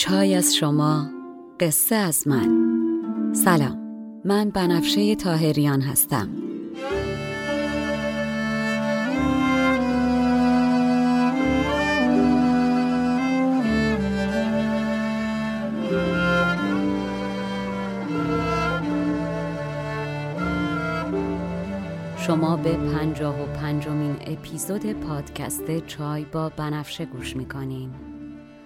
چای 0.00 0.34
از 0.34 0.56
شما 0.56 1.10
قصه 1.60 1.94
از 1.94 2.28
من. 2.28 2.48
سلام 3.32 3.78
من 4.24 4.50
بنفشه 4.50 5.14
تاهریان 5.14 5.80
هستم. 5.80 6.28
شما 22.16 22.56
به 22.56 22.72
پنجاه 22.72 23.42
و 23.42 23.46
پنجمین 23.46 24.16
اپیزود 24.26 24.92
پادکست 24.92 25.86
چای 25.86 26.24
با 26.24 26.48
بنفشه 26.48 27.04
گوش 27.04 27.36
می‌کنین. 27.36 28.09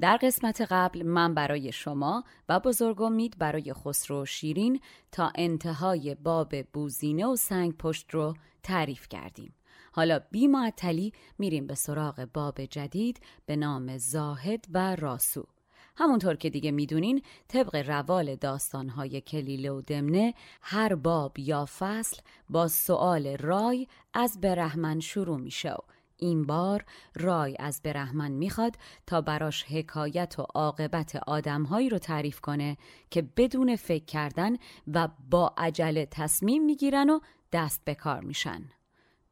در 0.00 0.16
قسمت 0.16 0.60
قبل 0.70 1.02
من 1.02 1.34
برای 1.34 1.72
شما 1.72 2.24
و 2.48 2.60
بزرگ 2.60 3.02
امید 3.02 3.38
برای 3.38 3.72
خسرو 3.72 4.22
و 4.22 4.24
شیرین 4.24 4.80
تا 5.12 5.32
انتهای 5.34 6.14
باب 6.14 6.62
بوزینه 6.62 7.26
و 7.26 7.36
سنگ 7.36 7.76
پشت 7.76 8.14
رو 8.14 8.34
تعریف 8.62 9.08
کردیم. 9.08 9.54
حالا 9.92 10.20
بی 10.30 10.46
معطلی 10.46 11.12
میریم 11.38 11.66
به 11.66 11.74
سراغ 11.74 12.28
باب 12.34 12.64
جدید 12.64 13.20
به 13.46 13.56
نام 13.56 13.98
زاهد 13.98 14.64
و 14.74 14.96
راسو. 14.96 15.46
همونطور 15.96 16.36
که 16.36 16.50
دیگه 16.50 16.70
می‌دونین 16.70 17.22
طبق 17.48 17.76
روال 17.88 18.36
داستانهای 18.36 19.20
کلیله 19.20 19.70
و 19.70 19.80
دمنه 19.80 20.34
هر 20.62 20.94
باب 20.94 21.38
یا 21.38 21.66
فصل 21.78 22.22
با 22.48 22.68
سؤال 22.68 23.36
رای 23.36 23.86
از 24.14 24.40
برهمن 24.40 25.00
شروع 25.00 25.38
میشه 25.38 25.76
این 26.18 26.46
بار 26.46 26.84
رای 27.16 27.56
از 27.58 27.80
برهمن 27.84 28.30
می‌خواد 28.30 28.76
تا 29.06 29.20
براش 29.20 29.64
حکایت 29.64 30.38
و 30.38 30.42
عاقبت 30.42 31.16
آدمهایی 31.26 31.88
رو 31.88 31.98
تعریف 31.98 32.40
کنه 32.40 32.76
که 33.10 33.22
بدون 33.22 33.76
فکر 33.76 34.04
کردن 34.04 34.56
و 34.94 35.08
با 35.30 35.54
عجله 35.58 36.06
تصمیم 36.10 36.64
می‌گیرن 36.64 37.10
و 37.10 37.20
دست 37.52 37.84
به 37.84 37.94
کار 37.94 38.20
میشن. 38.20 38.64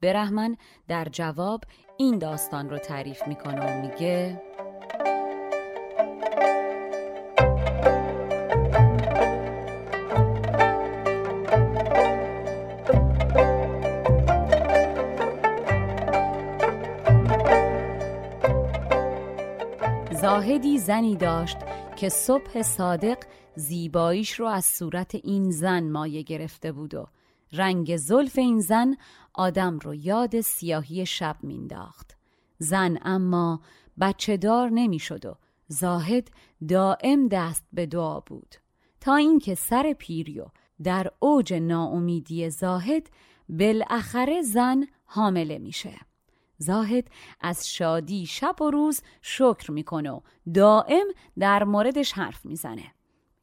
برهمن 0.00 0.56
در 0.88 1.04
جواب 1.04 1.64
این 1.98 2.18
داستان 2.18 2.70
رو 2.70 2.78
تعریف 2.78 3.28
می‌کنه 3.28 3.60
و 3.60 3.82
میگه 3.82 4.42
زاهدی 20.26 20.78
زنی 20.78 21.16
داشت 21.16 21.56
که 21.96 22.08
صبح 22.08 22.62
صادق 22.62 23.18
زیباییش 23.56 24.32
رو 24.32 24.46
از 24.46 24.64
صورت 24.64 25.14
این 25.14 25.50
زن 25.50 25.90
مایه 25.90 26.22
گرفته 26.22 26.72
بود 26.72 26.94
و 26.94 27.06
رنگ 27.52 27.96
زلف 27.96 28.38
این 28.38 28.60
زن 28.60 28.96
آدم 29.34 29.78
رو 29.78 29.94
یاد 29.94 30.40
سیاهی 30.40 31.06
شب 31.06 31.36
مینداخت 31.42 32.16
زن 32.58 32.98
اما 33.02 33.60
بچه 34.00 34.36
دار 34.36 34.70
نمی‌شد 34.70 35.26
و 35.26 35.34
زاهد 35.68 36.30
دائم 36.68 37.28
دست 37.28 37.64
به 37.72 37.86
دعا 37.86 38.20
بود. 38.20 38.54
تا 39.00 39.16
اینکه 39.16 39.54
سر 39.54 39.94
پیریو 39.98 40.46
در 40.82 41.10
اوج 41.18 41.54
ناامیدی 41.54 42.50
زاهد 42.50 43.10
بالاخره 43.48 44.42
زن 44.42 44.86
حامله 45.04 45.58
میشه. 45.58 46.05
زاهد 46.58 47.08
از 47.40 47.68
شادی 47.68 48.26
شب 48.26 48.62
و 48.62 48.70
روز 48.70 49.00
شکر 49.22 49.70
می‌کنه 49.70 50.10
و 50.10 50.20
دائم 50.54 51.06
در 51.38 51.64
موردش 51.64 52.12
حرف 52.12 52.46
می‌زنه. 52.46 52.92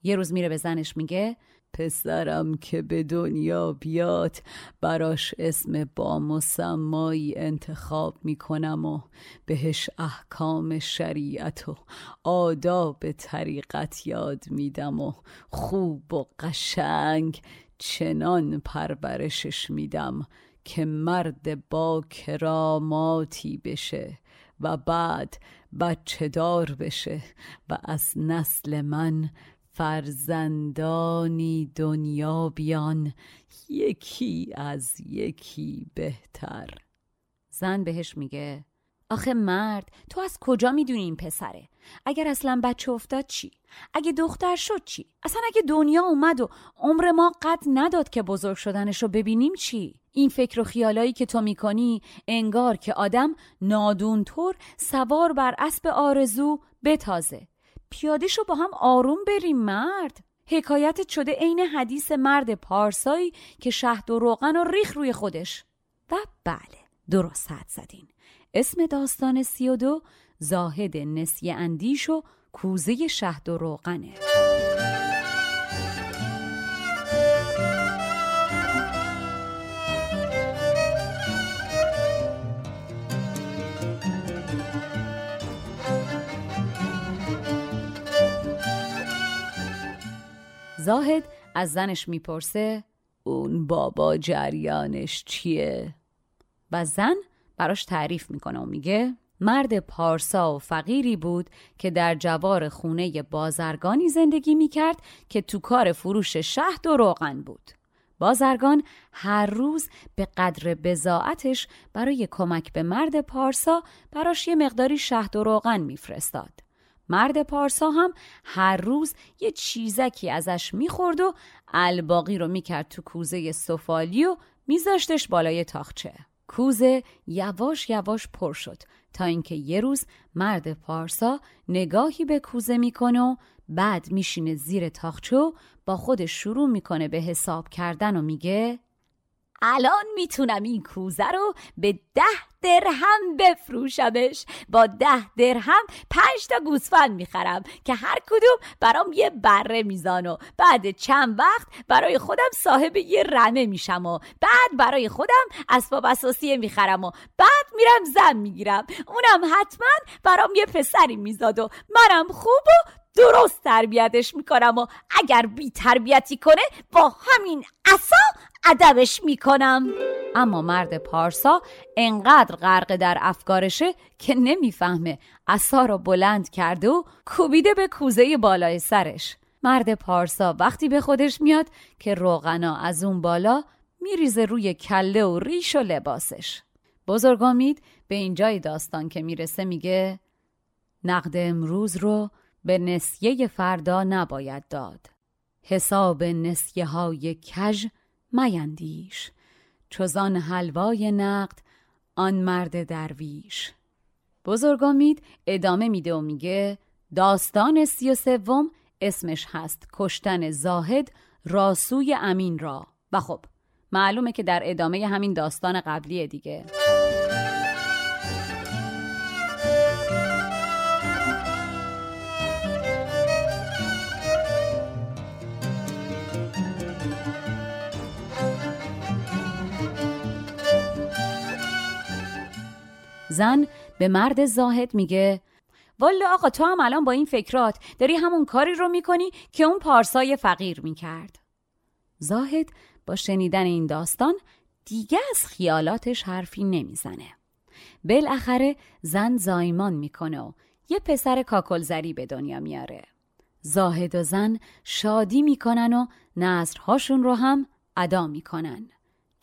یه 0.03 0.15
روز 0.15 0.33
میره 0.33 0.49
به 0.49 0.57
زنش 0.57 0.97
میگه 0.97 1.37
پسرم 1.73 2.57
که 2.57 2.81
به 2.81 3.03
دنیا 3.03 3.73
بیاد 3.73 4.37
براش 4.81 5.35
اسم 5.39 5.89
با 5.95 6.19
مسمایی 6.19 7.35
انتخاب 7.37 8.17
می‌کنم 8.23 8.85
و 8.85 9.01
بهش 9.45 9.89
احکام 9.97 10.79
شریعت 10.79 11.69
و 11.69 11.75
آداب 12.23 13.11
طریقت 13.11 14.07
یاد 14.07 14.43
میدم 14.49 14.99
و 14.99 15.13
خوب 15.49 16.13
و 16.13 16.25
قشنگ 16.39 17.41
چنان 17.77 18.59
پرورشش 18.59 19.69
میدم 19.69 20.27
که 20.65 20.85
مرد 20.85 21.69
با 21.69 22.03
کراماتی 22.09 23.57
بشه 23.57 24.19
و 24.59 24.77
بعد 24.77 25.37
بچه 25.79 26.27
دار 26.27 26.75
بشه 26.79 27.23
و 27.69 27.77
از 27.83 28.13
نسل 28.15 28.81
من 28.81 29.29
فرزندانی 29.71 31.71
دنیا 31.75 32.49
بیان 32.49 33.13
یکی 33.69 34.49
از 34.55 34.93
یکی 35.05 35.91
بهتر. 35.93 36.69
زن 37.49 37.83
بهش 37.83 38.17
میگه 38.17 38.65
آخه 39.09 39.33
مرد 39.33 39.91
تو 40.09 40.21
از 40.21 40.37
کجا 40.41 40.71
می‌دونی 40.71 41.01
این 41.01 41.15
پسره؟ 41.15 41.69
اگر 42.05 42.27
اصلا 42.27 42.61
بچه 42.63 42.91
افتاد 42.91 43.25
چی؟ 43.27 43.51
اگه 43.93 44.11
دختر 44.11 44.55
شد 44.55 44.83
چی؟ 44.85 45.05
اصلا 45.23 45.41
اگه 45.47 45.61
دنیا 45.61 46.03
اومد 46.03 46.41
و 46.41 46.49
عمر 46.77 47.11
ما 47.11 47.31
قد 47.41 47.59
نداد 47.67 48.09
که 48.09 48.23
بزرگ 48.23 48.57
شدنش 48.57 49.03
رو 49.03 49.07
ببینیم 49.07 49.53
چی؟ 49.53 49.99
این 50.11 50.29
فکر 50.29 50.59
و 50.59 50.63
خیالایی 50.63 51.13
که 51.13 51.25
تو 51.25 51.41
می‌کنی 51.41 52.01
انگار 52.27 52.77
که 52.77 52.93
آدم 52.93 53.35
نادونطور 53.61 54.55
سوار 54.77 55.33
بر 55.33 55.55
اسب 55.57 55.87
آرزو 55.87 56.59
بتازه. 56.83 57.47
پیادهشو 57.89 58.43
با 58.43 58.55
هم 58.55 58.69
آروم 58.73 59.17
بریم 59.27 59.57
مرد. 59.57 60.17
حکایتت 60.47 61.09
شده 61.09 61.31
عین 61.31 61.59
حدیث 61.59 62.11
مرد 62.11 62.53
پارسایی 62.53 63.33
که 63.61 63.69
شهد 63.69 64.09
و 64.09 64.19
روغن 64.19 64.55
و 64.55 64.63
ریخ 64.63 64.97
روی 64.97 65.13
خودش. 65.13 65.65
و 66.11 66.15
بله 66.43 66.83
درست 67.09 67.51
حد 67.51 67.67
زدین. 67.67 68.12
اسم 68.55 68.85
داستان 68.85 69.43
سی 69.43 69.69
و 69.69 69.75
دو 69.75 70.01
زاهد 70.39 70.97
نسیه 70.97 71.53
اندیش 71.53 72.09
و 72.09 72.23
کوزه 72.51 73.07
شهد 73.07 73.49
و 73.49 73.57
روغنه 73.57 74.13
زاهد 90.79 91.23
از 91.55 91.71
زنش 91.71 92.09
می‌پرسه 92.09 92.83
اون 93.23 93.67
بابا 93.67 94.17
جریانش 94.17 95.23
چیه؟ 95.25 95.95
و 96.71 96.85
زن 96.85 97.15
براش 97.57 97.85
تعریف 97.85 98.31
می‌کنه 98.31 98.59
و 98.59 98.65
میگه 98.65 99.17
مرد 99.39 99.79
پارسا 99.79 100.55
و 100.55 100.59
فقیری 100.59 101.15
بود 101.15 101.49
که 101.77 101.91
در 101.91 102.15
جوار 102.15 102.69
خونه 102.69 103.23
بازرگانی 103.23 104.09
زندگی 104.09 104.55
می‌کرد 104.55 104.99
که 105.29 105.41
تو 105.41 105.59
کار 105.59 105.91
فروش 105.91 106.37
شهد 106.37 106.87
و 106.87 106.97
روغن 106.97 107.41
بود. 107.41 107.71
بازرگان 108.19 108.83
هر 109.11 109.45
روز 109.45 109.89
به 110.15 110.27
قدر 110.37 110.73
بزاعتش 110.73 111.67
برای 111.93 112.27
کمک 112.31 112.73
به 112.73 112.83
مرد 112.83 113.21
پارسا 113.21 113.83
براش 114.11 114.47
یه 114.47 114.55
مقداری 114.55 114.97
شهد 114.97 115.35
و 115.35 115.43
روغن 115.43 115.81
میفرستاد. 115.81 116.51
مرد 117.09 117.43
پارسا 117.43 117.89
هم 117.89 118.13
هر 118.43 118.77
روز 118.77 119.13
یه 119.39 119.51
چیزکی 119.51 120.29
ازش 120.29 120.73
می‌خورد 120.73 121.19
و 121.19 121.33
الباقی 121.67 122.37
رو 122.37 122.47
می‌کرد 122.47 122.87
تو 122.87 123.01
کوزه 123.01 123.51
سفالی 123.51 124.25
و 124.25 124.37
میذاشتش 124.67 125.27
بالای 125.27 125.63
تاخچه. 125.63 126.13
کوزه 126.47 127.03
یواش 127.27 127.89
یواش 127.89 128.27
پر 128.27 128.53
شد 128.53 128.77
تا 129.13 129.25
اینکه 129.25 129.55
یه 129.55 129.81
روز 129.81 130.05
مرد 130.35 130.73
پارسا 130.73 131.39
نگاهی 131.67 132.25
به 132.25 132.39
کوزه 132.39 132.77
می‌کنه 132.77 133.21
و 133.21 133.35
بعد 133.69 134.11
میشینه 134.11 134.55
زیر 134.55 134.89
تاخچه 134.89 135.51
با 135.85 135.97
خودش 135.97 136.31
شروع 136.31 136.69
می‌کنه 136.69 137.07
به 137.07 137.17
حساب 137.17 137.69
کردن 137.69 138.17
و 138.17 138.21
میگه 138.21 138.79
الان 139.65 140.05
می‌تونم 140.15 140.63
این 140.63 140.83
کوزه 140.83 141.27
رو 141.27 141.53
به 141.77 141.99
ده 142.15 142.23
درهم 142.61 143.37
بفروشمش. 143.39 144.45
با 144.69 144.85
ده 144.85 145.35
درهم 145.37 145.83
پنج 146.09 146.47
تا 146.49 146.59
گوسفند 146.59 147.11
می‌خرم 147.11 147.63
که 147.85 147.93
هر 147.93 148.19
کدوم 148.27 148.57
برام 148.79 149.13
یه 149.13 149.29
بره 149.29 149.83
میزان 149.83 150.27
و 150.27 150.37
بعد 150.57 150.91
چند 150.91 151.39
وقت 151.39 151.67
برای 151.87 152.17
خودم 152.17 152.49
صاحب 152.53 152.97
یه 152.97 153.23
رمه 153.23 153.65
میشم 153.65 154.05
و 154.05 154.19
بعد 154.41 154.77
برای 154.77 155.09
خودم 155.09 155.45
اسباب 155.69 156.05
اساسی 156.05 156.57
می‌خرم 156.57 157.03
و 157.03 157.11
بعد 157.37 157.65
میرم 157.75 158.13
زن 158.13 158.37
می‌گیرم. 158.37 158.85
اونم 159.07 159.53
حتما 159.59 159.87
برام 160.23 160.49
یه 160.55 160.65
پسری 160.65 161.15
میزاد 161.15 161.59
و 161.59 161.69
منم 161.89 162.27
خوب 162.27 162.63
و 162.67 162.89
درست 163.15 163.63
تربیتش 163.63 164.35
می‌کنم 164.35 164.77
و 164.77 164.85
اگر 165.21 165.45
بی 165.45 165.69
تربیتی 165.69 166.37
کنه 166.37 166.61
با 166.91 167.15
همین 167.19 167.63
اصا 167.93 168.39
ادبش 168.65 169.23
می‌کنم. 169.23 169.87
اما 170.35 170.61
مرد 170.61 170.97
پارسا 170.97 171.61
انقدر 171.97 172.55
غرق 172.55 172.95
در 172.95 173.17
افکارشه 173.21 173.93
که 174.19 174.35
نمی‌فهمه 174.35 175.19
اصا 175.47 175.85
رو 175.85 175.97
بلند 175.97 176.49
کرده 176.49 176.89
و 176.89 177.03
کوبیده 177.25 177.73
به 177.73 177.87
کوزه 177.87 178.37
بالای 178.37 178.79
سرش. 178.79 179.37
مرد 179.63 179.93
پارسا 179.93 180.55
وقتی 180.59 180.89
به 180.89 181.01
خودش 181.01 181.41
میاد 181.41 181.67
که 181.99 182.13
روغنا 182.13 182.77
از 182.77 183.03
اون 183.03 183.21
بالا 183.21 183.63
میریزه 184.01 184.45
روی 184.45 184.73
کله 184.73 185.25
و 185.25 185.39
ریش 185.39 185.75
و 185.75 185.79
لباسش. 185.79 186.61
بزرگامید 187.07 187.83
به 188.07 188.15
اینجای 188.15 188.59
داستان 188.59 189.09
که 189.09 189.21
می‌رسه 189.21 189.65
میگه 189.65 190.19
نقد 191.03 191.31
امروز 191.35 191.97
رو 191.97 192.29
به 192.65 192.77
نسیه 192.77 193.47
فردا 193.47 194.03
نباید 194.03 194.67
داد. 194.67 195.09
حساب 195.61 196.23
نسیه 196.23 196.85
های 196.85 197.35
کژ 197.35 197.85
میندیش. 198.31 199.31
چوزان 199.89 200.35
حلوای 200.35 201.11
نقد 201.11 201.59
آن 202.15 202.33
مرد 202.33 202.83
درویش. 202.83 203.73
بزرگامید 204.45 205.23
ادامه 205.47 205.89
میده 205.89 206.13
و 206.13 206.21
میگه 206.21 206.77
داستان 207.15 207.85
سی 207.85 208.11
و 208.11 208.15
سوم 208.15 208.71
اسمش 209.01 209.47
هست 209.49 209.87
کشتن 209.93 210.51
زاهد 210.51 211.11
راسوی 211.45 212.15
امین 212.21 212.59
را. 212.59 212.87
و 213.11 213.19
خب 213.19 213.45
معلومه 213.91 214.31
که 214.31 214.43
در 214.43 214.61
ادامه 214.65 215.07
همین 215.07 215.33
داستان 215.33 215.81
قبلی 215.81 216.27
دیگه. 216.27 216.65
زن 233.33 233.67
به 233.99 234.07
مرد 234.07 234.45
زاهد 234.45 234.93
میگه 234.93 235.41
والا 235.99 236.33
آقا 236.33 236.49
تو 236.49 236.65
هم 236.65 236.79
الان 236.79 237.03
با 237.03 237.11
این 237.11 237.25
فکرات 237.25 237.77
داری 237.99 238.15
همون 238.15 238.45
کاری 238.45 238.75
رو 238.75 238.87
می‌کنی 238.87 239.31
که 239.51 239.63
اون 239.63 239.79
پارسای 239.79 240.37
فقیر 240.37 240.81
می‌کرد. 240.81 241.39
زاهد 242.19 242.69
با 243.05 243.15
شنیدن 243.15 243.63
این 243.63 243.87
داستان 243.87 244.33
دیگه 244.85 245.19
از 245.31 245.45
خیالاتش 245.45 246.23
حرفی 246.23 246.63
نمی‌زنه. 246.63 247.29
بالاخره 248.03 248.75
زن 249.01 249.37
زایمان 249.37 249.93
می‌کنه 249.93 250.39
و 250.39 250.51
یه 250.89 250.99
پسر 250.99 251.43
کاکلزری 251.43 252.13
به 252.13 252.25
دنیا 252.25 252.59
میاره. 252.59 253.03
زاهد 253.61 254.15
و 254.15 254.23
زن 254.23 254.59
شادی 254.83 255.41
می‌کنن 255.41 255.93
و 255.93 256.05
نظرهاشون 256.37 257.23
رو 257.23 257.33
هم 257.33 257.67
ادا 257.97 258.27
می‌کنن. 258.27 258.89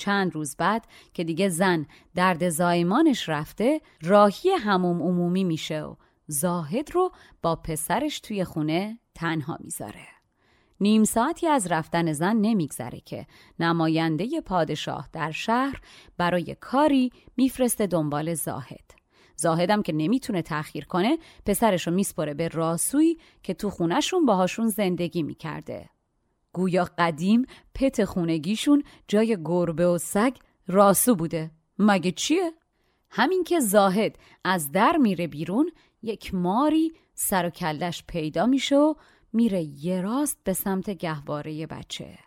چند 0.00 0.34
روز 0.34 0.56
بعد 0.56 0.86
که 1.14 1.24
دیگه 1.24 1.48
زن 1.48 1.86
درد 2.14 2.48
زایمانش 2.48 3.28
رفته 3.28 3.80
راهی 4.02 4.50
هموم 4.50 5.02
عمومی 5.02 5.44
میشه 5.44 5.82
و 5.82 5.94
زاهد 6.26 6.90
رو 6.94 7.12
با 7.42 7.56
پسرش 7.56 8.20
توی 8.20 8.44
خونه 8.44 8.98
تنها 9.14 9.58
می‌ذاره. 9.60 10.06
نیم 10.80 11.04
ساعتی 11.04 11.46
از 11.46 11.66
رفتن 11.66 12.12
زن 12.12 12.36
نمیگذره 12.36 13.00
که 13.00 13.26
نماینده 13.58 14.40
پادشاه 14.40 15.08
در 15.12 15.30
شهر 15.30 15.80
برای 16.16 16.56
کاری 16.60 17.12
میفرسته 17.36 17.86
دنبال 17.86 18.34
زاهد. 18.34 18.90
زاهدم 19.36 19.82
که 19.82 19.92
نمی‌تونه 19.92 20.42
تأخیر 20.42 20.84
کنه 20.84 21.18
پسرش 21.46 21.86
رو 21.86 21.94
میسپره 21.94 22.34
به 22.34 22.48
راسوی 22.48 23.16
که 23.42 23.54
تو 23.54 23.70
خونشون 23.70 24.26
باهاشون 24.26 24.68
زندگی 24.68 25.22
می‌کرده. 25.22 25.90
گویا 26.52 26.88
قدیم 26.98 27.46
پت 27.74 28.04
خونگیشون 28.04 28.82
جای 29.08 29.38
گربه 29.44 29.86
و 29.86 29.98
سگ 29.98 30.36
راسو 30.68 31.14
بوده. 31.14 31.50
مگه 31.78 32.12
چیه؟ 32.12 32.52
همین 33.10 33.44
که 33.44 33.60
زاهد 33.60 34.18
از 34.44 34.72
در 34.72 34.96
میره 34.96 35.26
بیرون 35.26 35.70
یک 36.02 36.34
ماری 36.34 36.92
سر 37.14 37.46
و 37.46 37.50
کلش 37.50 38.04
پیدا 38.06 38.46
میشه 38.46 38.76
و 38.76 38.94
میره 39.32 39.62
یه 39.62 40.00
راست 40.00 40.38
به 40.44 40.52
سمت 40.52 40.90
گهواره 40.90 41.66
بچه. 41.66 42.18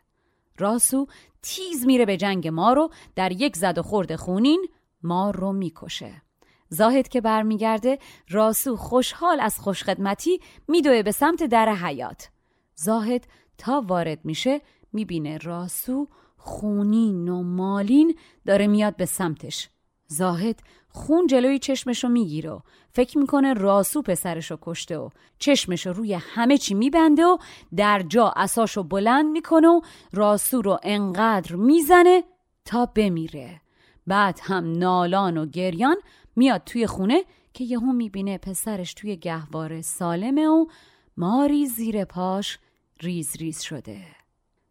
راسو 0.58 1.08
تیز 1.42 1.86
میره 1.86 2.06
به 2.06 2.18
جنگ 2.18 2.48
ما 2.48 2.74
رو 2.74 2.90
در 3.16 3.32
یک 3.32 3.56
زد 3.58 3.78
و 3.78 3.82
خورد 3.82 4.16
خونین 4.16 4.68
مار 5.04 5.36
رو 5.36 5.54
می‌کشه. 5.54 6.22
زاهد 6.70 7.08
که 7.08 7.22
برمیگرده 7.22 8.00
راسو 8.30 8.76
خوشحال 8.76 9.40
از 9.40 9.60
خوشخدمتی 9.60 10.40
میدوه 10.68 11.04
به 11.04 11.12
سمت 11.12 11.44
در 11.44 11.70
حیات. 11.70 12.30
زاهد 12.76 13.28
تا 13.58 13.84
وارد 13.88 14.20
میشه 14.24 14.62
می‌بینه 14.94 15.38
راسو 15.38 16.08
خونین 16.38 17.30
و 17.30 17.44
مالین 17.44 18.16
داره 18.46 18.68
میاد 18.68 18.96
به 18.96 19.06
سمتش. 19.06 19.70
زاهد 20.08 20.60
خون 20.90 21.28
جلوی 21.28 21.60
چشمشو 21.60 22.08
می‌گیره 22.08 22.52
و 22.52 22.60
فکر 22.92 23.18
می‌کنه 23.18 23.54
راسو 23.54 24.02
پسرشو 24.02 24.58
کشته 24.62 24.98
و 24.98 25.10
چشمشو 25.40 25.94
روی 25.94 26.14
همه 26.14 26.58
چی 26.58 26.74
میبنده 26.74 27.26
و 27.26 27.38
در 27.76 28.02
جا 28.02 28.34
اساشو 28.36 28.84
بلند 28.84 29.26
می‌کنه 29.26 29.68
و 29.68 29.82
راسو 30.14 30.62
رو 30.62 30.80
انقدر 30.84 31.56
می‌زنه 31.56 32.24
تا 32.66 32.86
بمیره. 32.86 33.62
بعد 34.08 34.40
هم 34.44 34.72
نالان 34.72 35.38
و 35.38 35.46
گریان 35.46 35.96
میاد 36.36 36.62
توی 36.66 36.88
خونه 36.88 37.24
که 37.54 37.64
یهو 37.64 37.94
می‌بینه 37.94 38.38
پسرش 38.38 38.94
توی 38.94 39.18
گهواره 39.18 39.82
سالمه 39.82 40.48
و 40.48 40.66
ماری 41.18 41.66
زیر 41.66 42.06
پاش 42.06 42.60
ریز 43.02 43.38
ریز 43.38 43.62
شده. 43.62 44.02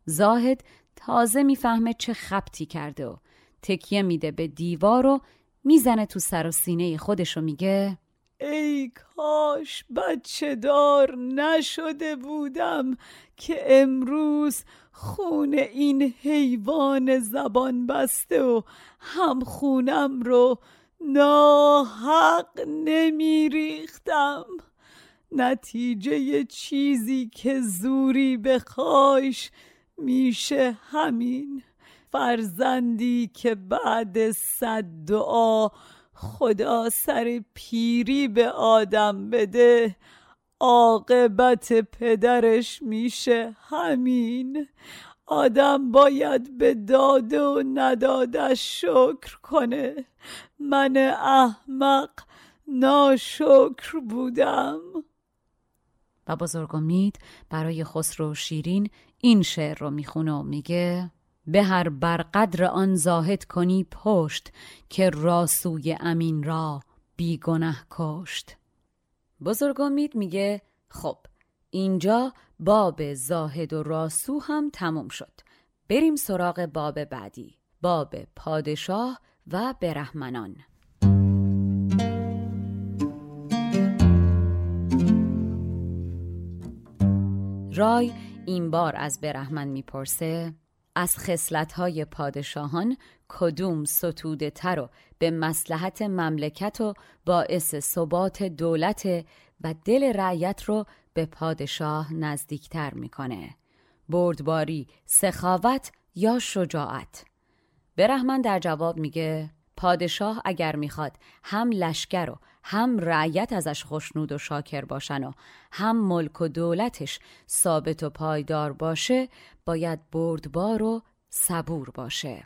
زاهد 0.06 0.64
تازه 0.96 1.42
می‌فهمه 1.42 1.94
چه 1.94 2.14
خبتی 2.14 2.66
کرده 2.66 3.06
و 3.06 3.16
تکیه 3.62 4.02
میده 4.02 4.30
به 4.30 4.46
دیوار 4.46 5.06
و 5.06 5.20
می‌زنه 5.64 6.06
تو 6.06 6.18
سر 6.18 6.46
و 6.46 6.50
سینه 6.50 6.96
خودش 6.96 7.36
و 7.36 7.40
میگه 7.40 7.98
ای 8.40 8.92
کاش 9.16 9.84
بچه 9.96 10.54
دار 10.54 11.16
نشده 11.16 12.16
بودم 12.16 12.96
که 13.36 13.62
امروز 13.66 14.64
خون 14.92 15.54
این 15.54 16.02
حیوان 16.02 17.18
زبان 17.18 17.86
بسته 17.86 18.42
و 18.42 18.62
هم 19.00 19.40
خونم 19.40 20.22
رو 20.22 20.58
ناحق 21.00 22.60
نمیریختم. 22.66 24.44
نتیجه 25.36 26.44
چیزی 26.44 27.30
که 27.34 27.60
زوری 27.60 28.36
بخوایش 28.36 29.50
میشه 29.98 30.78
همین. 30.90 31.62
فرزندی 32.12 33.30
که 33.34 33.54
بعد 33.54 34.30
صد 34.30 34.84
دعا 35.06 35.68
خدا 36.14 36.90
سر 36.90 37.42
پیری 37.54 38.28
به 38.28 38.50
آدم 38.50 39.30
بده 39.30 39.96
عاقبت 40.60 41.72
پدرش 41.72 42.82
میشه 42.82 43.56
همین. 43.60 44.68
آدم 45.26 45.90
باید 45.90 46.58
به 46.58 46.74
داده 46.74 47.40
و 47.42 47.62
ندادش 47.74 48.80
شکر 48.80 49.38
کنه. 49.42 50.04
من 50.58 50.96
احمق 51.20 52.10
ناشکر 52.66 54.00
بودم. 54.08 54.80
و 56.26 56.36
بزرگ 56.36 56.74
امید 56.74 57.18
برای 57.50 57.84
خسرو 57.84 58.34
شیرین 58.34 58.90
این 59.18 59.42
شعر 59.42 59.78
رو 59.78 59.90
می‌خونه 59.90 60.32
و 60.32 60.42
میگه 60.42 61.10
به 61.46 61.62
هر 61.62 61.88
برقدر 61.88 62.64
آن 62.64 62.94
زاهد 62.94 63.44
کنی 63.44 63.84
پشت 63.90 64.52
که 64.88 65.10
راسوی 65.10 65.96
امین 66.00 66.42
را 66.42 66.80
بیگنه 67.16 67.76
کشت. 67.90 68.56
بزرگ 69.44 69.80
امید 69.80 70.14
میگه 70.14 70.62
خب 70.88 71.18
اینجا 71.70 72.32
باب 72.60 73.14
زاهد 73.14 73.72
و 73.72 73.82
راسو 73.82 74.38
هم 74.38 74.70
تموم 74.72 75.08
شد. 75.08 75.32
بریم 75.88 76.16
سراغ 76.16 76.66
باب 76.66 77.04
بعدی 77.04 77.58
باب 77.82 78.16
پادشاه 78.36 79.20
و 79.52 79.74
برهمنان. 79.80 80.56
رای 87.74 88.12
این 88.46 88.70
بار 88.70 88.96
از 88.96 89.20
برهمن 89.20 89.68
می‌پرسه 89.68 90.54
از 90.94 91.18
خصلت‌های 91.18 92.04
پادشاهان 92.04 92.96
کدوم 93.28 93.84
ستوده 93.84 94.50
تر 94.50 94.80
و 94.80 94.88
به 95.18 95.30
مسلحت 95.30 96.02
مملکت 96.02 96.80
و 96.80 96.94
باعث 97.26 97.74
ثبات 97.74 98.42
دولت 98.42 99.06
و 99.60 99.74
دل 99.84 100.12
رعیت 100.12 100.62
رو 100.62 100.84
به 101.14 101.26
پادشاه 101.26 102.14
نزدیکتر 102.14 102.94
می‌کنه؟ 102.94 103.54
بردباری، 104.08 104.86
سخاوت 105.06 105.92
یا 106.14 106.38
شجاعت؟ 106.38 107.24
برهمن 107.96 108.40
در 108.40 108.58
جواب 108.58 108.96
میگه 108.96 109.50
پادشاه 109.76 110.42
اگر 110.44 110.76
می‌خواد 110.76 111.12
هم 111.44 111.70
لشکر 111.70 112.30
و 112.30 112.38
هم 112.64 112.98
رعیت 112.98 113.52
ازش 113.52 113.84
خوشنود 113.84 114.32
و 114.32 114.38
شاکر 114.38 114.84
باشن 114.84 115.24
و 115.24 115.32
هم 115.72 115.96
ملک 115.96 116.40
و 116.40 116.48
دولتش 116.48 117.20
ثابت 117.48 118.02
و 118.02 118.10
پایدار 118.10 118.72
باشه 118.72 119.28
باید 119.64 120.10
بردبار 120.10 120.82
و 120.82 121.02
صبور 121.30 121.90
باشه. 121.90 122.44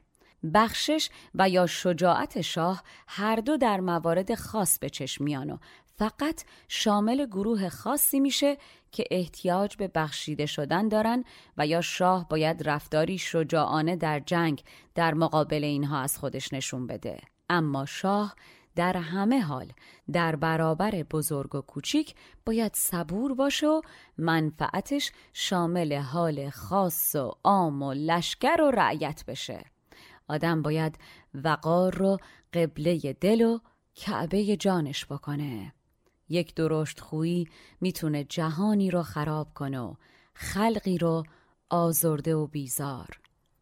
بخشش 0.54 1.10
و 1.34 1.48
یا 1.48 1.66
شجاعت 1.66 2.40
شاه 2.40 2.82
هر 3.08 3.36
دو 3.36 3.56
در 3.56 3.80
موارد 3.80 4.34
خاص 4.34 4.78
به 4.78 4.90
چشم 4.90 5.24
میان 5.24 5.50
و 5.50 5.56
فقط 5.98 6.44
شامل 6.68 7.26
گروه 7.26 7.68
خاصی 7.68 8.20
میشه 8.20 8.58
که 8.96 9.04
احتیاج 9.10 9.76
به 9.76 9.88
بخشیده 9.88 10.46
شدن 10.46 10.88
دارن 10.88 11.24
و 11.56 11.66
یا 11.66 11.80
شاه 11.80 12.28
باید 12.28 12.68
رفتاری 12.68 13.18
شجاعانه 13.18 13.96
در 13.96 14.20
جنگ 14.20 14.62
در 14.94 15.14
مقابل 15.14 15.64
اینها 15.64 16.00
از 16.00 16.18
خودش 16.18 16.52
نشون 16.52 16.86
بده. 16.86 17.20
اما 17.50 17.86
شاه 17.86 18.34
در 18.76 18.96
همه 18.96 19.40
حال 19.40 19.72
در 20.12 20.36
برابر 20.36 20.90
بزرگ 20.90 21.54
و 21.54 21.60
کوچیک 21.60 22.14
باید 22.46 22.74
صبور 22.74 23.34
باشه 23.34 23.66
و 23.66 23.80
منفعتش 24.18 25.12
شامل 25.32 25.94
حال 25.94 26.50
خاص 26.50 27.14
و 27.14 27.32
عام 27.44 27.82
و 27.82 27.92
لشکر 27.92 28.60
و 28.60 28.70
رعیت 28.70 29.24
بشه. 29.28 29.64
آدم 30.28 30.62
باید 30.62 30.98
وقار 31.34 31.94
رو 31.94 32.18
قبله 32.52 33.16
دل 33.20 33.42
و 33.42 33.58
کعبه 33.94 34.56
جانش 34.56 35.06
بکنه. 35.06 35.75
یک 36.28 36.54
درشت 36.54 37.00
خویی 37.00 37.48
می‌تونه 37.80 38.24
جهانی 38.24 38.90
رو 38.90 39.02
خراب 39.02 39.54
کنه 39.54 39.80
و 39.80 39.94
خلقی 40.34 40.98
رو 40.98 41.24
آزرده 41.70 42.34
و 42.34 42.46
بیزار. 42.46 43.08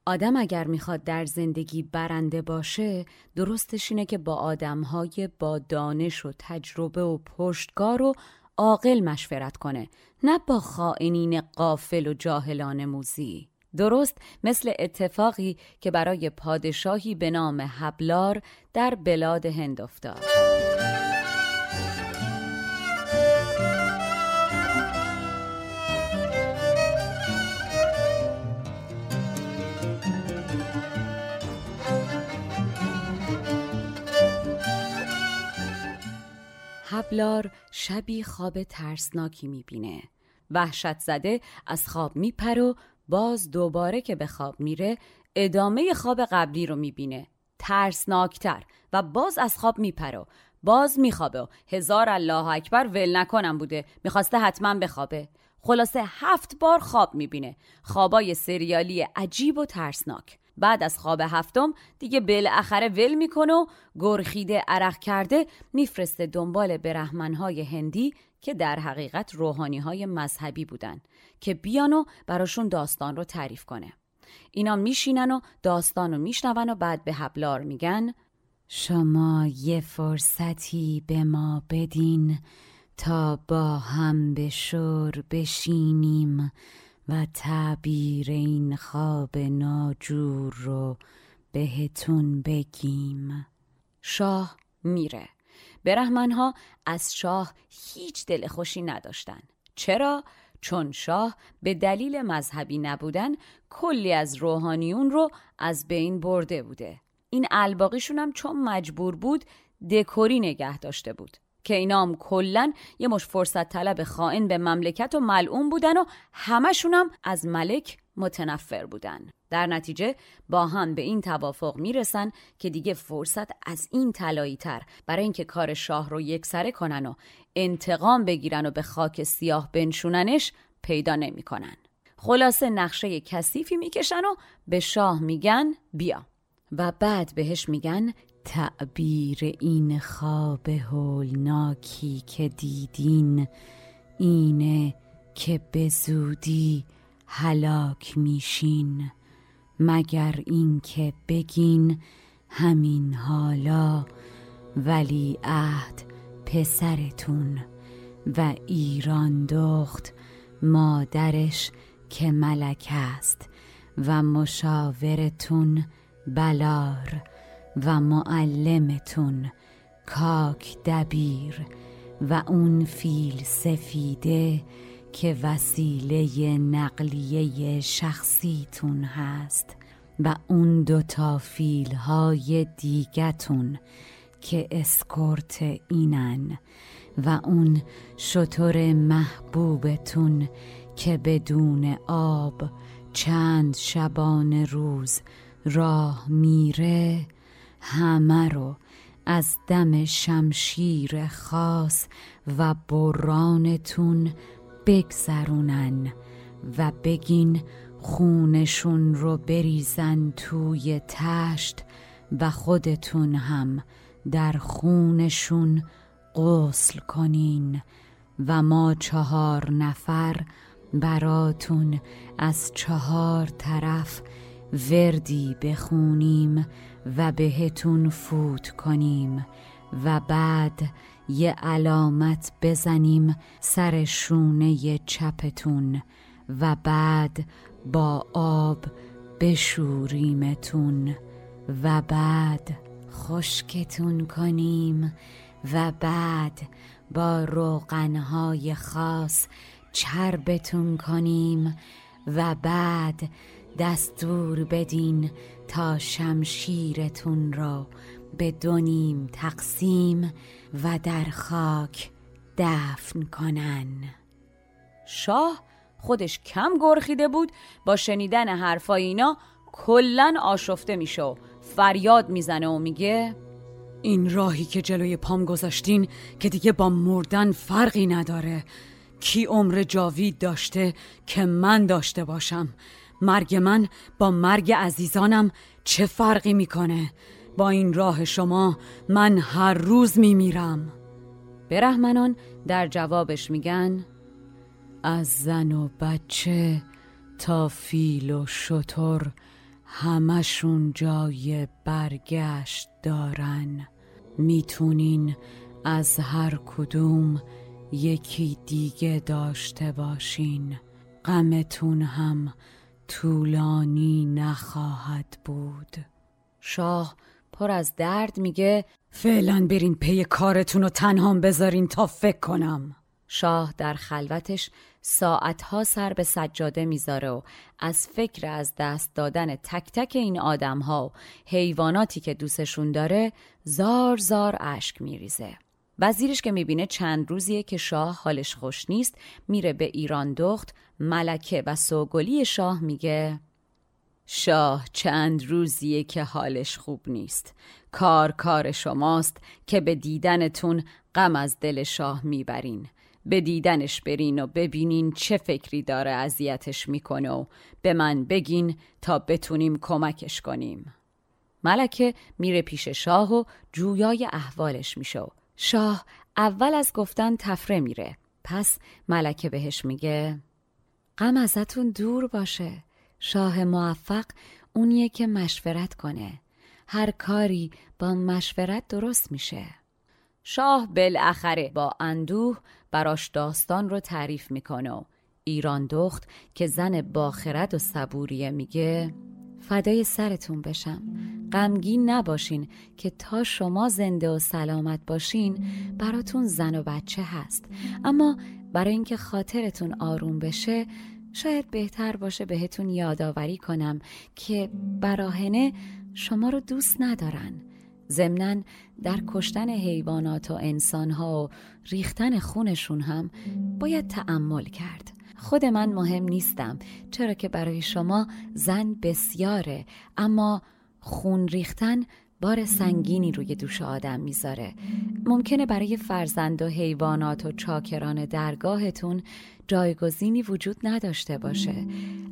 آدم 0.06 0.37
اگر 0.37 0.66
می‌خواد 0.66 1.04
در 1.04 1.25
زندگی 1.25 1.83
برنده 1.83 2.42
باشه 2.42 3.04
درستش 3.37 3.92
اینه 3.92 4.06
که 4.06 4.18
با 4.18 4.35
آدمهای 4.35 5.28
با 5.38 5.59
دانش 5.59 6.26
و 6.26 6.33
تجربه 6.38 7.02
و 7.02 7.18
پشتگار 7.18 8.02
و 8.02 8.14
عاقل 8.56 9.00
مشورت 9.00 9.56
کنه 9.56 9.88
نه 10.23 10.38
با 10.38 10.61
خائنین 10.61 11.40
قافل 11.40 12.06
و 12.06 12.14
جاهلان 12.14 12.85
موزی. 12.85 13.49
درست 13.76 14.18
مثل 14.44 14.73
اتفاقی 14.78 15.56
که 15.80 15.90
برای 15.90 16.30
پادشاهی 16.30 17.14
به 17.14 17.30
نام 17.30 17.61
حبلار 17.61 18.42
در 18.73 18.94
بلاد 18.94 19.47
هند 19.47 19.80
افتاد. 19.80 20.25
حبلار 36.94 37.50
شبی 37.72 38.22
خواب 38.22 38.62
ترسناکی 38.62 39.48
می‌بینه. 39.48 40.02
وحشت 40.50 40.98
زده 40.98 41.40
از 41.66 41.88
خواب 41.88 42.16
میپره 42.16 42.62
و 42.62 42.74
باز 43.08 43.50
دوباره 43.50 44.00
که 44.00 44.14
به 44.14 44.26
خواب 44.26 44.60
میره 44.60 44.98
ادامه 45.36 45.94
خواب 45.94 46.20
قبلی 46.20 46.66
رو 46.66 46.76
می‌بینه. 46.76 47.26
ترسناکتر 47.58 48.62
و 48.92 49.02
باز 49.02 49.38
از 49.38 49.58
خواب 49.58 49.78
میپره 49.78 50.24
باز 50.62 50.98
میخوابه 50.98 51.40
و 51.40 51.46
هزار 51.68 52.08
الله 52.08 52.46
اکبر 52.46 52.86
ول 52.86 53.16
نکنم 53.16 53.58
بوده 53.58 53.84
می‌خواسته 54.04 54.38
حتما 54.38 54.74
بخوابه. 54.74 55.28
خلاصه 55.60 56.02
هفت 56.04 56.58
بار 56.58 56.78
خواب 56.78 57.14
می‌بینه. 57.14 57.56
خوابای 57.82 58.34
سریالی 58.34 59.06
عجیب 59.16 59.58
و 59.58 59.64
ترسناک. 59.64 60.38
بعد 60.56 60.82
از 60.82 60.99
خواب 60.99 61.20
هفتم 61.25 61.75
دیگه 61.99 62.20
بالاخره 62.20 62.88
ول 62.88 63.14
می‌کنه 63.14 63.52
و 63.52 63.66
گرخیده 63.99 64.62
عرق 64.68 64.99
کرده 64.99 65.46
میفرسته 65.73 66.26
دنبال 66.26 66.76
برهمنهای 66.76 67.62
هندی 67.62 68.14
که 68.40 68.54
در 68.54 68.80
حقیقت 68.80 69.34
روحانی 69.34 69.78
های 69.78 70.06
مذهبی 70.06 70.64
بودن 70.64 71.00
که 71.40 71.54
بیان 71.54 71.92
و 71.92 72.04
براشون 72.26 72.68
داستان 72.68 73.16
رو 73.16 73.25
تعریف 73.25 73.64
کنه. 73.64 73.92
اینا 74.50 74.76
میشینن 74.76 75.30
و 75.30 75.40
داستان 75.62 76.12
رو 76.12 76.18
میشنون 76.18 76.70
و 76.70 76.75
بعد 76.75 77.04
به 77.04 77.12
حبلار 77.12 77.62
میگن 77.62 78.12
شما 78.68 79.46
یه 79.46 79.80
فرصتی 79.80 81.04
به 81.06 81.25
ما 81.25 81.62
بدین 81.70 82.38
تا 82.96 83.37
با 83.49 83.78
هم 83.78 84.34
به 84.34 84.49
شور 84.49 85.25
بشینیم 85.30 86.52
و 87.08 87.26
تعبیر 87.34 88.30
این 88.30 88.63
خواب 88.76 89.38
ناجور 89.38 90.54
رو 90.56 90.96
بهتون 91.52 92.42
بگیم. 92.42 93.46
شاه 94.02 94.56
میره. 94.84 95.28
برهمنها 95.84 96.54
از 96.86 97.14
شاه 97.14 97.54
هیچ 97.68 98.26
دل 98.26 98.46
خوشی 98.46 98.82
نداشتن. 98.82 99.40
چرا؟ 99.74 100.24
چون 100.60 100.92
شاه 100.92 101.36
به 101.62 101.74
دلیل 101.74 102.22
مذهبی 102.22 102.78
نبودن 102.78 103.28
کلی 103.70 104.12
از 104.12 104.34
روحانیون 104.36 105.10
رو 105.10 105.30
از 105.58 105.88
بین 105.88 106.20
برده 106.20 106.62
بوده. 106.62 107.00
این 107.30 107.46
الباقیشون 107.50 108.18
هم 108.18 108.32
چون 108.32 108.62
مجبور 108.62 109.16
بود 109.16 109.44
دکوری 109.90 110.40
نگه 110.40 110.78
داشته 110.78 111.12
بود. 111.12 111.36
که 111.64 111.75
اینام 111.75 112.16
کلن 112.16 112.75
یه 112.99 113.09
مش 113.09 113.25
فرصت 113.26 113.68
طلب 113.68 114.02
خائن 114.02 114.49
به 114.49 114.59
مملکت 114.59 115.14
و 115.14 115.21
ملعون 115.21 115.71
بودن 115.71 115.97
و 115.97 116.04
همشونم 116.33 117.11
از 117.25 117.47
ملک 117.47 117.99
متنفر 118.16 118.87
بودن 118.87 119.30
در 119.50 119.66
نتیجه 119.66 120.14
با 120.49 120.66
هم 120.66 120.94
به 120.94 121.02
این 121.02 121.21
توافق 121.21 121.76
می‌رسن 121.76 122.33
که 122.59 122.71
دیگه 122.71 122.94
فرصت 122.94 123.50
از 123.66 123.88
این 123.92 124.12
طلایی 124.12 124.56
تر 124.56 124.83
برای 125.06 125.23
اینکه 125.23 125.44
کار 125.44 125.75
شاه 125.75 126.11
رو 126.11 126.21
یکسره 126.21 126.73
کنن 126.73 127.06
و 127.06 127.14
انتقام 127.56 128.25
بگیرن 128.25 128.66
و 128.66 128.71
به 128.71 128.83
خاک 128.83 129.23
سیاه 129.23 129.68
بنشوننش 129.73 130.52
پیدا 130.83 131.16
نمی‌کنن. 131.16 131.76
خلاصه 132.16 132.71
نقشه 132.71 133.21
کثیفی 133.21 133.76
می‌کشن 133.76 134.25
و 134.25 134.35
به 134.68 134.80
شاه 134.80 135.21
میگن 135.21 135.75
بیا 135.92 136.26
و 136.73 136.92
بعد 136.92 137.33
بهش 137.35 137.68
میگن 137.68 138.12
تعبیر 138.44 139.38
این 139.60 139.98
خواب 139.98 140.68
هولناکی 140.68 142.22
که 142.26 142.48
دیدین 142.48 143.48
اینه 144.18 144.94
که 145.34 145.60
به 145.72 145.88
زودی 145.88 146.84
هلاک 147.26 148.18
میشین. 148.18 149.10
مگر 149.80 150.40
اینکه 150.46 151.12
بگین 151.28 151.98
همین 152.48 153.14
حالا 153.14 154.04
ولی 154.76 155.38
عهد 155.44 156.02
پسرتون 156.46 157.60
و 158.36 158.54
ایران 158.66 159.46
دخت 159.46 160.12
مادرش 160.62 161.70
که 162.10 162.32
ملک 162.32 162.88
است 162.90 163.48
و 164.06 164.22
مشاورتون 164.22 165.84
بلار. 166.26 167.33
و 167.76 168.00
معلمتون 168.00 169.50
کاک 170.06 170.76
دبیر 170.84 171.66
و 172.20 172.42
اون 172.46 172.84
فیل 172.84 173.42
سفیده 173.44 174.62
که 175.12 175.36
وسیله 175.42 176.58
نقلیه 176.58 177.80
شخصیتون 177.80 179.04
هست 179.04 179.76
و 180.20 180.34
اون 180.48 180.82
دوتا 180.82 181.38
فیل 181.38 181.94
های 181.94 182.66
دیگتون 182.76 183.78
که 184.40 184.68
اسکورت 184.70 185.64
اینن 185.88 186.58
و 187.26 187.40
اون 187.44 187.82
شطور 188.16 188.92
محبوبتون 188.92 190.48
که 190.96 191.16
بدون 191.16 191.96
آب 192.08 192.62
چند 193.12 193.76
شبان 193.76 194.66
روز 194.66 195.20
راه 195.64 196.24
میره 196.28 197.26
همه 197.86 198.48
رو 198.48 198.76
از 199.26 199.56
دم 199.66 200.04
شمشیر 200.04 201.26
خاص 201.26 202.06
و 202.58 202.74
برانتون 202.88 204.32
بگذرونن 204.86 206.12
و 206.78 206.92
بگین 207.04 207.62
خونشون 208.00 209.14
رو 209.14 209.36
بریزن 209.36 210.30
توی 210.30 211.00
تشت 211.08 211.84
و 212.40 212.50
خودتون 212.50 213.34
هم 213.34 213.82
در 214.30 214.52
خونشون 214.52 215.82
غسل 216.34 216.98
کنین 216.98 217.82
و 218.46 218.62
ما 218.62 218.94
چهار 218.94 219.70
نفر 219.70 220.36
براتون 220.94 222.00
از 222.38 222.72
چهار 222.74 223.46
طرف 223.46 224.22
وردی 224.90 225.56
بخونیم 225.62 226.66
و 227.16 227.32
بهتون 227.32 228.08
فوت 228.08 228.70
کنیم 228.70 229.46
و 230.04 230.20
بعد 230.20 230.82
یه 231.28 231.52
علامت 231.52 232.52
بزنیم 232.62 233.37
سر 233.61 234.04
شونه 234.04 234.99
چپتون 234.99 236.02
و 236.61 236.76
بعد 236.84 237.44
با 237.92 238.26
آب 238.34 238.84
بشوریمتون 239.40 241.14
و 241.82 242.02
بعد 242.02 242.78
خشکتون 243.12 244.26
کنیم 244.26 245.12
و 245.73 245.92
بعد 246.00 246.61
با 247.14 247.44
روغنهای 247.44 248.75
خاص 248.75 249.46
چربتون 249.92 250.96
کنیم 250.96 251.76
و 252.26 252.54
بعد 252.54 253.28
دستور 253.78 254.64
بدین 254.64 255.30
تا 255.68 255.99
شمشیرتون 255.99 257.52
را 257.52 257.87
به 258.38 258.50
دونیم 258.50 259.26
تقسیم 259.33 260.33
و 260.85 260.99
در 261.02 261.25
خاک 261.25 262.11
دفن 262.59 263.23
کنن. 263.23 263.87
شاه 265.06 265.62
خودش 265.99 266.38
کم 266.38 266.71
گرخیده 266.80 267.28
بود 267.28 267.52
با 267.87 267.97
شنیدن 267.97 268.48
حرفای 268.48 269.05
اینا 269.05 269.37
کلا 269.72 270.35
آشفته 270.42 270.96
میشه 270.96 271.22
و 271.22 271.35
فریاد 271.77 272.29
می‌زنه 272.29 272.68
و 272.68 272.79
میگه 272.79 273.35
این 274.03 274.35
راهی 274.35 274.64
که 274.64 274.83
جلوی 274.83 275.16
پام 275.16 275.44
گذاشتین 275.44 276.09
که 276.40 276.48
دیگه 276.48 276.72
با 276.72 276.88
مردن 276.88 277.53
فرقی 277.53 278.07
نداره. 278.07 278.64
کی 279.20 279.44
عمر 279.44 279.83
جاوید 279.83 280.38
داشته 280.38 280.94
که 281.27 281.44
من 281.44 281.87
داشته 281.87 282.24
باشم؟ 282.24 282.68
مرگ 283.24 283.54
من 283.56 283.88
با 284.18 284.30
مرگ 284.30 284.72
عزیزانم 284.72 285.50
چه 285.84 286.06
فرقی 286.06 286.54
می‌کنه؟ 286.54 287.10
با 287.56 287.68
این 287.68 287.92
راه 287.92 288.24
شما 288.24 288.78
من 289.08 289.38
هر 289.38 289.74
روز 289.74 290.18
میمیرم. 290.18 290.92
برهمنان 291.70 292.37
در 292.66 292.88
جوابش 292.88 293.50
میگن 293.50 294.04
از 295.02 295.28
زن 295.28 295.72
و 295.72 295.88
بچه 296.00 296.82
تا 297.38 297.68
فیل 297.68 298.30
و 298.30 298.46
شتر 298.46 299.20
همشون 299.84 300.92
جای 300.92 301.68
برگشت 301.84 302.88
دارن. 303.02 303.88
می‌تونین 304.38 305.37
از 305.84 306.18
هر 306.18 306.58
کدوم 306.66 307.42
یکی 307.92 308.58
دیگه 308.66 309.22
داشته 309.26 309.92
باشین. 309.92 310.76
غمتون 311.24 312.02
هم 312.02 312.54
طولانی 313.08 314.24
نخواهد 314.24 315.38
بود. 315.44 315.96
شاه 316.60 317.16
پر 317.52 317.70
از 317.70 317.96
درد 317.96 318.38
میگه 318.38 318.84
فعلا 319.10 319.66
برین 319.70 319.94
پی 319.94 320.24
کارتون 320.24 320.82
رو 320.82 320.88
تنهام 320.88 321.40
بذارین 321.40 321.88
تا 321.88 322.06
فکر 322.06 322.38
کنم. 322.38 322.96
شاه 323.28 323.74
در 323.78 323.94
خلوتش 323.94 324.70
ساعتها 325.00 325.84
سر 325.84 326.12
به 326.12 326.22
سجاده 326.22 326.84
می‌ذاره 326.84 327.30
و 327.30 327.40
از 327.78 328.06
فکر 328.06 328.46
از 328.46 328.72
دست 328.78 329.14
دادن 329.14 329.56
تک 329.56 329.92
تک 329.92 330.12
این 330.14 330.40
آدمها 330.40 331.06
و 331.06 331.12
حیواناتی 331.46 332.20
که 332.20 332.34
دوستشون 332.34 332.92
داره 332.92 333.32
زار 333.64 334.16
زار 334.16 334.56
اشک 334.60 335.02
میریزه. 335.02 335.58
وزیرش 335.98 336.42
که 336.42 336.52
می‌بینه 336.52 336.87
چند 336.87 337.30
روزیه 337.30 337.62
که 337.62 337.76
شاه 337.76 338.20
حالش 338.22 338.54
خوش 338.54 338.90
نیست 338.90 339.18
میره 339.48 339.72
به 339.72 339.85
ایران 339.85 340.35
دخت 340.35 340.74
ملکه 341.00 341.62
و 341.66 341.74
سوگلی 341.76 342.44
شاه 342.44 342.80
میگه 342.80 343.40
شاه 344.26 344.85
چند 344.92 345.46
روزیه 345.46 346.04
که 346.04 346.24
حالش 346.24 346.78
خوب 346.78 347.00
نیست. 347.07 347.54
کار 347.92 348.33
کار 348.33 348.72
شماست 348.72 349.37
که 349.66 349.80
به 349.80 349.94
دیدنتون 349.94 350.85
غم 351.14 351.37
از 351.37 351.57
دل 351.61 351.83
شاه 351.83 352.26
می‌برین. 352.26 352.87
به 353.26 353.40
دیدنش 353.40 354.00
برین 354.00 354.42
و 354.42 354.46
ببینین 354.46 355.12
چه 355.12 355.37
فکری 355.37 355.83
داره 355.83 356.11
اذیتش 356.11 356.88
می‌کنه 356.88 357.30
و 357.30 357.44
به 357.83 357.92
من 357.92 358.24
بگین 358.24 358.78
تا 359.02 359.18
بتونیم 359.18 359.78
کمکش 359.80 360.40
کنیم. 360.40 360.94
ملکه 361.64 362.14
میره 362.38 362.62
پیش 362.62 362.88
شاه 362.88 363.33
و 363.33 363.44
جویای 363.72 364.28
احوالش 364.33 364.98
میشه 364.98 365.22
شاه 365.56 366.04
اول 366.36 366.74
از 366.74 366.92
گفتن 366.92 367.36
تفره 367.36 367.80
میره. 367.80 368.16
پس 368.44 368.78
ملکه 369.08 369.50
بهش 369.50 369.84
میگه 369.84 370.40
غم 371.18 371.36
ازتون 371.36 371.90
دور 371.90 372.26
باشه. 372.26 372.84
شاه 373.18 373.64
موفق 373.64 374.24
اونیه 374.72 375.08
که 375.08 375.26
مشورت 375.26 375.94
کنه. 375.94 376.40
هر 376.88 377.10
کاری 377.10 377.70
با 377.98 378.14
مشورت 378.14 378.88
درست 378.88 379.32
میشه. 379.32 379.66
شاه 380.42 380.86
بالاخره 380.86 381.70
با 381.74 381.90
اندوه 382.00 382.58
براش 382.90 383.28
داستان 383.28 383.88
رو 383.88 384.00
تعریف 384.00 384.50
می‌کنه 384.50 384.90
و 384.90 385.02
ایران 385.44 385.86
دخت 385.86 386.28
که 386.54 386.66
زن 386.66 387.02
باخرد 387.02 387.74
و 387.74 387.78
صبوریه 387.78 388.50
میگه 388.50 389.14
فدای 389.68 390.05
سرتون 390.05 390.62
بشم. 390.62 391.03
غمگین 391.53 392.11
نباشین 392.11 392.68
که 392.96 393.11
تا 393.11 393.44
شما 393.44 393.88
زنده 393.88 394.31
و 394.31 394.38
سلامت 394.38 395.00
باشین 395.07 395.59
براتون 395.98 396.46
زن 396.46 396.74
و 396.74 396.83
بچه 396.83 397.22
هست. 397.22 397.64
اما 398.05 398.37
برای 398.72 398.92
اینکه 398.92 399.16
خاطرتون 399.16 399.94
آروم 399.94 400.38
بشه 400.38 400.87
شاید 401.33 401.70
بهتر 401.70 402.16
باشه 402.16 402.44
بهتون 402.44 402.90
یادآوری 402.90 403.57
کنم 403.57 403.98
که 404.35 404.70
براهنه 405.00 405.72
شما 406.14 406.48
رو 406.48 406.61
دوست 406.61 406.96
ندارن. 407.00 407.53
ضمنا 408.11 408.62
در 409.03 409.20
کشتن 409.27 409.68
حیوانات 409.70 410.50
و 410.50 410.55
انسانها 410.55 411.44
و 411.44 411.48
ریختن 411.90 412.38
خونشون 412.38 413.00
هم 413.00 413.31
باید 413.79 414.09
تعمل 414.09 414.64
کرد. 414.64 415.13
خود 415.44 415.64
من 415.64 415.92
مهم 415.92 416.24
نیستم. 416.24 416.78
چرا 417.11 417.35
که 417.35 417.48
برای 417.48 417.83
شما 417.83 418.26
زن 418.54 418.94
بسیاره 419.02 419.85
اما 420.16 420.62
خون 421.00 421.48
ریختن 421.48 422.02
بار 422.40 422.64
سنگینی 422.64 423.33
روی 423.33 423.54
دوش 423.54 423.83
آدم 423.83 424.20
می‌ذاره. 424.20 424.74
ممکنه 425.24 425.66
برای 425.66 425.96
فرزند 425.96 426.62
و 426.62 426.66
حیوانات 426.66 427.46
و 427.46 427.52
چاکران 427.52 428.24
درگاهتون 428.24 429.22
جایگزینی 429.68 430.42
وجود 430.42 430.76
نداشته 430.85 431.38
باشه. 431.38 431.87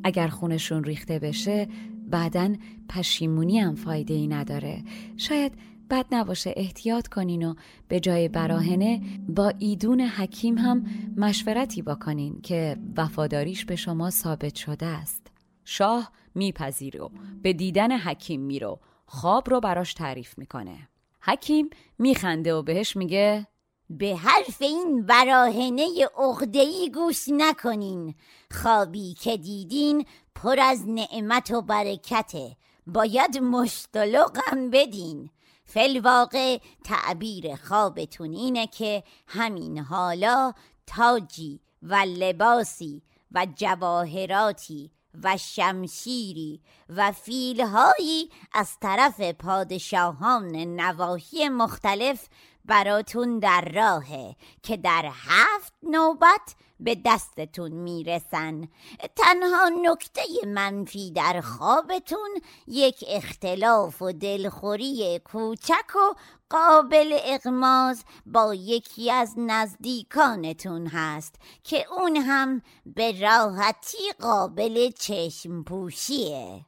اگر 0.05 0.29
خونشون 0.29 0.85
ریخته 0.85 1.19
بشه 1.19 1.69
بعدا 2.11 2.55
پشیمونی 2.89 3.59
هم 3.59 3.75
فایده 3.75 4.15
ای 4.15 4.27
نداره. 4.27 4.83
شاید 5.17 5.53
بد 5.93 6.07
نباشه 6.11 6.53
احتیاط 6.57 7.09
کنین 7.09 7.43
و 7.49 7.55
به 7.89 8.01
جای 8.01 8.29
براهنه 8.29 9.01
با 9.29 9.53
ایدون 9.59 10.01
حکیم 10.01 10.59
هم 10.59 10.87
مشورتی 11.17 11.83
بکنین 11.83 12.41
که 12.41 12.77
وفاداریش 12.97 13.65
به 13.65 13.77
شما 13.77 14.11
ثابت 14.11 14.55
شده 14.55 14.87
است. 14.87 15.27
شاه 15.65 16.13
میپذیره 16.35 17.01
و 17.01 17.09
به 17.43 17.53
دیدن 17.53 17.99
حکیم 17.99 18.41
میرو 18.41 18.81
خواب 19.07 19.51
رو 19.51 19.61
براش 19.61 19.95
تعریف 19.95 20.39
می‌کنه. 20.39 20.89
حکیم 21.23 21.71
میخنده 21.99 22.55
و 22.55 22.63
بهش 22.63 22.97
میگه 22.97 23.47
به 23.91 24.17
حرف 24.17 24.63
این 24.63 25.07
براهنه 25.07 25.87
اغدهی 26.19 26.91
گوش 26.91 27.29
نکنین. 27.29 28.15
خوابی 28.51 29.15
که 29.15 29.37
دیدین 29.37 30.05
پر 30.35 30.61
از 30.61 30.89
نعمت 30.89 31.51
و 31.51 31.63
برکته. 31.63 32.57
باید 32.87 33.39
مشتلقم 33.39 34.71
بدین. 34.73 35.31
فلواقع 35.75 36.59
تعبیر 36.85 37.57
خوابتون 37.57 38.33
اینه 38.33 38.67
که 38.67 39.03
همین 39.27 39.79
حالا 39.79 40.53
تاجی 40.87 41.61
و 41.83 41.95
لباسی 41.95 43.03
و 43.33 43.47
جواهراتی 43.57 44.91
و 45.23 45.37
شمشیری 45.37 46.61
و 46.89 47.13
فیلهایی 47.13 48.31
از 48.55 48.79
طرف 48.81 49.21
پادشاهان 49.21 50.57
نواحی 50.57 51.49
مختلف 51.49 52.29
براتون 52.65 53.39
در 53.39 53.73
راهه 53.75 54.37
که 54.63 54.77
در 54.77 55.11
هفت 55.13 55.73
نوبت 55.83 56.55
به 56.85 56.97
دستتون 57.05 57.73
می‌رسن. 57.73 58.69
تنها 59.17 59.69
نکته 59.69 60.23
منفی 60.47 61.11
در 61.11 61.41
خوابتون 61.41 62.31
یک 62.67 63.05
اختلاف 63.09 64.03
و 64.03 64.13
دلخوری 64.13 65.19
کوچک 65.19 65.97
و 65.97 66.15
قابل 66.51 67.19
اغماز 67.25 68.05
با 68.27 68.55
یکی 68.55 69.11
از 69.11 69.35
نزدیکانتون 69.37 70.87
هست 70.87 71.35
که 71.65 71.87
اون 71.93 72.17
هم 72.17 72.63
به 72.87 73.21
راحتی 73.21 74.13
قابل 74.21 74.91
چشم 74.91 75.63
پوشیه. 75.63 76.67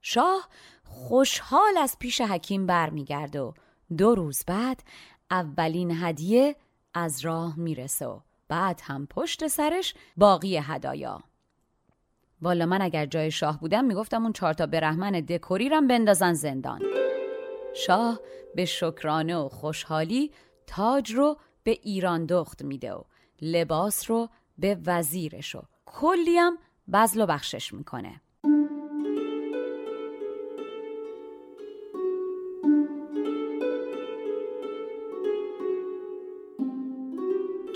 شاه 0.00 0.48
خوشحال 0.84 1.78
از 1.78 1.96
پیش 1.98 2.20
حکیم 2.20 2.66
برمیگرد 2.66 3.36
و 3.36 3.54
دو 3.96 4.14
روز 4.14 4.44
بعد 4.46 4.82
اولین 5.30 5.90
هدیه 5.90 6.56
از 6.94 7.20
راه 7.24 7.58
می‌رسه. 7.58 8.25
بعد 8.48 8.80
هم 8.84 9.06
پشت 9.06 9.46
سرش 9.46 9.94
باقی 10.16 10.56
هدایا. 10.56 11.22
والا 12.42 12.66
من 12.66 12.82
اگر 12.82 13.06
جای 13.06 13.30
شاه 13.30 13.60
بودم 13.60 13.84
می‌گفتم 13.84 14.22
اون 14.22 14.32
چهارتا 14.32 14.66
برهمن 14.66 15.12
دکوری 15.12 15.68
رم 15.68 15.86
بندازن 15.86 16.32
زندان. 16.32 16.82
شاه 17.74 18.20
به 18.54 18.64
شکرانه 18.64 19.36
و 19.36 19.48
خوشحالی 19.48 20.32
تاج 20.66 21.12
رو 21.12 21.38
به 21.62 21.70
ایران 21.70 22.26
دخت 22.26 22.62
میده 22.62 22.92
و 22.92 23.02
لباس 23.42 24.10
رو 24.10 24.28
به 24.58 24.78
وزیرش 24.86 25.54
و 25.54 25.62
کلی 25.86 26.36
هم 26.36 26.58
بزل 26.92 27.20
و 27.20 27.26
بخشش 27.26 27.72
می‌کنه. 27.72 28.20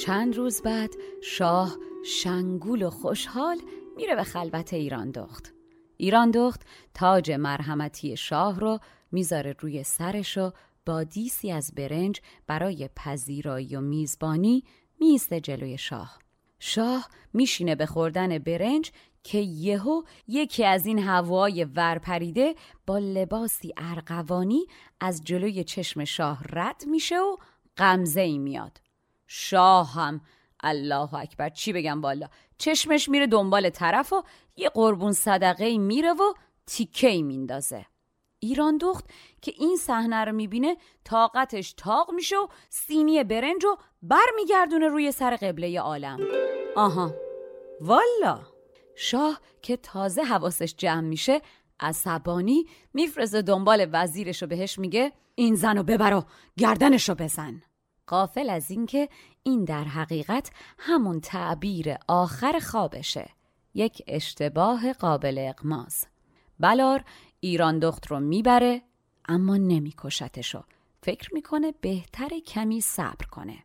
چند 0.00 0.36
روز 0.36 0.62
بعد 0.62 0.94
شاه 1.22 1.76
شنگول 2.04 2.82
و 2.82 2.90
خوشحال 2.90 3.56
میره 3.96 4.14
به 4.14 4.24
خلوت 4.24 4.72
ایران 4.72 5.10
دخت. 5.10 5.54
ایران 5.96 6.30
دخت 6.30 6.62
تاج 6.94 7.30
مرحمتی 7.30 8.16
شاه 8.16 8.60
رو 8.60 8.78
می‌ذاره 9.12 9.56
روی 9.58 9.84
سرش 9.84 10.38
و 10.38 10.52
با 10.86 11.04
دیسی 11.04 11.52
از 11.52 11.72
برنج 11.76 12.20
برای 12.46 12.88
پذیرایی 12.96 13.76
و 13.76 13.80
میزبانی 13.80 14.64
میسته 15.00 15.40
جلوی 15.40 15.78
شاه. 15.78 16.18
شاه 16.58 17.08
میشینه 17.32 17.74
به 17.74 17.86
خوردن 17.86 18.38
برنج 18.38 18.92
که 19.24 19.38
یهو 19.38 20.02
یکی 20.28 20.64
از 20.64 20.86
این 20.86 20.98
هوای 20.98 21.64
ورپریده 21.64 22.54
با 22.86 22.98
لباسی 22.98 23.72
ارغوانی 23.76 24.66
از 25.00 25.24
جلوی 25.24 25.64
چشم 25.64 26.04
شاه 26.04 26.42
رد 26.52 26.84
میشه 26.86 27.18
و 27.18 27.36
غمزه 27.76 28.20
ای 28.20 28.38
میاد. 28.38 28.80
شاه 29.32 29.92
هم 29.92 30.20
الله 30.60 31.14
اکبر. 31.14 31.48
چی 31.48 31.72
بگم 31.72 32.00
بالا 32.00 32.28
چشمش 32.58 33.08
میره 33.08 33.26
دنبال 33.26 33.70
طرف 33.70 34.12
و 34.12 34.22
یه 34.56 34.68
قربون 34.68 35.12
صدقه 35.12 35.78
میره 35.78 36.12
و 36.12 36.32
تیکه 36.66 37.22
میندازه. 37.22 37.86
ایران 38.38 38.78
دخت 38.78 39.04
که 39.42 39.52
این 39.58 39.76
صحنه 39.76 40.24
رو 40.24 40.32
می‌بینه 40.32 40.76
طاقتش 41.04 41.72
تاق 41.72 42.10
میشه 42.10 42.36
و 42.36 42.46
سینی 42.68 43.24
برنج 43.24 43.64
رو 43.64 43.76
برمیگردونه 44.02 44.88
روی 44.88 45.12
سر 45.12 45.36
قبله 45.36 45.80
عالم. 45.80 46.20
آها. 46.76 47.14
والا. 47.80 48.40
شاه 48.96 49.40
که 49.62 49.76
تازه 49.76 50.22
حواسش 50.22 50.74
جمع 50.78 51.08
میشه 51.08 51.40
عصبانی 51.80 52.66
میفرزه 52.94 53.42
دنبال 53.42 53.88
وزیرش 53.92 54.42
رو 54.42 54.48
بهش 54.48 54.78
میگه 54.78 55.12
این 55.34 55.54
زن 55.54 55.76
رو 55.76 55.82
ببر 55.82 56.14
و 56.14 56.24
گردنش 56.56 57.08
رو 57.08 57.14
بزن. 57.14 57.62
قافل 58.10 58.50
از 58.50 58.70
اینکه 58.70 59.08
این 59.42 59.64
در 59.64 59.84
حقیقت 59.84 60.50
همون 60.78 61.20
تعبیر 61.20 61.94
آخر 62.08 62.60
خوابشه. 62.62 63.28
یک 63.74 64.02
اشتباه 64.06 64.92
قابل 64.92 65.36
اقماز 65.38 66.06
بلار 66.60 67.04
ایران 67.40 67.78
دخت 67.78 68.06
رو 68.06 68.20
می‌بره 68.20 68.82
اما 69.28 69.56
نمیکشتشو. 69.56 70.62
فکر 71.02 71.34
می‌کنه 71.34 71.74
بهتر 71.80 72.28
کمی 72.46 72.80
صبر 72.80 73.26
کنه. 73.30 73.58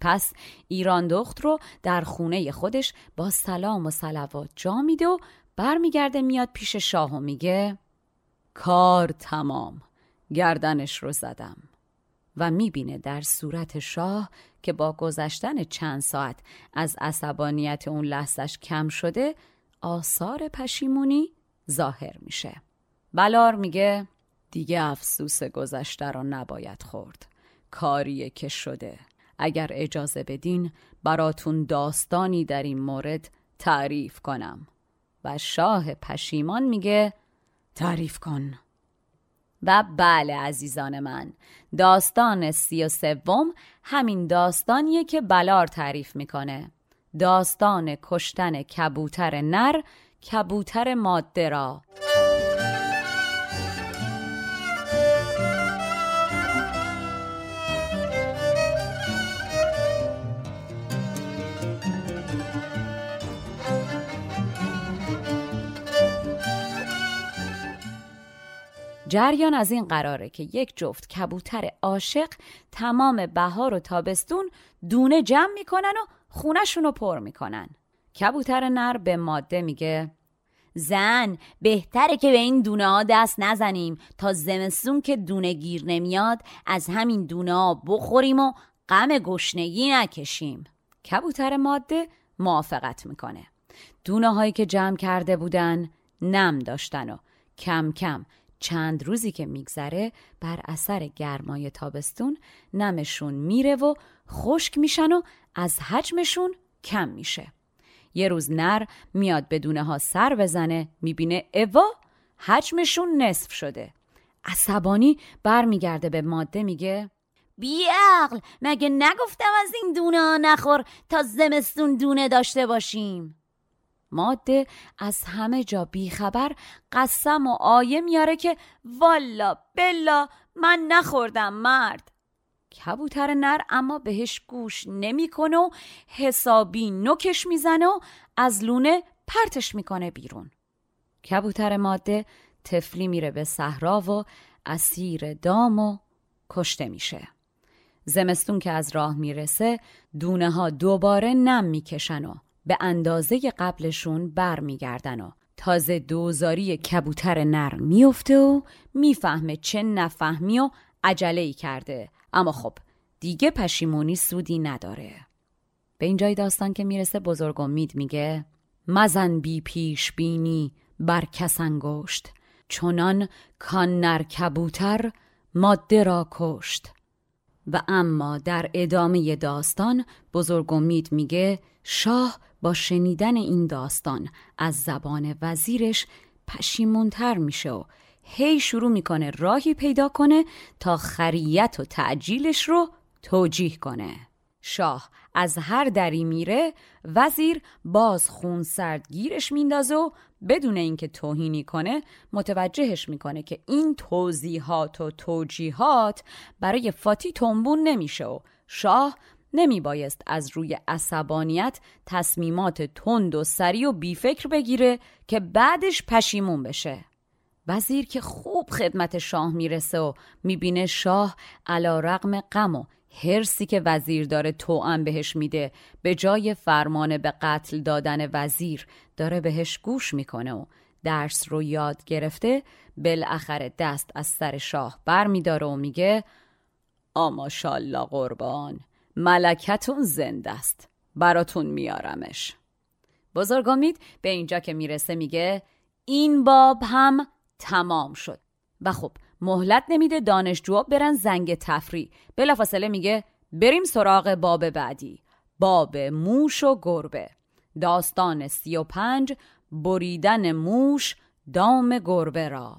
پس 0.00 0.32
ایران 0.68 1.06
دخت 1.06 1.40
رو 1.40 1.58
در 1.82 2.00
خونه 2.00 2.52
خودش 2.52 2.92
با 3.16 3.30
سلام 3.30 3.86
و 3.86 3.90
سلوات 3.90 4.50
جا 4.56 4.82
میده 4.82 5.06
و 5.06 5.18
برمیگرده 5.56 6.22
میاد 6.22 6.48
پیش 6.52 6.76
شاه 6.76 7.14
و 7.14 7.20
میگه 7.20 7.78
کار 8.54 9.08
تمام 9.08 9.82
گردنش 10.34 11.02
رو 11.02 11.12
زدم. 11.12 11.67
و 12.40 12.50
می‌بینه 12.50 12.98
در 12.98 13.20
صورت 13.20 13.78
شاه 13.78 14.30
که 14.62 14.72
با 14.72 14.92
گذشتن 14.92 15.64
چند 15.64 16.00
ساعت 16.00 16.36
از 16.72 16.96
عصبانیت 17.00 17.88
اون 17.88 18.04
لحظش 18.04 18.58
کم 18.58 18.88
شده 18.88 19.34
آثار 19.80 20.48
پشیمونی 20.48 21.28
ظاهر 21.70 22.16
میشه. 22.20 22.62
بلار 23.14 23.54
میگه 23.54 24.08
دیگه 24.50 24.82
افسوس 24.82 25.42
گذشته 25.42 26.06
رو 26.06 26.22
نباید 26.22 26.82
خورد. 26.82 27.26
کاریه 27.70 28.30
که 28.30 28.48
شده. 28.48 28.98
اگر 29.38 29.68
اجازه 29.70 30.22
بدین 30.22 30.72
براتون 31.02 31.64
داستانی 31.64 32.44
در 32.44 32.62
این 32.62 32.80
مورد 32.80 33.30
تعریف 33.58 34.20
کنم. 34.20 34.66
و 35.24 35.38
شاه 35.38 35.94
پشیمان 35.94 36.62
میگه 36.62 37.12
تعریف 37.74 38.18
کن. 38.18 38.58
و 39.62 39.84
بله 39.96 40.36
عزیزان 40.36 41.00
من. 41.00 41.32
داستان 41.78 42.50
سی 42.50 42.84
و 42.84 42.88
سوم 42.88 43.54
همین 43.82 44.26
داستانیه 44.26 45.04
که 45.04 45.20
بلار 45.20 45.66
تعریف 45.66 46.16
می‌کنه. 46.16 46.70
داستان 47.18 47.96
کشتن 48.02 48.62
کبوتر 48.62 49.40
نر 49.40 49.80
کبوتر 50.32 50.94
ماده 50.94 51.48
را. 51.48 51.82
جریان 69.08 69.54
از 69.54 69.70
این 69.70 69.84
قراره 69.84 70.30
که 70.30 70.42
یک 70.42 70.72
جفت 70.76 71.08
کبوتر 71.08 71.70
عاشق 71.82 72.28
تمام 72.72 73.26
بهار 73.26 73.74
و 73.74 73.78
تابستون 73.78 74.50
دونه 74.88 75.22
جمع 75.22 75.50
می‌کنن 75.54 75.92
و 76.02 76.06
خونشون 76.28 76.84
رو 76.84 76.92
پر 76.92 77.18
می‌کنن. 77.18 77.68
کبوتر 78.20 78.68
نر 78.68 78.96
به 78.96 79.16
ماده 79.16 79.62
میگه 79.62 80.10
زن 80.74 81.38
بهتره 81.62 82.16
که 82.16 82.30
به 82.30 82.38
این 82.38 82.62
دونه 82.62 82.86
ها 82.86 83.02
دست 83.02 83.34
نزنیم 83.38 83.98
تا 84.18 84.32
زمستون 84.32 85.00
که 85.00 85.16
دونه 85.16 85.52
گیر 85.52 85.82
نمیاد 85.86 86.42
از 86.66 86.86
همین 86.90 87.26
دونه 87.26 87.54
ها 87.54 87.82
بخوریم 87.86 88.38
و 88.38 88.52
غم 88.88 89.18
گشنگی 89.18 89.90
نکشیم. 89.90 90.64
کبوتر 91.10 91.56
ماده 91.56 92.08
موافقت 92.38 93.06
می‌کنه. 93.06 93.46
دونه 94.04 94.34
هایی 94.34 94.52
که 94.52 94.66
جمع 94.66 94.96
کرده 94.96 95.36
بودن 95.36 95.90
نم 96.22 96.58
داشتن 96.58 97.10
و 97.10 97.16
کم 97.58 97.92
کم 97.92 98.26
چند 98.60 99.04
روزی 99.04 99.32
که 99.32 99.46
میگذره 99.46 100.12
بر 100.40 100.60
اثر 100.64 101.06
گرمای 101.06 101.70
تابستون 101.70 102.36
نمشون 102.74 103.34
میره 103.34 103.76
و 103.76 103.94
خشک 104.30 104.78
میشن 104.78 105.12
و 105.12 105.22
از 105.54 105.80
حجمشون 105.80 106.54
کم 106.84 107.08
میشه. 107.08 107.52
یه 108.14 108.28
روز 108.28 108.50
نر 108.50 108.82
میاد 109.14 109.48
به 109.48 109.58
دونه 109.58 109.82
ها 109.84 109.98
سر 109.98 110.34
بزنه 110.34 110.88
می‌بینه 111.02 111.44
اوا 111.54 111.84
حجمشون 112.38 113.22
نصف 113.22 113.52
شده. 113.52 113.92
عصبانی 114.44 115.18
برمیگرده 115.42 116.08
به 116.08 116.22
ماده 116.22 116.62
میگه 116.62 117.10
بیعقل 117.58 118.38
مگه 118.62 118.88
نگفتم 118.88 119.52
از 119.62 119.72
این 119.82 119.92
دونه 119.92 120.18
ها 120.18 120.36
نخور 120.36 120.84
تا 121.08 121.22
زمستون 121.22 121.96
دونه 121.96 122.28
داشته 122.28 122.66
باشیم؟ 122.66 123.37
ماده 124.10 124.66
از 124.98 125.24
همه 125.24 125.64
جا 125.64 125.84
بیخبر 125.84 126.52
قسم 126.92 127.46
و 127.46 127.56
آیه 127.60 128.00
میاره 128.00 128.36
که 128.36 128.56
والا 128.84 129.56
بلا 129.74 130.28
من 130.56 130.84
نخوردم 130.88 131.54
مرد. 131.54 132.12
کبوتر 132.84 133.34
نر 133.34 133.58
اما 133.70 133.98
بهش 133.98 134.40
گوش 134.40 134.84
نمی‌کنه 134.86 135.56
و 135.56 135.70
حسابی 136.06 136.90
نوکش 136.90 137.46
می‌زنه 137.46 137.86
و 137.86 137.98
از 138.36 138.64
لونه 138.64 139.02
پرتش 139.26 139.74
می‌کنه 139.74 140.10
بیرون. 140.10 140.50
کبوتر 141.30 141.76
ماده 141.76 142.24
تفلی 142.64 143.08
میره 143.08 143.30
به 143.30 143.44
صحرا 143.44 144.00
و 144.00 144.24
اسیر 144.66 145.34
دام 145.34 145.78
و 145.78 145.98
کشته 146.50 146.88
میشه. 146.88 147.28
زمستون 148.04 148.58
که 148.58 148.70
از 148.70 148.94
راه 148.94 149.16
می‌رسه 149.16 149.80
دونه 150.20 150.50
ها 150.50 150.70
دوباره 150.70 151.34
نم 151.34 151.64
می‌کشن 151.64 152.24
و 152.24 152.34
به 152.68 152.76
اندازه 152.80 153.40
قبلشون 153.58 154.30
برمیگردن 154.30 155.20
و 155.20 155.30
تازه 155.56 155.98
دوزاری 155.98 156.76
کبوتر 156.76 157.44
نر 157.44 157.74
میفته 157.74 158.38
و 158.38 158.60
می‌فهمه 158.94 159.56
چه 159.56 159.82
نفهمی 159.82 160.58
و 160.58 160.70
عجله 161.04 161.52
کرده. 161.52 162.08
اما 162.32 162.52
خب 162.52 162.78
دیگه 163.20 163.50
پشیمونی 163.50 164.16
سودی 164.16 164.58
نداره. 164.58 165.14
به 165.98 166.06
اینجای 166.06 166.34
داستان 166.34 166.72
که 166.72 166.84
می‌رسه 166.84 167.20
بزرگ 167.20 167.60
امید 167.60 167.94
میگه 167.94 168.44
مزن 168.88 169.40
بی 169.40 169.60
پیش 169.60 170.12
بینی 170.12 170.72
بر 171.00 171.24
کس 171.32 171.60
انگشت 171.60 172.32
چنان 172.68 173.28
کان 173.58 174.00
نر 174.00 174.22
کبوتر 174.22 175.12
ماده 175.54 176.02
را 176.02 176.28
کشت. 176.30 176.92
و 177.72 177.82
اما 177.88 178.38
در 178.38 178.70
ادامه 178.74 179.36
داستان 179.36 180.04
بزرگ 180.34 180.72
امید 180.72 181.12
میگه 181.12 181.58
شاه 181.84 182.38
با 182.62 182.74
شنیدن 182.74 183.36
این 183.36 183.66
داستان 183.66 184.28
از 184.58 184.82
زبان 184.82 185.34
وزیرش 185.42 186.06
پشیمونتر 186.48 187.38
میشه 187.38 187.70
و 187.70 187.84
هی 188.22 188.60
شروع 188.60 188.90
می‌کنه 188.90 189.30
راهی 189.30 189.74
پیدا 189.74 190.08
کنه 190.08 190.44
تا 190.80 190.96
خریت 190.96 191.76
و 191.78 191.84
تعجیلش 191.84 192.68
رو 192.68 192.88
توجیه 193.22 193.76
کنه. 193.76 194.27
شاه 194.60 195.10
از 195.34 195.58
هر 195.58 195.84
دری 195.84 196.24
میره 196.24 196.72
وزیر 197.04 197.62
باز 197.84 198.30
خون 198.30 198.62
سرد 198.62 199.08
گیرش 199.08 199.52
میندازه 199.52 199.94
و 199.94 200.10
بدون 200.48 200.76
اینکه 200.76 201.08
توهینی 201.08 201.64
کنه 201.64 202.02
متوجهش 202.32 203.08
می‌کنه 203.08 203.42
که 203.42 203.58
این 203.66 203.94
توضیحات 203.94 205.00
و 205.00 205.10
توجیهات 205.10 206.22
برای 206.60 206.90
فاتی 206.90 207.32
تنبون 207.32 207.78
نمیشه 207.78 208.26
و 208.26 208.38
شاه 208.66 209.18
نمی 209.52 209.80
بایست 209.80 210.22
از 210.26 210.50
روی 210.52 210.78
عصبانیت 210.88 211.80
تصمیمات 212.06 212.82
تند 212.82 213.34
و 213.34 213.44
سریع 213.44 213.88
و 213.88 213.92
بیفکر 213.92 214.48
بگیره 214.48 214.98
که 215.26 215.40
بعدش 215.40 216.02
پشیمون 216.08 216.62
بشه. 216.62 217.04
وزیر 217.66 218.06
که 218.06 218.20
خوب 218.20 218.70
خدمت 218.70 219.18
شاه 219.18 219.52
می‌رسه 219.52 219.98
و 219.98 220.12
می‌بینه 220.42 220.86
شاه 220.86 221.36
علا 221.66 222.00
رقم 222.00 222.40
غم 222.40 222.74
و 222.74 222.84
هرسی 223.10 223.66
که 223.66 223.82
وزیر 223.84 224.26
داره 224.26 224.52
توأم 224.52 225.04
بهش 225.04 225.36
میده. 225.36 225.72
به 226.02 226.14
جای 226.14 226.54
فرمان 226.54 227.18
به 227.18 227.32
قتل 227.42 227.80
دادن 227.80 228.30
وزیر 228.32 228.86
داره 229.16 229.40
بهش 229.40 229.78
گوش 229.78 230.14
می‌کنه 230.14 230.52
و 230.52 230.64
درس 231.04 231.52
رو 231.52 231.62
یاد 231.62 232.04
گرفته 232.04 232.62
بالاخره 232.96 233.72
دست 233.78 234.10
از 234.14 234.26
سر 234.26 234.58
شاه 234.58 234.98
بر 235.04 235.26
میداره 235.26 235.66
و 235.66 235.76
میگه 235.76 236.24
آماشالله 237.14 238.04
قربان 238.04 238.80
ملکتون 239.16 240.02
زنده 240.02 240.50
است. 240.50 240.88
براتون 241.16 241.66
میارمش. 241.66 242.56
بزرگ 243.34 243.68
امید 243.68 243.98
به 244.22 244.28
اینجا 244.28 244.60
که 244.60 244.72
می‌رسه 244.72 245.14
میگه 245.14 245.62
این 246.04 246.44
باب 246.44 246.78
هم 246.82 247.26
تمام 247.58 248.14
شد. 248.14 248.40
و 248.80 248.92
خب 248.92 249.12
مهلت 249.40 249.84
نمیده 249.88 250.20
دانشجوها 250.20 250.82
برن 250.82 251.12
زنگ 251.12 251.54
تفری 251.54 252.10
بلافاصله 252.36 252.88
میگه 252.88 253.24
بریم 253.52 253.84
سراغ 253.84 254.34
باب 254.34 254.70
بعدی. 254.70 255.22
باب 255.58 255.96
موش 255.96 256.64
و 256.64 256.78
گربه. 256.82 257.30
داستان 257.80 258.48
سی 258.48 258.76
و 258.76 258.84
پنج 258.84 259.32
بریدن 259.72 260.52
موش 260.52 261.16
دام 261.52 261.98
گربه 261.98 262.48
را. 262.48 262.76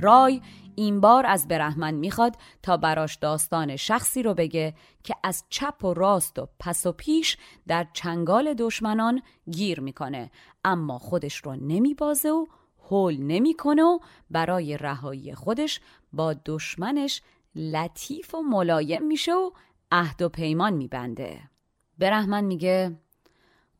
رای 0.00 0.40
این 0.76 1.00
بار 1.00 1.26
از 1.26 1.48
برهمن 1.48 1.94
می‌خواد 1.94 2.36
تا 2.62 2.76
براش 2.76 3.16
داستان 3.16 3.76
شخصی 3.76 4.22
رو 4.22 4.34
بگه 4.34 4.74
که 5.04 5.14
از 5.22 5.44
چپ 5.48 5.84
و 5.84 5.94
راست 5.94 6.38
و 6.38 6.48
پس 6.58 6.86
و 6.86 6.92
پیش 6.92 7.36
در 7.66 7.86
چنگال 7.92 8.54
دشمنان 8.54 9.22
گیر 9.50 9.80
می‌کنه. 9.80 10.30
اما 10.64 10.98
خودش 10.98 11.36
رو 11.36 11.56
نمیبازه 11.56 12.30
و 12.30 12.46
هول 12.90 13.16
نمی‌کنه 13.16 13.82
و 13.82 13.98
برای 14.30 14.76
رهایی 14.76 15.34
خودش 15.34 15.80
با 16.12 16.34
دشمنش 16.44 17.22
لطیف 17.54 18.34
و 18.34 18.42
ملایم 18.42 19.06
میشه 19.06 19.32
و 19.34 19.50
عهد 19.92 20.22
و 20.22 20.28
پیمان 20.28 20.72
میبنده. 20.72 21.40
برهمن 21.98 22.44
میگه 22.44 22.98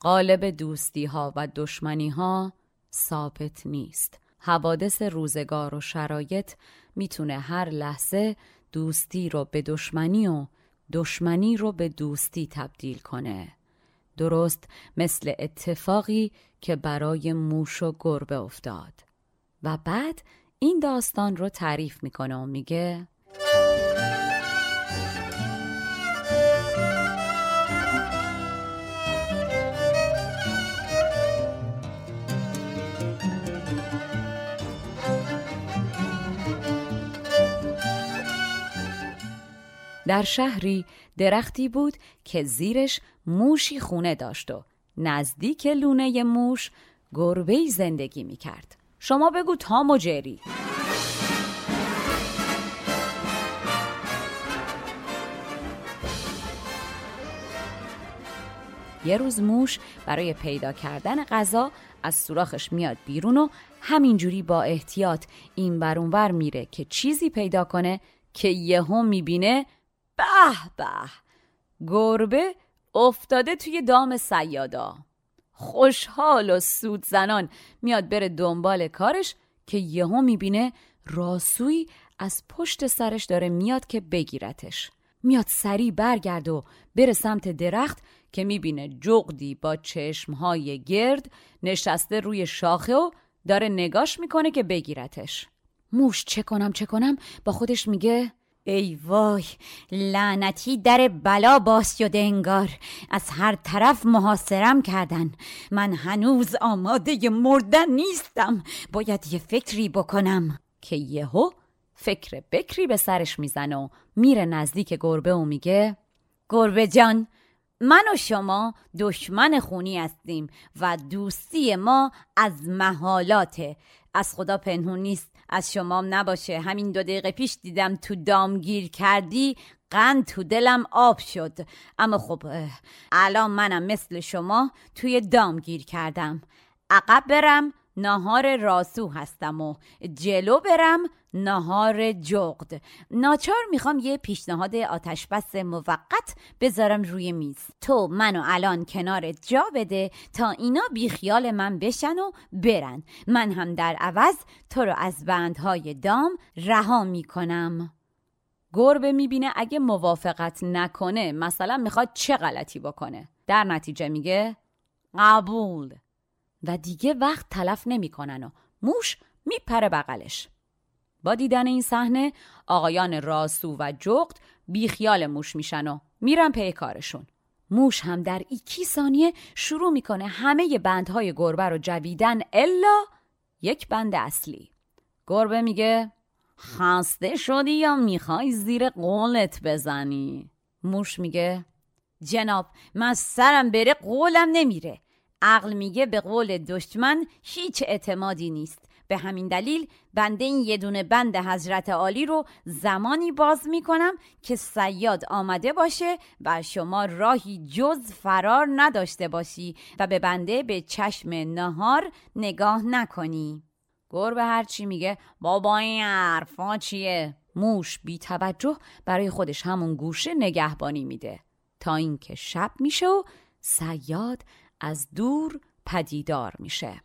قالب 0.01 0.45
دوستی 0.45 1.05
ها 1.05 1.33
و 1.37 1.49
دشمنی 1.55 2.09
ها 2.09 2.53
ثابت 2.93 3.67
نیست. 3.67 4.24
حوادث 4.47 5.03
روزگار 5.03 5.75
و 5.75 5.81
شرایط 5.81 6.53
می‌تونه 6.97 7.39
هر 7.39 7.69
لحظه 7.69 8.37
دوستی 8.73 9.29
رو 9.29 9.45
به 9.45 9.63
دشمنی 9.63 10.29
و 10.29 10.47
دشمنی 10.93 11.57
رو 11.57 11.73
به 11.73 11.89
دوستی 11.89 12.49
تبدیل 12.51 12.99
کنه. 12.99 13.53
درست 14.17 14.65
مثل 14.97 15.33
اتفاقی 15.39 16.33
که 16.61 16.77
برای 16.77 17.33
موش 17.33 17.83
و 17.83 17.95
گربه 18.01 18.37
افتاد. 18.37 18.93
و 19.63 19.79
بعد 19.85 20.23
این 20.59 20.81
داستان 20.81 21.37
رو 21.37 21.49
تعریف 21.49 22.03
می‌کنه 22.03 22.37
و 22.37 22.47
میگه 22.47 23.09
در 40.07 40.23
شهری 40.23 40.85
درختی 41.19 41.69
بود 41.69 41.95
که 42.25 42.43
زیرش 42.43 43.01
موشی 43.27 43.81
خونه 43.81 44.15
داشت 44.15 44.51
و 44.51 44.65
نزدیک 44.97 45.67
لونه 45.67 46.23
موش 46.23 46.71
گربه 47.15 47.67
زندگی 47.69 48.25
می 48.25 48.37
کرد. 48.37 48.77
شما 48.99 49.31
بگو 49.31 49.57
تام 49.57 49.91
و 49.91 49.99
جری 49.99 50.41
یه 59.05 59.17
روز 59.17 59.41
موش 59.41 59.79
برای 60.07 60.33
پیدا 60.33 60.73
کردن 60.73 61.25
غذا 61.25 61.71
از 62.03 62.15
سوراخش 62.15 62.73
میاد 62.73 62.97
بیرون 63.07 63.37
و 63.37 63.49
همینجوری 63.81 64.43
با 64.43 64.63
احتیاط 64.63 65.25
این 65.55 65.79
برونور 65.79 66.31
میره 66.31 66.67
که 66.71 66.85
چیزی 66.85 67.31
پیدا 67.31 67.65
کنه 67.65 68.01
که 68.35 68.49
یهو 68.49 69.03
می‌بینه 69.03 69.67
به 70.17 70.25
به. 70.77 71.11
گربه 71.87 72.55
افتاده 72.95 73.57
توی 73.57 73.83
دام 73.83 74.17
سیادا. 74.17 74.97
خوشحال 75.53 76.51
و 76.51 76.61
سود 76.61 77.07
زنان. 77.07 77.49
میاد 77.83 78.09
بره 78.09 78.29
دنبال 78.29 78.89
کارش 78.89 79.35
که 79.67 79.79
یهو 79.79 80.23
می‌بینه 80.23 80.73
راسوی 81.07 81.87
از 82.19 82.43
پشت 82.49 82.87
سرش 82.87 83.25
داره 83.25 83.49
میاد 83.49 83.87
که 83.87 84.01
بگیرتش. 84.01 84.91
میاد 85.23 85.45
سریع 85.49 85.91
برگرد 85.91 86.49
و 86.49 86.65
بره 86.95 87.13
سمت 87.13 87.49
درخت 87.49 87.99
که 88.33 88.45
می‌بینه 88.45 88.89
جغدی 88.89 89.55
با 89.55 89.77
چشمهای 89.77 90.83
گرد 90.83 91.31
نشسته 91.63 92.21
روی 92.21 92.47
شاخه 92.47 92.95
و 92.95 93.11
داره 93.49 93.69
نگاش 93.69 94.21
می‌کنه 94.21 94.51
که 94.51 94.63
بگیرتش. 94.63 95.49
موش 95.93 96.25
چه 96.25 96.43
کنم 96.43 96.73
چه 96.73 96.87
کنم؟ 96.87 97.17
با 97.45 97.53
خودش 97.53 97.89
میگه 97.89 98.33
ای 98.65 98.99
وای 99.05 99.45
لعنتی 99.93 100.77
در 100.77 101.09
بلا 101.09 101.59
باز 101.59 101.99
شده 101.99 102.19
انگار 102.19 102.71
از 103.11 103.31
هر 103.31 103.55
طرف 103.55 104.07
محاصرم 104.07 104.83
کردن. 104.83 105.33
من 105.71 105.93
هنوز 105.93 106.55
آماده 106.61 107.29
مردن 107.29 107.91
نیستم. 107.91 108.65
باید 108.93 109.27
یه 109.33 109.39
فکری 109.39 109.89
بکنم. 109.89 110.59
که 110.81 110.97
یهو 110.97 111.51
فکر 111.95 112.43
بکری 112.53 112.87
به 112.87 112.97
سرش 112.97 113.39
می‌زنه 113.39 113.77
و 113.77 113.89
میره 114.17 114.45
نزدیک 114.45 114.95
گربه 115.01 115.35
و 115.35 115.45
میگه 115.45 115.97
گربه 116.51 116.87
جان 116.87 117.27
من 117.81 118.05
و 118.15 118.17
شما 118.17 118.75
دشمن 118.99 119.61
خونی 119.61 119.99
هستیم 119.99 120.47
و 120.81 120.97
دوستی 120.97 121.77
ما 121.77 122.11
از 122.37 122.69
محالاته 122.69 123.77
از 124.15 124.35
خدا 124.35 124.59
پنهون 124.59 124.99
نیست 124.99 125.31
از 125.49 125.73
شمام 125.73 126.15
نباشه. 126.15 126.61
همین 126.61 126.93
دو 126.93 127.03
دقیقه 127.03 127.33
پیش 127.33 127.59
دیدم 127.63 127.97
تو 127.97 128.15
دام 128.15 128.59
گیر 128.59 128.91
کردی 128.91 129.57
قند 129.91 130.25
تو 130.25 130.43
دلم 130.43 130.85
آب 130.91 131.19
شد. 131.19 131.59
اما 131.99 132.19
خب 132.19 132.43
الان 133.13 133.51
منم 133.51 133.83
مثل 133.83 134.21
شما 134.21 134.71
توی 134.95 135.21
دام 135.21 135.61
گیر 135.61 135.85
کردم. 135.85 136.43
عقب 136.91 137.25
برم 137.29 137.73
ناهار 137.97 138.57
راسو 138.57 139.09
هستم 139.09 139.61
و 139.61 139.75
جلو 140.15 140.61
برم 140.61 141.01
ناهار 141.35 142.13
جغد. 142.13 142.83
ناچار 143.11 143.57
می‌خوام 143.71 143.99
یه 143.99 144.17
پیشنهاد 144.17 144.77
آتشبس 144.77 145.55
موقت 145.55 146.35
بذارم 146.61 147.03
روی 147.03 147.33
میز. 147.33 147.59
تو 147.81 148.07
منو 148.07 148.43
الان 148.45 148.85
کنار 148.85 149.33
جا 149.33 149.65
بده 149.75 150.11
تا 150.33 150.51
اینا 150.51 150.83
بیخیال 150.93 151.51
من 151.51 151.79
بشن 151.79 152.19
و 152.19 152.31
برن. 152.53 153.03
من 153.27 153.53
هم 153.53 153.75
در 153.75 153.97
عوض 154.01 154.37
تو 154.71 154.85
رو 154.85 154.95
از 154.97 155.25
بندهای 155.25 155.95
دام 155.95 156.37
رها 156.57 157.05
می‌کنم. 157.05 157.93
گربه 158.73 159.13
می‌بینه 159.13 159.53
اگه 159.57 159.79
موافقت 159.79 160.65
نکنه 160.65 161.33
مثلا 161.33 161.77
می‌خواد 161.77 162.11
چه 162.15 162.37
غلطی 162.37 162.79
بکنه؟ 162.79 163.29
در 163.47 163.65
نتیجه 163.65 164.09
میگه 164.09 164.57
قبول. 165.15 165.95
و 166.67 166.77
دیگه 166.77 167.15
وقت 167.15 167.47
تلف 167.51 167.83
نمی‌کنن 167.87 168.43
و 168.45 168.51
موش 168.83 169.17
میپره 169.47 169.89
بغلش. 169.89 170.49
با 171.23 171.35
دیدن 171.35 171.67
این 171.67 171.83
صحنه 171.83 172.33
آقایان 172.67 173.23
راسو 173.23 173.77
و 173.79 173.93
جغد 174.01 174.41
بیخیال 174.69 175.27
موش 175.27 175.57
میشن 175.57 175.87
و 175.87 175.99
میرن 176.21 176.53
پی 176.53 176.73
کارشون. 176.73 177.27
موش 177.71 178.01
هم 178.01 178.23
در 178.23 178.43
ایکی 178.49 178.85
ثانیه 178.85 179.33
شروع 179.55 179.91
می‌کنه 179.91 180.27
همه 180.27 180.79
بندهای 180.79 181.33
گربه 181.37 181.63
رو 181.63 181.79
جویدن 181.79 182.41
الا 182.53 183.05
یک 183.63 183.89
بند 183.89 184.15
اصلی. 184.15 184.71
گربه 185.27 185.63
میگه 185.63 186.13
خسته 186.59 187.37
شدی 187.37 187.73
یا 187.73 187.97
می‌خوای 187.97 188.53
زیر 188.53 188.89
قولت 188.89 189.63
بزنی؟ 189.63 190.51
موش 190.83 191.19
میگه 191.19 191.65
جناب 192.23 192.67
من 192.95 193.15
سرم 193.15 193.71
بره 193.71 193.95
قولم 193.95 194.49
نمیره. 194.53 195.01
عقل 195.45 195.73
میگه 195.73 196.07
به 196.07 196.21
قول 196.21 196.59
دشمن 196.59 197.27
هیچ 197.43 197.83
اعتمادی 197.87 198.51
نیست. 198.51 198.89
به 199.09 199.17
همین 199.17 199.49
دلیل 199.49 199.87
بنده 200.15 200.45
این 200.45 200.61
یه 200.61 200.77
دونه 200.77 201.03
بند 201.03 201.37
حضرت 201.37 201.89
عالی 201.89 202.27
رو 202.27 202.45
زمانی 202.65 203.33
باز 203.33 203.69
می‌کنم 203.69 204.15
که 204.43 204.57
سیاد 204.57 205.25
آمده 205.29 205.73
باشه 205.73 206.19
و 206.41 206.63
شما 206.63 207.05
راهی 207.05 207.67
جز 207.67 208.13
فرار 208.13 208.67
نداشته 208.77 209.29
باشی 209.29 209.77
و 209.99 210.07
به 210.07 210.19
بنده 210.19 210.63
به 210.63 210.81
چشم 210.81 211.31
نهار 211.31 212.13
نگاه 212.37 212.83
نکنی. 212.83 213.63
گربه 214.11 214.45
هرچی 214.45 214.87
میگه 214.87 215.19
بابا 215.41 215.77
این 215.77 216.03
حرفا 216.03 216.79
چیه؟ 216.79 217.37
موش 217.57 217.99
بی 217.99 218.19
توجه 218.19 218.77
برای 219.05 219.31
خودش 219.31 219.67
همون 219.67 219.95
گوشه 219.95 220.35
نگهبانی 220.35 221.05
میده. 221.05 221.41
تا 221.81 221.95
اینکه 221.97 222.35
شب 222.35 222.71
میشه 222.81 223.07
و 223.07 223.23
سیاد 223.61 224.43
از 224.81 225.09
دور 225.15 225.61
پدیدار 225.87 226.53
میشه. 226.59 227.01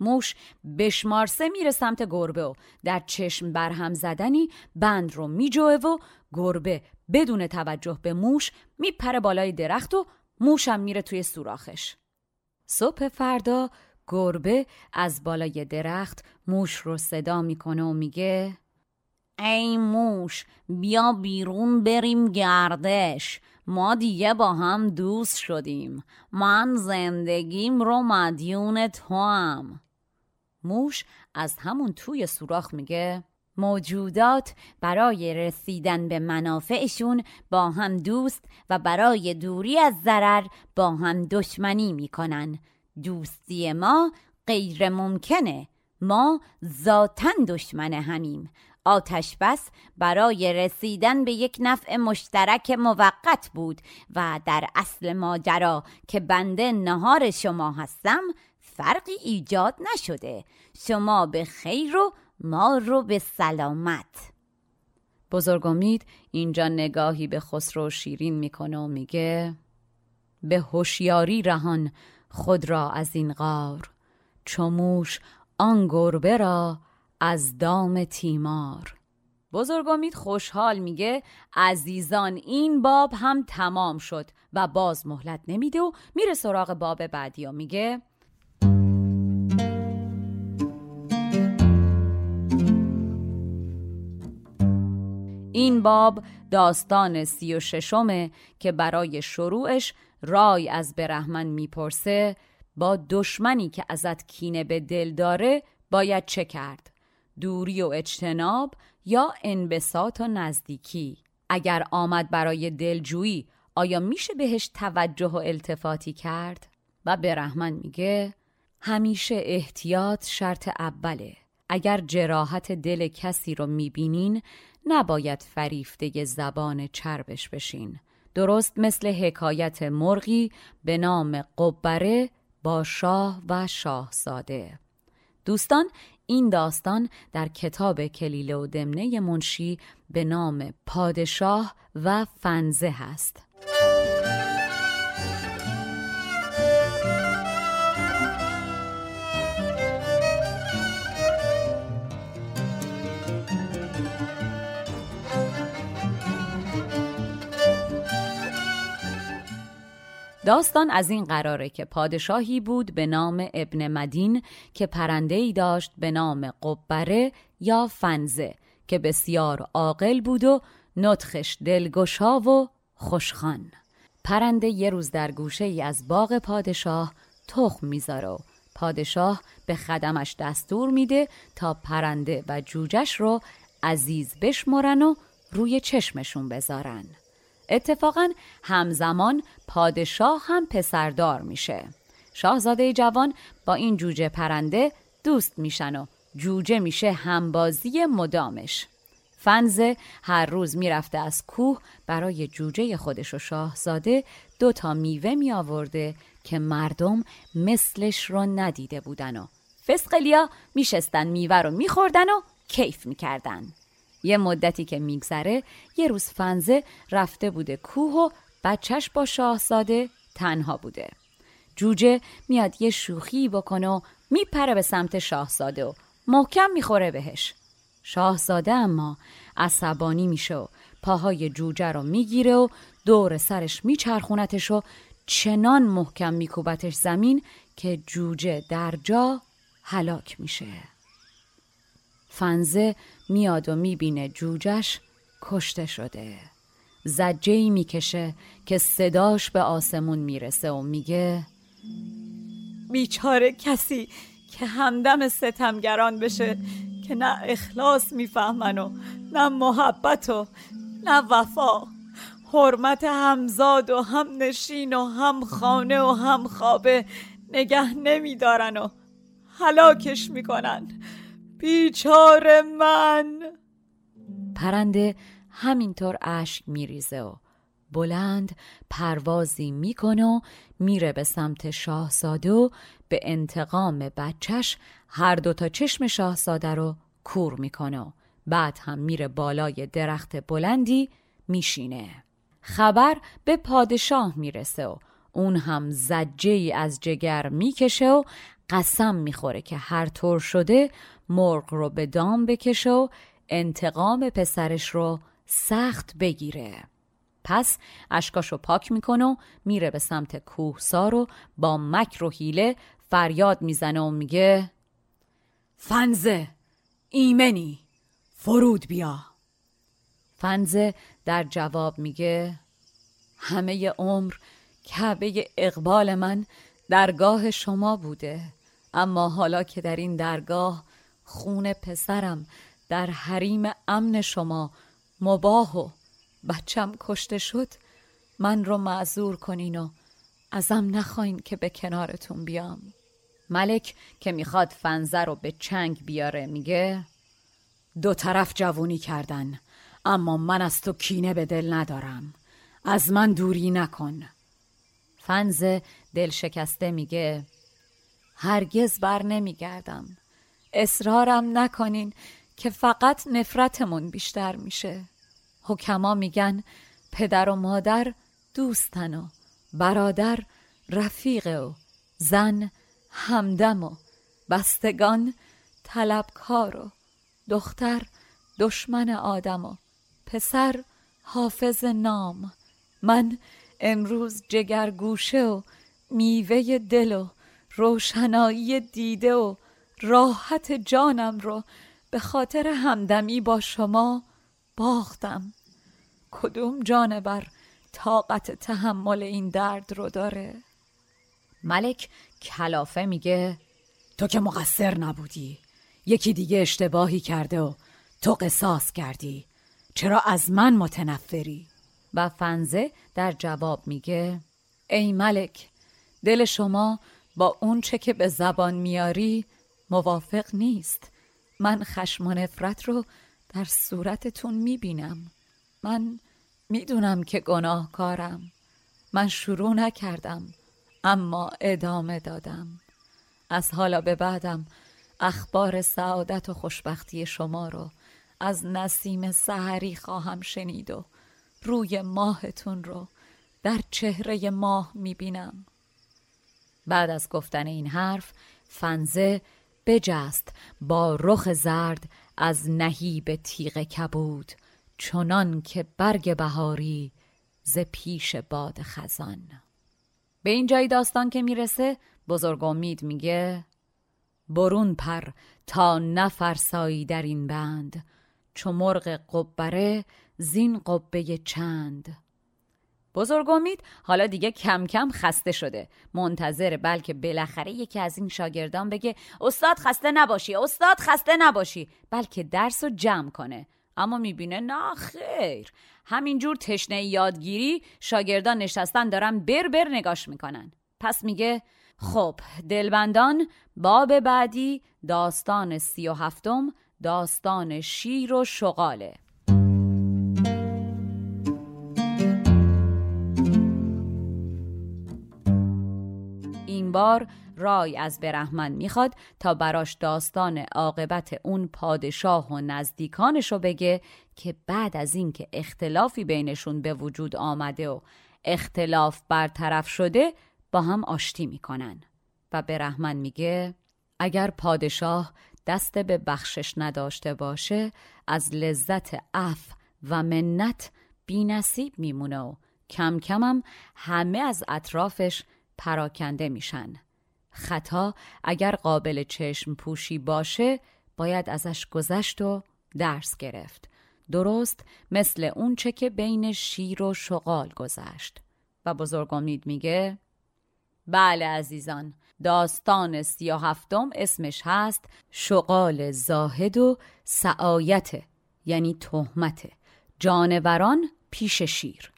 موش 0.00 0.34
بشمارسه 0.78 1.48
میره 1.48 1.70
سمت 1.70 2.02
گربه 2.02 2.44
و 2.44 2.54
در 2.84 3.02
چشم 3.06 3.52
برهم 3.52 3.94
زدنی 3.94 4.48
بند 4.76 5.14
رو 5.14 5.28
میجوه 5.28 5.74
و 5.74 5.98
گربه 6.32 6.82
بدون 7.12 7.46
توجه 7.46 7.98
به 8.02 8.12
موش 8.12 8.50
میپره 8.78 9.20
بالای 9.20 9.52
درخت 9.52 9.94
و 9.94 10.06
موشم 10.40 10.80
میره 10.80 11.02
توی 11.02 11.22
سوراخش. 11.22 11.96
صبح 12.66 13.08
فردا 13.08 13.70
گربه 14.08 14.66
از 14.92 15.24
بالای 15.24 15.64
درخت 15.64 16.24
موش 16.46 16.76
رو 16.76 16.96
صدا 16.96 17.42
می‌کنه 17.42 17.82
و 17.82 17.92
میگه 17.92 18.58
ای 19.38 19.76
موش 19.76 20.46
بیا 20.68 21.12
بیرون 21.12 21.84
بریم 21.84 22.32
گردش. 22.32 23.40
ما 23.66 23.94
دیگه 23.94 24.34
با 24.34 24.52
هم 24.52 24.90
دوست 24.90 25.36
شدیم. 25.38 26.04
من 26.32 26.74
زندگیم 26.76 27.82
رو 27.82 28.02
مدیون 28.02 28.88
تو 28.88 29.14
هم 29.14 29.80
موش 30.64 31.04
از 31.34 31.56
همون 31.58 31.92
توی 31.92 32.26
سوراخ 32.26 32.74
میگه 32.74 33.24
موجودات 33.56 34.54
برای 34.80 35.34
رسیدن 35.34 36.08
به 36.08 36.18
منافعشون 36.18 37.22
با 37.50 37.70
هم 37.70 37.96
دوست 37.96 38.44
و 38.70 38.78
برای 38.78 39.34
دوری 39.34 39.78
از 39.78 39.94
ضرر 40.04 40.46
با 40.76 40.90
هم 40.90 41.24
دشمنی 41.24 41.92
می‌کنن. 41.92 42.58
دوستی 43.02 43.72
ما 43.72 44.12
غیر 44.46 44.88
ممکنه 44.88 45.68
ما 46.00 46.40
ذاتا 46.64 47.30
دشمن 47.48 47.92
همیم. 47.92 48.50
آتش 48.84 49.36
بس 49.40 49.68
برای 49.98 50.52
رسیدن 50.52 51.24
به 51.24 51.32
یک 51.32 51.56
نفع 51.60 51.96
مشترک 51.96 52.70
موقت 52.70 53.50
بود 53.54 53.80
و 54.14 54.40
در 54.46 54.64
اصل 54.74 55.12
ماجرا 55.12 55.84
که 56.08 56.20
بنده 56.20 56.72
نهار 56.72 57.30
شما 57.30 57.72
هستم 57.72 58.22
فرقی 58.60 59.12
ایجاد 59.24 59.74
نشده. 59.92 60.44
شما 60.86 61.26
به 61.26 61.44
خیر 61.44 61.96
و 61.96 62.12
ما 62.40 62.78
رو 62.78 63.02
به 63.02 63.18
سلامت. 63.18 64.32
بزرگ 65.32 65.66
امید 65.66 66.06
اینجا 66.30 66.68
نگاهی 66.68 67.26
به 67.26 67.40
خسرو 67.40 67.90
شیرین 67.90 68.34
می‌کنه 68.34 68.78
و 68.78 68.86
میگه 68.86 69.54
به 70.42 70.60
هوشیاری 70.60 71.42
رهان 71.42 71.92
خود 72.30 72.70
را 72.70 72.90
از 72.90 73.16
این 73.16 73.32
غار 73.32 73.90
چموش 74.44 75.20
آن 75.58 75.88
گربه 75.88 76.36
را 76.36 76.78
از 77.20 77.58
دام 77.58 78.04
تیمار 78.04 78.94
بزرگ 79.52 79.88
امید 79.88 80.14
خوشحال 80.14 80.78
میگه 80.78 81.22
عزیزان 81.56 82.36
این 82.36 82.82
باب 82.82 83.10
هم 83.14 83.44
تمام 83.48 83.98
شد 83.98 84.30
و 84.52 84.68
باز 84.68 85.06
مهلت 85.06 85.40
نمیده 85.48 85.80
و 85.80 85.92
میره 86.14 86.34
سراغ 86.34 86.74
باب 86.74 87.06
بعدی 87.06 87.46
و 87.46 87.52
میگه 87.52 88.02
این 95.52 95.82
باب 95.82 96.22
داستان 96.50 97.24
سی 97.24 97.54
و 97.54 97.60
ششمه 97.60 98.30
که 98.58 98.72
برای 98.72 99.22
شروعش 99.22 99.94
رای 100.22 100.68
از 100.68 100.94
برهمن 100.94 101.46
می‌پرسه 101.46 102.36
با 102.76 102.96
دشمنی 103.10 103.68
که 103.68 103.84
ازت 103.88 104.26
کینه 104.26 104.64
به 104.64 104.80
دل 104.80 105.10
داره 105.12 105.62
باید 105.90 106.26
چه 106.26 106.44
کرد؟ 106.44 106.93
دوری 107.40 107.82
و 107.82 107.86
اجتناب 107.86 108.74
یا 109.04 109.34
انبساط 109.44 110.20
و 110.20 110.28
نزدیکی. 110.28 111.18
اگر 111.48 111.84
آمد 111.90 112.30
برای 112.30 112.70
دلجویی 112.70 113.48
آیا 113.74 114.00
میشه 114.00 114.34
بهش 114.34 114.68
توجه 114.68 115.26
و 115.26 115.36
التفاتی 115.36 116.12
کرد؟ 116.12 116.66
و 117.06 117.16
برهمن 117.16 117.72
میگه 117.72 118.34
همیشه 118.80 119.42
احتیاط 119.44 120.26
شرط 120.26 120.68
اوله. 120.80 121.36
اگر 121.68 122.00
جراحت 122.00 122.72
دل 122.72 123.08
کسی 123.08 123.54
رو 123.54 123.66
می‌بینین 123.66 124.42
نباید 124.86 125.42
فریفته 125.42 126.24
زبان 126.24 126.86
چربش 126.92 127.48
بشین. 127.48 128.00
درست 128.34 128.78
مثل 128.78 129.08
حکایت 129.08 129.82
مرغی 129.82 130.52
به 130.84 130.98
نام 130.98 131.44
قبره 131.58 132.30
با 132.62 132.84
شاه 132.84 133.42
و 133.48 133.66
شاهزاده. 133.66 134.78
دوستان 135.44 135.88
این 136.26 136.48
داستان 136.48 137.08
در 137.32 137.48
کتاب 137.48 138.06
کلیله 138.06 138.56
و 138.56 138.66
دمنه 138.66 139.20
منشی 139.20 139.78
به 140.10 140.24
نام 140.24 140.74
پادشاه 140.86 141.74
و 141.94 142.24
فنزه 142.24 142.90
هست. 142.90 143.42
داستان 160.46 160.90
از 160.90 161.10
این 161.10 161.24
قراره 161.24 161.68
که 161.68 161.84
پادشاهی 161.84 162.60
بود 162.60 162.94
به 162.94 163.06
نام 163.06 163.48
ابن 163.54 163.88
مدین 163.88 164.42
که 164.74 164.86
پرنده 164.86 165.34
ای 165.34 165.52
داشت 165.52 165.92
به 165.98 166.10
نام 166.10 166.50
قبره 166.62 167.32
یا 167.60 167.86
فنزه 167.86 168.54
که 168.88 168.98
بسیار 168.98 169.68
عاقل 169.74 170.20
بود 170.20 170.44
و 170.44 170.60
نطخش 170.96 171.56
دلگشا 171.64 172.40
و 172.40 172.68
خوشخان 172.94 173.70
پرنده 174.24 174.66
یه 174.66 174.90
روز 174.90 175.10
در 175.10 175.30
گوشه 175.30 175.64
ای 175.64 175.82
از 175.82 176.08
باغ 176.08 176.38
پادشاه 176.38 177.14
تخم 177.48 177.86
می‌ذاره 177.86 178.28
و 178.28 178.38
پادشاه 178.74 179.42
به 179.66 179.74
خدمش 179.74 180.36
دستور 180.38 180.90
میده 180.90 181.28
تا 181.56 181.74
پرنده 181.74 182.44
و 182.48 182.60
جوجش 182.60 183.20
رو 183.20 183.40
عزیز 183.82 184.34
بشمرن 184.42 185.02
و 185.02 185.14
روی 185.52 185.80
چشمشون 185.80 186.48
بذارن. 186.48 187.04
اتفاقا 187.68 188.28
همزمان 188.62 189.42
پادشاه 189.68 190.42
هم 190.46 190.66
پسردار 190.66 191.40
میشه. 191.40 191.88
شاهزاده 192.34 192.92
جوان 192.92 193.34
با 193.66 193.74
این 193.74 193.96
جوجه 193.96 194.28
پرنده 194.28 194.92
دوست 195.24 195.58
میشن 195.58 195.96
و 195.96 196.06
جوجه 196.36 196.78
میشه 196.78 197.12
همبازی 197.12 198.04
مدامش. 198.04 198.86
فنزه 199.38 199.96
هر 200.22 200.46
روز 200.46 200.76
می‌رفته 200.76 201.18
از 201.18 201.42
کوه 201.46 201.80
برای 202.06 202.46
جوجه 202.46 202.96
خودش 202.96 203.34
و 203.34 203.38
شاهزاده 203.38 204.24
دو 204.58 204.72
تا 204.72 204.94
میوه 204.94 205.34
می 205.34 205.52
آورده 205.52 206.14
که 206.44 206.58
مردم 206.58 207.24
مثلش 207.54 208.30
رو 208.30 208.46
ندیده 208.46 209.00
بودن 209.00 209.36
و 209.36 209.46
فسقلیا 209.86 210.50
میشستن 210.74 211.26
میوه 211.26 211.56
رو 211.56 211.70
میخوردن 211.70 212.30
و 212.30 212.40
کیف 212.68 213.06
می‌کردن. 213.06 213.72
یه 214.24 214.36
مدتی 214.36 214.84
که 214.84 214.98
میگذره 214.98 215.62
یه 215.96 216.08
روز 216.08 216.24
فنزه 216.24 216.84
رفته 217.12 217.50
بوده 217.50 217.76
کوه 217.76 218.14
و 218.14 218.28
بچهش 218.64 219.10
با 219.10 219.24
شاهزاده 219.24 220.08
تنها 220.34 220.76
بوده. 220.76 221.08
جوجه 221.76 222.20
میاد 222.48 222.82
یه 222.82 222.90
شوخی 222.90 223.48
بکنه 223.48 223.88
و 223.88 224.00
میپره 224.30 224.74
به 224.74 224.82
سمت 224.82 225.18
شاهزاده 225.18 225.84
و 225.84 225.92
محکم 226.26 226.70
می‌خوره 226.74 227.10
بهش. 227.10 227.54
شاهزاده 228.02 228.72
اما 228.72 229.16
عصبانی 229.56 230.26
میشه 230.26 230.56
و 230.56 230.66
پاهای 231.02 231.50
جوجه 231.50 231.92
رو 231.92 232.02
می‌گیره 232.02 232.54
و 232.54 232.68
دور 233.06 233.38
سرش 233.38 233.84
میچرخونتش 233.84 234.70
و 234.70 234.82
چنان 235.26 235.82
محکم 235.82 236.34
میکوبتش 236.34 236.94
زمین 236.94 237.42
که 237.76 237.96
جوجه 238.06 238.64
در 238.68 238.94
جا 239.04 239.42
هلاک 239.82 240.36
میشه. 240.40 240.93
فنزه 242.38 242.96
میاد 243.28 243.68
و 243.68 243.76
می‌بینه 243.76 244.28
جوجش 244.28 245.00
کشته 245.42 245.86
شده. 245.86 246.38
زجهی 247.04 247.70
می‌کشه 247.70 248.34
که 248.66 248.78
صداش 248.78 249.50
به 249.50 249.62
آسمون 249.62 250.18
می‌رسه 250.18 250.70
و 250.70 250.82
میگه 250.82 251.46
بیچاره 252.90 253.52
کسی 253.52 254.08
که 254.52 254.66
همدم 254.66 255.28
ستمگران 255.28 256.18
بشه 256.18 256.58
که 257.08 257.14
نه 257.14 257.38
اخلاص 257.44 258.12
می‌فهمن 258.12 258.78
و 258.78 258.90
نه 259.32 259.48
محبت 259.48 260.30
و 260.30 260.46
نه 261.04 261.18
وفا. 261.30 261.82
حرمت 262.52 263.04
همزاد 263.04 263.90
و 263.90 264.02
هم 264.02 264.26
نشین 264.38 264.92
و 264.94 265.04
هم 265.04 265.44
خانه 265.44 266.02
و 266.02 266.10
هم 266.10 266.48
خوابه 266.48 267.04
نگه 267.52 267.94
نمیدارن 267.94 268.76
و 268.76 268.88
هلاکش 269.58 270.30
می‌کنن. 270.30 271.02
بیچاره 271.58 272.62
من. 272.62 273.40
پرنده 274.56 275.14
همینطور 275.50 276.16
اشک 276.22 276.62
میریزه 276.66 277.20
و 277.20 277.34
بلند 277.92 278.56
پروازی 278.90 279.70
می‌کنه 279.70 280.24
و 280.24 280.40
میره 280.78 281.12
به 281.12 281.24
سمت 281.24 281.70
شاهزاده 281.70 282.52
و 282.52 282.68
به 283.08 283.20
انتقام 283.22 283.98
بچهش 283.98 284.76
هر 285.08 285.34
دوتا 285.34 285.68
چشم 285.68 286.06
شاهزاده 286.06 286.74
رو 286.74 286.96
کور 287.24 287.60
می‌کنه 287.60 288.12
بعد 288.46 288.78
هم 288.82 288.98
میره 288.98 289.28
بالای 289.28 289.88
درخت 289.92 290.46
بلندی 290.46 291.10
میشینه. 291.48 292.24
خبر 292.60 293.16
به 293.44 293.56
پادشاه 293.56 294.38
می‌رسه 294.38 294.86
و 294.86 294.96
اون 295.32 295.56
هم 295.56 295.90
زجه 295.90 296.72
از 296.74 297.00
جگر 297.00 297.48
می‌کشه 297.48 298.10
و 298.10 298.22
قسم 298.70 299.14
می‌خوره 299.14 299.62
که 299.62 299.76
هر 299.76 300.06
طور 300.06 300.38
شده 300.40 300.90
مرغ 301.28 301.74
رو 301.74 301.90
به 301.90 302.06
دام 302.06 302.46
بکشه 302.46 302.90
و 302.90 303.08
انتقام 303.48 304.30
پسرش 304.30 304.88
رو 304.88 305.20
سخت 305.46 306.16
بگیره. 306.16 306.84
پس 307.44 307.78
اشکاشو 308.10 308.56
پاک 308.56 308.92
می‌کنه 308.92 309.24
و 309.24 309.36
میره 309.64 309.90
به 309.90 309.98
سمت 309.98 310.36
کوهسار 310.36 311.14
و 311.14 311.26
با 311.58 311.76
مکر 311.76 312.24
و 312.24 312.30
حیله 312.30 312.76
فریاد 313.10 313.62
می‌زنه 313.62 314.00
و 314.00 314.10
میگه 314.10 314.70
فنزه 315.76 316.48
ایمنی 317.08 317.78
فرود 318.36 318.86
بیا. 318.88 319.18
فنزه 320.36 320.94
در 321.24 321.44
جواب 321.44 321.98
میگه 321.98 322.60
همه 323.38 323.90
عمر 323.90 324.34
کعبه 324.84 325.46
اقبال 325.56 326.14
من 326.14 326.46
درگاه 326.90 327.50
شما 327.50 327.96
بوده 327.96 328.40
اما 328.94 329.28
حالا 329.28 329.62
که 329.62 329.80
در 329.80 329.96
این 329.96 330.16
درگاه 330.16 330.84
خون 331.24 331.72
پسرم 331.72 332.46
در 332.88 333.06
حریم 333.10 333.70
امن 333.88 334.20
شما 334.20 334.70
مباه 335.20 335.78
و 335.78 335.88
بچم 336.48 336.92
کشته 337.00 337.38
شد. 337.38 337.68
من 338.38 338.64
رو 338.64 338.78
معذور 338.78 339.36
کنین 339.36 339.76
و 339.76 339.88
ازم 340.50 340.96
نخواین 340.96 341.38
که 341.38 341.56
به 341.56 341.70
کنارتون 341.70 342.44
بیام. 342.44 342.92
ملک 343.50 343.94
که 344.20 344.32
می‌خواد 344.32 344.68
فنزه 344.68 345.24
رو 345.24 345.34
به 345.34 345.52
چنگ 345.52 346.04
بیاره 346.04 346.46
میگه 346.46 347.04
دو 348.02 348.14
طرف 348.14 348.52
جوونی 348.54 348.98
کردن 348.98 349.60
اما 350.04 350.36
من 350.36 350.62
از 350.62 350.80
تو 350.80 350.92
کینه 350.92 351.34
به 351.34 351.46
دل 351.46 351.72
ندارم. 351.72 352.34
از 352.84 353.12
من 353.12 353.32
دوری 353.32 353.70
نکن. 353.70 354.22
فنز 355.18 355.64
دل 356.14 356.30
شکسته 356.30 356.90
میگه 356.90 357.46
هرگز 358.36 359.00
بر 359.00 359.22
نمیگردم. 359.22 360.16
اصرارم 360.74 361.58
نکنین 361.58 362.12
که 362.56 362.70
فقط 362.70 363.26
نفرتمون 363.26 364.10
بیشتر 364.10 364.56
میشه. 364.56 365.04
حکما 365.62 366.14
میگن 366.14 366.62
پدر 367.12 367.48
و 367.48 367.56
مادر 367.56 368.14
دوستن 368.54 369.14
و 369.14 369.28
برادر 369.72 370.38
رفیقه 370.88 371.58
و 371.58 371.72
زن 372.18 372.70
همدم 373.10 373.84
و 373.84 373.90
بستگان 374.50 375.34
طلبکار 375.84 376.76
و 376.76 376.90
دختر 377.48 378.02
دشمن 378.58 379.10
آدم 379.10 379.64
و 379.64 379.76
پسر 380.26 380.84
حافظ 381.22 381.84
نام. 381.84 382.52
من 383.02 383.38
امروز 383.80 384.42
جگرگوشه 384.48 385.44
و 385.44 385.62
میوه 386.10 386.78
دل 386.78 387.12
و 387.12 387.28
روشنایی 387.76 388.80
دیده 388.80 389.34
و 389.34 389.54
راحت 390.00 390.72
جانم 390.72 391.38
رو 391.38 391.62
به 392.10 392.18
خاطر 392.18 392.68
همدمی 392.68 393.40
با 393.40 393.60
شما 393.60 394.22
باختم. 394.76 395.52
کدوم 396.30 396.80
جانبر 396.80 397.46
طاقت 397.92 398.50
تحمل 398.50 399.22
این 399.22 399.48
درد 399.48 399.92
رو 399.92 400.08
داره؟ 400.08 400.54
ملک 401.64 402.08
کلافه 402.42 403.06
میگه 403.06 403.58
تو 404.18 404.26
که 404.26 404.40
مقصر 404.40 404.98
نبودی. 404.98 405.58
یکی 406.06 406.32
دیگه 406.32 406.58
اشتباهی 406.58 407.20
کرده 407.20 407.60
و 407.60 407.74
تو 408.22 408.34
قصاص 408.34 408.92
کردی. 408.92 409.44
چرا 409.94 410.20
از 410.20 410.50
من 410.50 410.76
متنفری؟ 410.76 411.66
و 412.14 412.28
فنزه 412.28 412.92
در 413.14 413.32
جواب 413.32 413.86
میگه 413.86 414.40
ای 414.90 415.12
ملک 415.12 415.68
دل 416.24 416.44
شما 416.44 416.98
با 417.36 417.56
اون 417.60 417.80
چه 417.80 417.98
که 417.98 418.12
به 418.12 418.28
زبان 418.28 418.74
میاری 418.74 419.44
موافق 419.90 420.54
نیست. 420.54 421.12
من 421.60 421.84
خشم 421.84 422.26
و 422.26 422.34
نفرت 422.34 422.84
رو 422.84 423.04
در 423.54 423.64
صورتتون 423.64 424.54
می‌بینم. 424.54 425.30
من 425.82 426.20
می‌دونم 426.68 427.22
که 427.22 427.40
گناهکارم. 427.40 428.52
من 429.12 429.28
شروع 429.28 429.74
نکردم 429.74 430.46
اما 431.04 431.50
ادامه 431.60 432.20
دادم. 432.20 432.80
از 433.50 433.74
حالا 433.74 434.00
به 434.00 434.14
بعدم 434.14 434.66
اخبار 435.20 435.82
سعادت 435.82 436.48
و 436.48 436.54
خوشبختی 436.54 437.26
شما 437.26 437.68
رو 437.68 437.90
از 438.40 438.66
نسیم 438.66 439.32
سحری 439.32 439.96
خواهم 439.96 440.40
شنید 440.40 440.90
و 440.90 441.04
روی 441.62 442.02
ماهتون 442.02 442.84
رو 442.84 443.08
در 443.62 443.80
چهره 443.90 444.50
ماه 444.50 444.92
می‌بینم. 444.94 445.66
بعد 446.86 447.10
از 447.10 447.28
گفتن 447.28 447.66
این 447.66 447.86
حرف 447.86 448.32
فنزه 448.68 449.40
بجست 449.86 450.48
با 450.80 451.16
رخ 451.20 451.52
زرد 451.52 452.10
از 452.36 452.70
نهیب 452.70 453.36
تیغ 453.36 453.82
کبود 453.82 454.52
چنان 454.98 455.62
که 455.62 455.86
برگ 455.96 456.36
بهاری 456.36 457.12
ز 457.62 457.78
پیش 457.92 458.36
باد 458.36 458.78
خزان. 458.82 459.48
به 460.42 460.50
این 460.50 460.66
جای 460.66 460.88
داستان 460.88 461.30
که 461.30 461.42
می‌رسه 461.42 461.96
بزرگ 462.28 462.64
امید 462.64 463.02
میگه 463.02 463.64
برون 464.48 464.94
پر 464.94 465.24
تا 465.66 465.98
نفرسایی 465.98 467.04
در 467.04 467.22
این 467.22 467.46
بند 467.46 468.04
چو 468.54 468.72
مرغ 468.72 469.20
قبره 469.32 470.04
زین 470.38 470.80
قبه 470.86 471.38
چند. 471.38 472.16
بزرگ 473.14 473.50
امید 473.50 473.82
حالا 474.02 474.26
دیگه 474.26 474.50
کم 474.50 474.86
کم 474.86 475.10
خسته 475.12 475.52
شده. 475.52 475.88
منتظر 476.14 476.76
بلکه 476.76 477.14
بالاخره 477.14 477.72
یکی 477.72 478.00
از 478.00 478.18
این 478.18 478.28
شاگردان 478.28 478.88
بگه 478.88 479.14
استاد 479.40 479.78
خسته 479.78 480.12
نباشی 480.12 480.54
استاد 480.54 481.00
خسته 481.00 481.36
نباشی. 481.36 481.88
بلکه 482.10 482.42
درس 482.42 482.84
رو 482.84 482.90
جمع 482.90 483.30
کنه. 483.30 483.66
اما 483.96 484.18
می‌بینه 484.18 484.60
نه 484.60 484.94
خیر. 484.94 485.72
همینجور 486.06 486.56
تشنه 486.56 487.04
یادگیری 487.04 487.82
شاگردان 488.00 488.58
نشستن 488.58 489.08
دارن 489.08 489.38
بر 489.38 489.68
بر 489.68 489.88
نگاش 489.88 490.28
می‌کنن. 490.28 490.72
پس 491.00 491.24
میگه 491.24 491.62
خب 491.96 492.34
دلبندان 492.68 493.48
باب 493.76 494.20
بعدی 494.20 494.82
داستان 495.08 495.78
سی 495.78 496.08
و 496.08 496.12
هفتم 496.12 496.74
داستان 497.02 497.80
شیر 497.80 498.34
و 498.34 498.44
شغاله. 498.44 499.14
بار 506.94 507.26
رای 507.56 507.98
از 507.98 508.20
برحمن 508.20 508.72
می‌خواد 508.72 509.14
تا 509.40 509.54
براش 509.54 509.94
داستان 509.94 510.58
عاقبت 510.58 511.40
اون 511.42 511.66
پادشاه 511.66 512.52
و 512.52 512.60
نزدیکانشو 512.60 513.58
بگه 513.58 514.00
که 514.36 514.54
بعد 514.66 514.96
از 514.96 515.14
اینکه 515.14 515.48
اختلافی 515.52 516.24
بینشون 516.24 516.82
به 516.82 516.94
وجود 516.94 517.36
آمده 517.36 517.88
و 517.88 518.00
اختلاف 518.44 519.22
برطرف 519.28 519.88
شده 519.88 520.32
با 520.72 520.82
هم 520.82 521.04
آشتی 521.04 521.46
می‌کنن. 521.46 522.00
و 522.52 522.62
برحمن 522.62 523.16
میگه 523.16 523.74
اگر 524.18 524.50
پادشاه 524.50 525.32
دست 525.66 525.98
به 525.98 526.18
بخشش 526.18 526.74
نداشته 526.76 527.34
باشه 527.34 527.92
از 528.26 528.54
لذت 528.54 529.16
عف 529.34 529.72
و 530.08 530.22
منت 530.22 530.90
بی 531.26 531.44
نصیب 531.44 531.92
میمونه 531.98 532.38
و 532.38 532.54
کم 532.90 533.18
کمم 533.18 533.62
همه 533.96 534.38
از 534.38 534.64
اطرافش 534.68 535.42
پراکنده 535.78 536.48
میشن. 536.48 536.94
خطا 537.50 538.14
اگر 538.44 538.74
قابل 538.74 539.22
چشم 539.22 539.74
پوشی 539.74 540.18
باشه 540.18 540.80
باید 541.16 541.50
ازش 541.50 541.86
گذشت 541.86 542.40
و 542.40 542.62
درس 542.98 543.36
گرفت. 543.36 543.88
درست 544.30 544.84
مثل 545.10 545.50
اونچه 545.56 545.92
که 545.92 546.10
بین 546.10 546.52
شیر 546.52 547.02
و 547.02 547.14
شغال 547.14 547.72
گذشت. 547.76 548.40
و 548.86 548.94
بزرگ 548.94 549.34
امید 549.34 549.66
میگه 549.66 550.18
بله 551.06 551.46
عزیزان 551.46 552.14
داستان 552.44 553.22
سی 553.22 553.50
و 553.50 553.56
هفتم 553.56 554.10
اسمش 554.14 554.62
هست 554.64 555.04
شغال 555.30 556.10
زاهد 556.10 556.76
و 556.76 556.98
سعایت 557.24 558.22
یعنی 558.66 558.94
تهمت. 559.00 559.66
جانوران 560.18 561.10
پیش 561.30 561.62
شیر. 561.62 562.12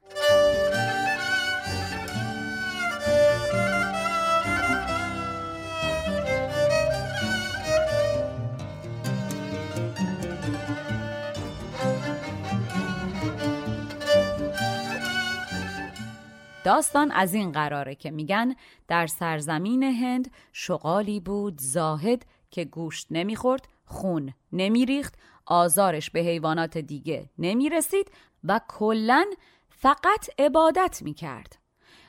داستان 16.67 17.11
از 17.11 17.35
این 17.35 17.53
قراره 17.53 17.95
که 17.95 18.11
میگن 18.11 18.55
در 18.89 19.07
سرزمین 19.07 19.83
هند 19.83 20.31
شغالی 20.53 21.21
بود 21.21 21.61
زاهد 21.61 22.27
که 22.51 22.65
گوشت 22.65 23.07
نمی‌خورد 23.11 23.69
خون 23.85 24.35
نمیریخت 24.53 25.15
آزارش 25.47 26.11
به 26.11 26.21
حیوانات 26.21 26.79
دیگه 26.79 27.31
نمی‌رسید 27.39 28.11
و 28.45 28.61
کلا 28.69 29.25
فقط 29.71 30.29
عبادت 30.39 31.03
می‌کرد. 31.03 31.59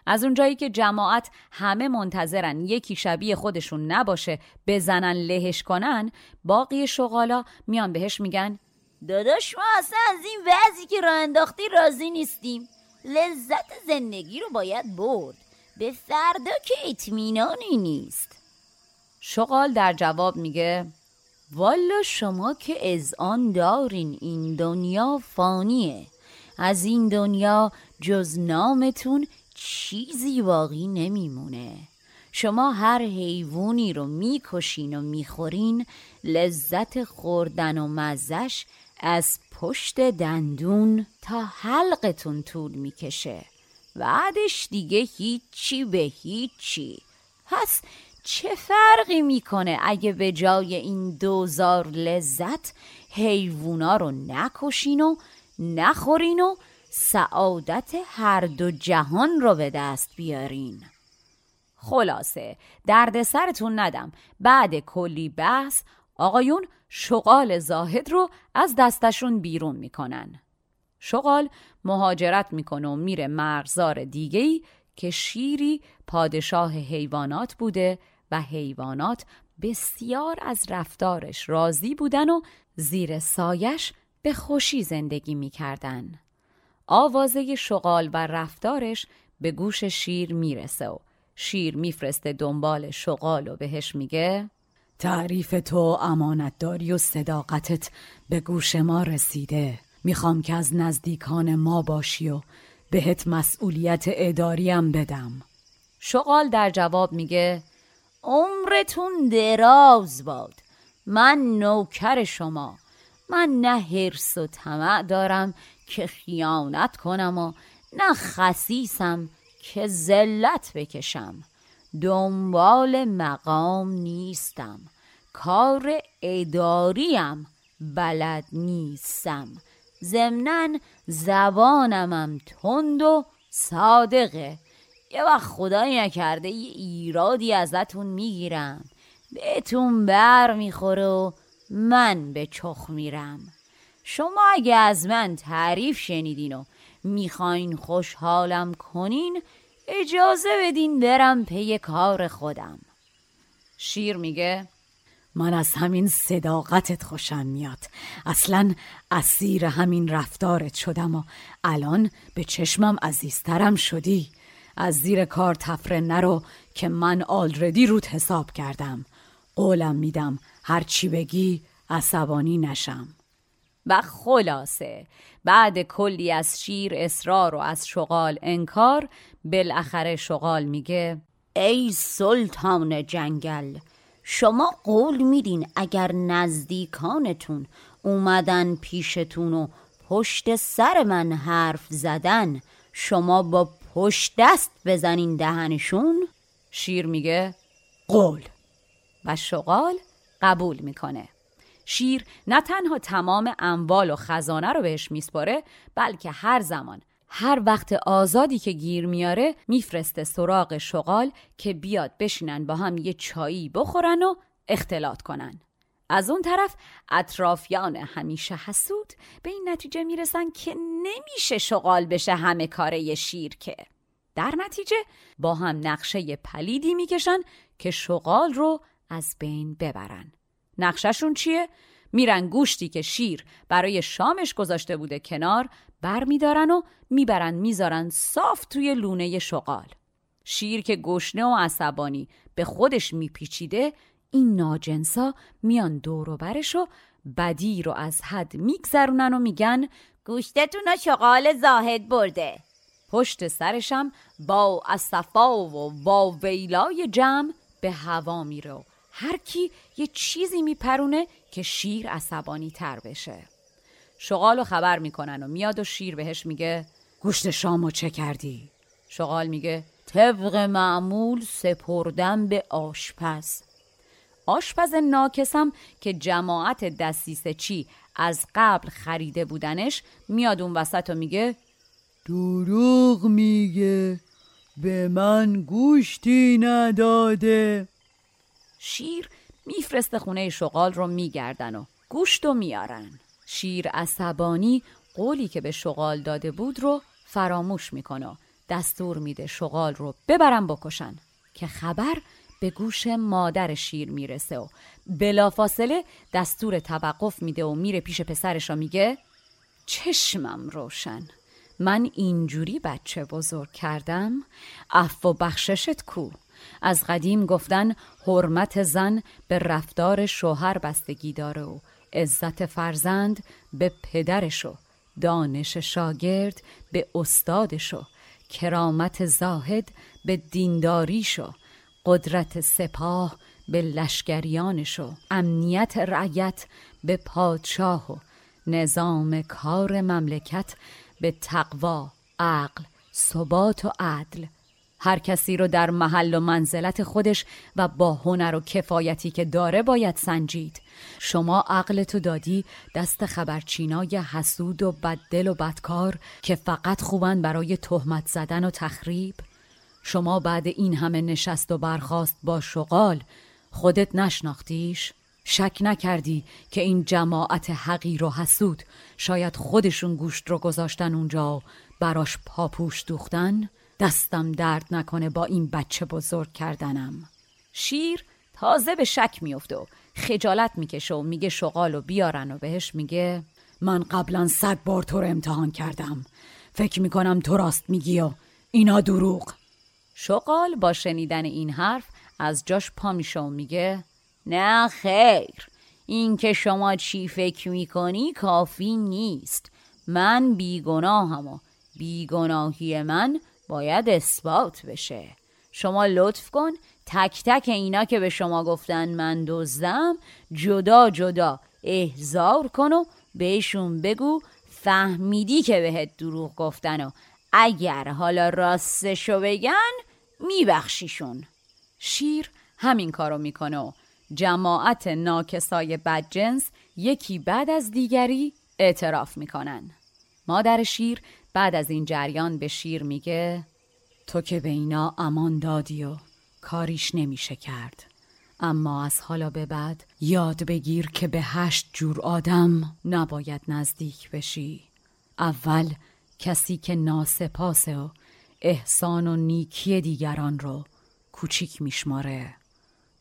از 0.05 0.23
اونجایی 0.23 0.55
که 0.55 0.69
جماعت 0.69 1.31
همه 1.51 1.87
منتظرن 1.87 2.61
یکی 2.61 2.95
شبیه 2.95 3.35
خودشون 3.35 3.91
نباشه 3.91 4.39
بزنن 4.67 5.13
لهش 5.13 5.63
کنن 5.63 6.11
باقی 6.43 6.87
شغالا 6.87 7.43
میان 7.67 7.93
بهش 7.93 8.21
میگن 8.21 8.59
داداش 9.07 9.55
ما 9.57 9.63
اصلا 9.79 9.97
از 10.09 10.25
این 10.25 10.39
وضعی 10.41 10.85
که 10.85 11.01
راه 11.01 11.13
انداختی 11.13 11.63
راضی 11.73 12.11
نیستیم. 12.11 12.67
لذت 13.07 13.73
زندگی 13.87 14.39
رو 14.39 14.49
باید 14.49 14.95
برد. 14.95 15.35
به 15.77 15.91
فردا 15.91 16.51
که 16.65 16.73
اطمینانی 16.85 17.77
نیست. 17.77 18.31
شغال 19.19 19.73
در 19.73 19.93
جواب 19.93 20.35
میگه 20.35 20.85
والا 21.51 22.01
شما 22.05 22.53
که 22.53 22.93
از 22.93 23.15
آن 23.17 23.51
دارین 23.51 24.17
این 24.21 24.55
دنیا 24.55 25.21
فانیه. 25.35 26.07
از 26.57 26.85
این 26.85 27.07
دنیا 27.07 27.71
جز 28.01 28.39
نامتون 28.39 29.27
چیزی 29.55 30.41
باقی 30.41 30.87
نمیمونه. 30.87 31.77
شما 32.31 32.71
هر 32.71 33.01
حیوانی 33.01 33.93
رو 33.93 34.05
می‌کشین 34.05 34.97
و 34.97 35.01
می‌خورین 35.01 35.85
لذت 36.23 37.03
خوردن 37.03 37.77
و 37.77 37.87
مزش 37.87 38.65
از 38.99 39.39
پشت 39.51 39.99
دندون 39.99 41.05
تا 41.21 41.43
حلقتون 41.43 42.43
طول 42.43 42.71
می‌کشه. 42.71 43.45
بعدش 43.95 44.67
دیگه 44.71 44.99
هیچی 44.99 45.85
به 45.85 45.97
هیچی. 45.97 47.01
پس 47.45 47.81
چه 48.23 48.55
فرقی 48.55 49.21
می‌کنه 49.21 49.79
اگه 49.81 50.13
به 50.13 50.31
جای 50.31 50.75
این 50.75 51.17
دوزار 51.17 51.87
لذت 51.87 52.73
حیوونا 53.09 53.97
رو 53.97 54.11
نکشین 54.11 55.01
و 55.01 55.15
نخورین 55.59 56.39
و 56.39 56.55
سعادت 56.89 57.91
هر 58.05 58.41
دو 58.41 58.71
جهان 58.71 59.41
رو 59.41 59.55
به 59.55 59.69
دست 59.69 60.09
بیارین؟ 60.15 60.83
خلاصه 61.77 62.57
درد 62.87 63.23
سرتون 63.23 63.79
ندم. 63.79 64.11
بعد 64.39 64.79
کلی 64.79 65.29
بحث 65.29 65.81
آقایون 66.17 66.67
شغال 66.89 67.59
زاهد 67.59 68.11
رو 68.11 68.29
از 68.53 68.75
دستشون 68.77 69.39
بیرون 69.39 69.75
می‌کنن. 69.75 70.39
شغال 70.99 71.49
مهاجرت 71.83 72.53
می‌کنه 72.53 72.87
و 72.87 72.95
میره 72.95 73.27
مرزار 73.27 74.05
دیگهی 74.05 74.63
که 74.95 75.09
شیری 75.09 75.81
پادشاه 76.07 76.73
حیوانات 76.73 77.55
بوده 77.55 77.99
و 78.31 78.41
حیوانات 78.41 79.25
بسیار 79.61 80.37
از 80.41 80.63
رفتارش 80.69 81.49
راضی 81.49 81.95
بودن 81.95 82.29
و 82.29 82.41
زیر 82.75 83.19
سایش 83.19 83.93
به 84.21 84.33
خوشی 84.33 84.83
زندگی 84.83 85.35
می‌کردن. 85.35 86.19
آوازه 86.87 87.55
شغال 87.55 88.09
و 88.13 88.27
رفتارش 88.27 89.05
به 89.41 89.51
گوش 89.51 89.83
شیر 89.83 90.33
می‌رسه 90.33 90.87
و 90.87 90.97
شیر 91.35 91.77
میفرسته 91.77 92.33
دنبال 92.33 92.91
شغال 92.91 93.47
و 93.47 93.55
بهش 93.55 93.95
میگه 93.95 94.49
تعریف 94.99 95.55
تو 95.65 95.77
امانتداری 95.77 96.91
و 96.91 96.97
صداقتت 96.97 97.89
به 98.29 98.39
گوش 98.39 98.75
ما 98.75 99.03
رسیده. 99.03 99.79
می‌خوام 100.03 100.41
که 100.41 100.53
از 100.53 100.75
نزدیکان 100.75 101.55
ما 101.55 101.81
باشی 101.81 102.29
و 102.29 102.41
بهت 102.91 103.27
مسئولیت 103.27 104.03
اداریم 104.07 104.91
بدم. 104.91 105.41
شغال 105.99 106.49
در 106.49 106.69
جواب 106.69 107.11
میگه 107.11 107.63
عمرتون 108.23 109.29
دراز 109.31 110.25
باد. 110.25 110.53
من 111.05 111.37
نوکر 111.37 112.23
شما. 112.23 112.77
من 113.29 113.49
نه 113.61 113.79
حرس 113.79 114.37
و 114.37 114.47
طمع 114.47 115.03
دارم 115.03 115.53
که 115.87 116.07
خیانت 116.07 116.97
کنم 116.97 117.37
و 117.37 117.53
نه 117.93 118.13
خسیسم 118.13 119.29
که 119.61 119.87
ذلت 119.87 120.71
بکشم. 120.75 121.43
دنبال 122.01 123.05
مقام 123.05 123.91
نیستم. 123.91 124.79
کار 125.33 125.91
اداریم 126.21 127.47
بلد 127.79 128.45
نیستم. 128.53 129.47
ضمنا 130.03 130.79
زبانمم 131.07 132.37
تند 132.45 133.01
و 133.01 133.25
صادقه. 133.49 134.57
یه 135.11 135.23
وقت 135.23 135.47
خدایی 135.47 135.99
نکرده 135.99 136.49
یه 136.49 136.71
ایرادی 136.71 137.53
ازتون 137.53 138.05
می‌گیرم. 138.05 138.85
بهتون 139.31 140.05
بر 140.05 140.53
می‌خوره 140.53 141.07
و 141.07 141.31
من 141.69 142.33
به 142.33 142.45
چخ 142.51 142.89
میرم. 142.89 143.39
شما 144.03 144.41
اگه 144.53 144.75
از 144.75 145.07
من 145.07 145.35
تعریف 145.35 145.99
شنیدین 145.99 146.55
و 146.55 146.63
می‌خواین 147.03 147.75
خوشحالم 147.75 148.73
کنین 148.73 149.41
اجازه 149.87 150.49
بدین 150.63 150.99
برم 150.99 151.45
پی 151.45 151.77
کار 151.77 152.27
خودم. 152.27 152.79
شیر 153.77 154.17
میگه 154.17 154.67
من 155.35 155.53
از 155.53 155.73
همین 155.73 156.07
صداقتت 156.07 157.03
خوشم 157.03 157.45
میاد. 157.45 157.79
اصلا 158.25 158.75
اسیر 159.11 159.65
همین 159.65 160.07
رفتارت 160.07 160.73
شدم 160.73 161.15
و 161.15 161.23
الان 161.63 162.09
به 162.33 162.43
چشمم 162.43 162.97
عزیزترم 163.01 163.75
شدی. 163.75 164.29
از 164.77 164.95
زیر 164.95 165.25
کار 165.25 165.55
تفره 165.55 165.99
نرو 165.99 166.43
که 166.73 166.89
من 166.89 167.21
آلردی 167.21 167.85
روت 167.85 168.15
حساب 168.15 168.51
کردم. 168.51 169.05
قولم 169.55 169.95
میدم 169.95 170.39
هر 170.63 170.83
چی 170.83 171.09
بگی 171.09 171.61
عصبانی 171.89 172.57
نشم. 172.57 173.07
و 173.87 174.01
خلاصه. 174.01 175.05
بعد 175.45 175.81
کلی 175.81 176.31
از 176.31 176.61
شیر 176.61 176.93
اصرار 176.95 177.55
و 177.55 177.59
از 177.59 177.87
شغال 177.87 178.39
انکار 178.41 179.09
بالاخره 179.43 180.15
شغال 180.15 180.63
میگه 180.63 181.17
ای 181.55 181.91
سلطان 181.91 183.05
جنگل 183.05 183.77
شما 184.23 184.75
قول 184.83 185.23
میدین 185.23 185.67
اگر 185.75 186.11
نزدیکانتون 186.11 187.65
اومدن 188.03 188.75
پیشتون 188.75 189.53
و 189.53 189.67
پشت 190.09 190.55
سر 190.55 191.03
من 191.03 191.31
حرف 191.31 191.85
زدن 191.89 192.61
شما 192.93 193.43
با 193.43 193.69
پشت 193.95 194.33
دست 194.37 194.71
بزنین 194.85 195.35
دهنشون؟ 195.35 196.27
شیر 196.71 197.05
میگه 197.05 197.55
قول. 198.07 198.41
و 199.25 199.35
شغال 199.35 199.95
قبول 200.41 200.77
می‌کنه. 200.77 201.29
شیر 201.89 202.23
نه 202.47 202.61
تنها 202.61 202.99
تمام 202.99 203.53
اموال 203.59 204.11
و 204.11 204.15
خزانه 204.15 204.73
رو 204.73 204.81
بهش 204.81 205.11
میسپاره 205.11 205.63
بلکه 205.95 206.31
هر 206.31 206.59
زمان 206.59 207.01
هر 207.29 207.61
وقت 207.65 207.93
آزادی 207.93 208.59
که 208.59 208.71
گیر 208.71 209.05
میاره 209.05 209.55
میفرسته 209.67 210.23
سراغ 210.23 210.77
شغال 210.77 211.31
که 211.57 211.73
بیاد 211.73 212.11
بشینن 212.19 212.65
با 212.65 212.75
هم 212.75 212.97
یه 212.97 213.13
چایی 213.13 213.69
بخورن 213.69 214.23
و 214.23 214.35
اختلاط 214.67 215.21
کنن. 215.21 215.59
از 216.09 216.29
اون 216.29 216.41
طرف 216.41 216.75
اطرافیان 217.09 217.95
همیشه 217.95 218.55
حسود 218.55 219.13
به 219.43 219.49
این 219.49 219.65
نتیجه 219.67 220.03
می‌رسن 220.03 220.49
که 220.49 220.75
نمیشه 221.03 221.57
شغال 221.57 222.05
بشه 222.05 222.35
همه 222.35 222.67
کاره 222.67 223.15
شیر 223.15 223.55
که. 223.55 223.75
در 224.35 224.53
نتیجه 224.57 224.97
با 225.39 225.55
هم 225.55 225.79
نقشه 225.83 226.35
پلیدی 226.35 226.93
می‌کشن 226.93 227.37
که 227.79 227.91
شغال 227.91 228.53
رو 228.53 228.79
از 229.09 229.35
بین 229.39 229.75
ببرن. 229.75 230.31
نقششون 230.79 231.33
چیه؟ 231.33 231.69
میرن 232.13 232.47
گوشتی 232.47 232.89
که 232.89 233.01
شیر 233.01 233.45
برای 233.69 234.01
شامش 234.01 234.53
گذاشته 234.53 234.97
بوده 234.97 235.19
کنار 235.19 235.69
بر 236.01 236.23
میدارن 236.23 236.71
و 236.71 236.81
می‌برن 237.09 237.53
می‌ذارن 237.53 238.09
صاف 238.09 238.65
توی 238.65 238.95
لونه 238.95 239.39
شغال. 239.39 239.87
شیر 240.43 240.81
که 240.81 240.95
گشنه 240.95 241.45
و 241.45 241.55
عصبانی 241.55 242.27
به 242.55 242.63
خودش 242.65 243.13
میپیچیده 243.13 243.93
این 244.31 244.55
ناجنسا 244.55 245.33
میان 245.63 245.97
دور 245.97 246.29
و 246.29 246.37
و 246.75 246.85
بدی 247.37 247.83
رو 247.83 247.91
از 247.91 248.21
حد 248.21 248.55
میگذرونن 248.55 249.33
و 249.33 249.39
میگن 249.39 249.87
گوشتتون 250.25 250.95
شغال 251.03 251.53
زاهد 251.53 252.09
برده. 252.09 252.59
پشت 253.09 253.47
سرشم 253.47 254.11
با 254.39 254.83
اصفا 254.85 255.57
و 255.57 255.91
با 256.03 256.31
ویلای 256.31 257.07
جمع 257.07 257.53
به 257.81 257.91
هوا 257.91 258.43
میره. 258.43 258.85
هر 259.19 259.37
کی 259.37 259.71
یه 259.97 260.07
چیزی 260.07 260.61
میپرونه 260.61 261.27
که 261.51 261.63
شیر 261.63 262.09
عصبانی 262.09 262.71
تر 262.71 262.99
بشه. 262.99 263.43
شغال 264.17 264.63
خبر 264.63 264.99
می‌کنن 264.99 265.43
و 265.43 265.47
میاد 265.47 265.79
و 265.79 265.83
شیر 265.83 266.15
بهش 266.15 266.45
میگه 266.45 266.85
گوشت 267.21 267.49
شامو 267.49 267.91
چه 267.91 268.09
کردی؟ 268.09 268.69
شغال 269.09 269.47
میگه 269.47 269.83
طبق 270.05 270.55
معمول 270.55 271.41
سپردم 271.41 272.47
به 272.47 272.63
آشپز. 272.69 273.61
آشپز 274.45 274.93
ناکسم 274.93 275.71
که 276.01 276.13
جماعت 276.13 276.97
دستیسه 276.97 277.53
چی 277.53 277.87
از 278.15 278.45
قبل 278.55 278.89
خریده 278.89 279.45
بودنش 279.45 280.03
میاد 280.27 280.61
اون 280.61 280.73
وسط 280.73 281.09
و 281.09 281.15
میگه 281.15 281.55
دروغ 282.25 283.25
میگه 283.25 284.19
به 284.77 285.07
من 285.07 285.61
گوشتی 285.61 286.57
نداده. 286.57 287.87
شیر 288.79 289.29
میفرسته 289.65 290.19
خونه 290.19 290.49
شغال 290.49 290.93
رو 290.93 291.07
میگردن 291.07 291.75
و 291.75 291.85
گوشت 292.09 292.45
و 292.45 292.53
میارن 292.53 293.19
شیر 293.45 293.87
عصبانی 293.87 294.83
قولی 295.15 295.47
که 295.47 295.61
به 295.61 295.71
شغال 295.71 296.21
داده 296.21 296.51
بود 296.51 296.79
رو 296.79 297.01
فراموش 297.25 297.93
می‌کنه 297.93 298.37
دستور 298.69 299.17
میده 299.17 299.47
شغال 299.47 299.95
رو 299.95 300.15
ببرن 300.27 300.67
بکشن 300.67 301.15
که 301.53 301.67
خبر 301.67 302.15
به 302.59 302.69
گوش 302.69 303.07
مادر 303.07 303.73
شیر 303.73 304.11
می‌رسه 304.11 304.57
و 304.57 304.67
بلافاصله 305.07 306.03
دستور 306.33 306.79
توقف 306.79 307.41
میده 307.41 307.65
و 307.65 307.75
میره 307.75 308.01
پیش 308.01 308.21
پسرش 308.21 308.69
و 308.69 308.75
میگه 308.75 309.17
چشمم 309.85 310.69
روشن. 310.69 311.27
من 311.79 312.09
اینجوری 312.13 312.79
بچه 312.79 313.25
بزرگ 313.25 313.71
کردم 313.71 314.43
اف 314.91 315.25
و 315.25 315.33
بخششت 315.33 316.05
کو؟ 316.05 316.29
از 316.81 317.03
قدیم 317.03 317.45
گفتن 317.45 317.95
حرمت 318.27 318.83
زن 318.83 319.21
به 319.47 319.59
رفتار 319.59 320.25
شوهر 320.25 320.77
بستگی 320.77 321.33
داره 321.33 321.61
و 321.61 321.79
عزت 322.13 322.65
فرزند 322.65 323.43
به 323.73 323.91
پدرشو 324.03 324.75
دانش 325.21 325.77
شاگرد 325.77 326.61
به 326.91 327.07
استادشو 327.15 328.03
کرامت 328.49 329.25
زاهد 329.25 329.91
به 330.25 330.37
دینداریشو 330.37 331.53
قدرت 332.05 332.61
سپاه 332.61 333.37
به 333.67 333.81
لشکریانشو 333.81 335.13
امنیت 335.31 335.97
رعیت 335.97 336.65
به 337.03 337.17
پادشاه 337.17 338.11
و 338.11 338.17
نظام 338.67 339.41
کار 339.41 340.01
مملکت 340.01 340.75
به 341.21 341.31
تقوا 341.31 342.11
عقل 342.39 342.83
ثبات 343.13 343.85
و 343.85 343.91
عدل 343.99 344.45
هر 344.99 345.19
کسی 345.19 345.57
رو 345.57 345.67
در 345.67 345.89
محل 345.89 346.33
و 346.33 346.39
منزلت 346.39 347.03
خودش 347.03 347.45
و 347.75 347.87
با 347.87 348.13
هنر 348.13 348.55
و 348.55 348.59
کفایتی 348.59 349.31
که 349.31 349.45
داره 349.45 349.83
باید 349.83 350.15
سنجید 350.15 350.81
شما 351.19 351.63
عقلتو 351.67 352.19
دادی 352.19 352.65
دست 352.95 353.25
خبرچینای 353.25 354.17
حسود 354.17 354.83
و 354.83 354.91
بددل 354.91 355.47
و 355.47 355.53
بدکار 355.53 356.19
که 356.41 356.55
فقط 356.55 357.01
خوبن 357.01 357.41
برای 357.41 357.77
تهمت 357.77 358.27
زدن 358.27 358.63
و 358.63 358.69
تخریب 358.69 359.35
شما 360.03 360.39
بعد 360.39 360.67
این 360.67 360.95
همه 360.95 361.21
نشست 361.21 361.71
و 361.71 361.77
برخواست 361.77 362.37
با 362.43 362.61
شغال 362.61 363.23
خودت 363.71 364.15
نشناختیش؟ 364.15 365.13
شک 365.43 365.77
نکردی 365.81 366.43
که 366.71 366.81
این 366.81 367.05
جماعت 367.05 367.69
حقیر 367.69 368.23
و 368.23 368.29
حسود 368.29 368.83
شاید 369.17 369.55
خودشون 369.55 370.15
گوشت 370.15 370.49
رو 370.49 370.57
گذاشتن 370.57 371.15
اونجا 371.15 371.57
و 371.57 371.61
براش 371.99 372.37
پاپوش 372.45 373.03
دوختن؟ 373.07 373.69
دستم 373.99 374.51
درد 374.51 374.85
نکنه 374.91 375.29
با 375.29 375.45
این 375.45 375.67
بچه 375.67 376.05
بزرگ 376.05 376.53
کردنم. 376.53 377.29
شیر 377.73 378.25
تازه 378.53 378.95
به 378.95 379.03
شک 379.03 379.37
میفته 379.41 379.75
و 379.75 379.85
خجالت 380.15 380.71
می‌کشه 380.75 381.15
و 381.15 381.21
میگه 381.21 381.49
شغال 381.49 381.95
و 381.95 382.01
بیارن 382.01 382.51
و 382.51 382.57
بهش 382.57 382.95
میگه 382.95 383.43
من 383.81 384.03
قبلا 384.03 384.47
صد 384.47 384.83
بار 384.85 385.03
تو 385.03 385.21
رو 385.21 385.27
امتحان 385.27 385.71
کردم. 385.71 386.25
فکر 386.73 387.01
می‌کنم 387.01 387.39
تو 387.39 387.57
راست 387.57 387.89
میگی 387.89 388.19
و 388.19 388.31
اینا 388.71 389.01
دروغ. 389.01 389.53
شغال 390.15 390.75
با 390.75 390.93
شنیدن 390.93 391.45
این 391.45 391.69
حرف 391.69 392.05
از 392.39 392.63
جاش 392.65 392.91
پا 392.91 393.13
میشه 393.13 393.39
و 393.39 393.49
میگه 393.49 394.03
نه 394.45 394.87
خیر 394.87 395.67
این 396.05 396.37
که 396.37 396.53
شما 396.53 396.95
چی 396.95 397.27
فکر 397.27 397.69
می‌کنی 397.69 398.33
کافی 398.33 398.97
نیست. 398.97 399.71
من 400.07 400.53
بیگناهم 400.53 401.47
و 401.47 401.59
بیگناهی 401.95 403.03
من 403.03 403.39
باید 403.67 404.09
اثبات 404.09 404.85
بشه. 404.85 405.27
شما 405.71 406.05
لطف 406.05 406.49
کن 406.49 406.71
تک 407.05 407.41
تک 407.45 407.63
اینا 407.67 408.05
که 408.05 408.19
به 408.19 408.29
شما 408.29 408.63
گفتن 408.63 409.09
من 409.09 409.45
دزدم 409.47 410.17
جدا 410.51 411.09
جدا 411.09 411.59
احزار 411.83 412.67
کن 412.67 412.93
و 412.93 413.05
بهشون 413.35 414.01
بگو 414.01 414.41
فهمیدی 414.69 415.61
که 415.61 415.81
بهت 415.81 416.17
دروغ 416.17 416.55
گفتن 416.55 417.03
و 417.03 417.09
اگر 417.51 418.07
حالا 418.07 418.49
راستشو 418.49 419.39
بگن 419.39 419.91
میبخشیشون. 420.39 421.43
شیر 421.99 422.49
همین 422.77 423.11
کارو 423.11 423.37
می‌کنه 423.37 423.77
و 423.79 423.91
جماعت 424.33 425.07
ناکسای 425.07 425.97
بدجنس 425.97 426.69
یکی 426.97 427.39
بعد 427.39 427.69
از 427.69 427.91
دیگری 427.91 428.53
اعتراف 428.79 429.37
می‌کنن. 429.37 429.89
مادر 430.47 430.83
شیر 430.83 431.21
بعد 431.57 431.75
از 431.75 431.89
این 431.89 432.05
جریان 432.05 432.57
به 432.57 432.67
شیر 432.67 433.03
میگه 433.03 433.65
تو 434.27 434.41
که 434.41 434.59
به 434.59 434.69
اینا 434.69 435.15
امان 435.17 435.59
دادی 435.59 436.03
و 436.03 436.17
کاریش 436.61 437.15
نمیشه 437.15 437.55
کرد. 437.55 438.03
اما 438.59 439.05
از 439.05 439.21
حالا 439.21 439.49
به 439.49 439.65
بعد 439.65 440.03
یاد 440.21 440.63
بگیر 440.63 441.09
که 441.09 441.27
به 441.27 441.41
هشت 441.41 441.89
جور 441.93 442.21
آدم 442.21 442.97
نباید 443.05 443.61
نزدیک 443.67 444.31
بشی. 444.31 444.83
اول 445.39 445.93
کسی 446.39 446.77
که 446.77 446.95
ناسپاسه 446.95 447.97
و 447.97 448.09
احسان 448.61 449.27
و 449.27 449.35
نیکی 449.35 450.01
دیگران 450.01 450.59
رو 450.59 450.83
کوچیک 451.31 451.81
میشماره. 451.81 452.55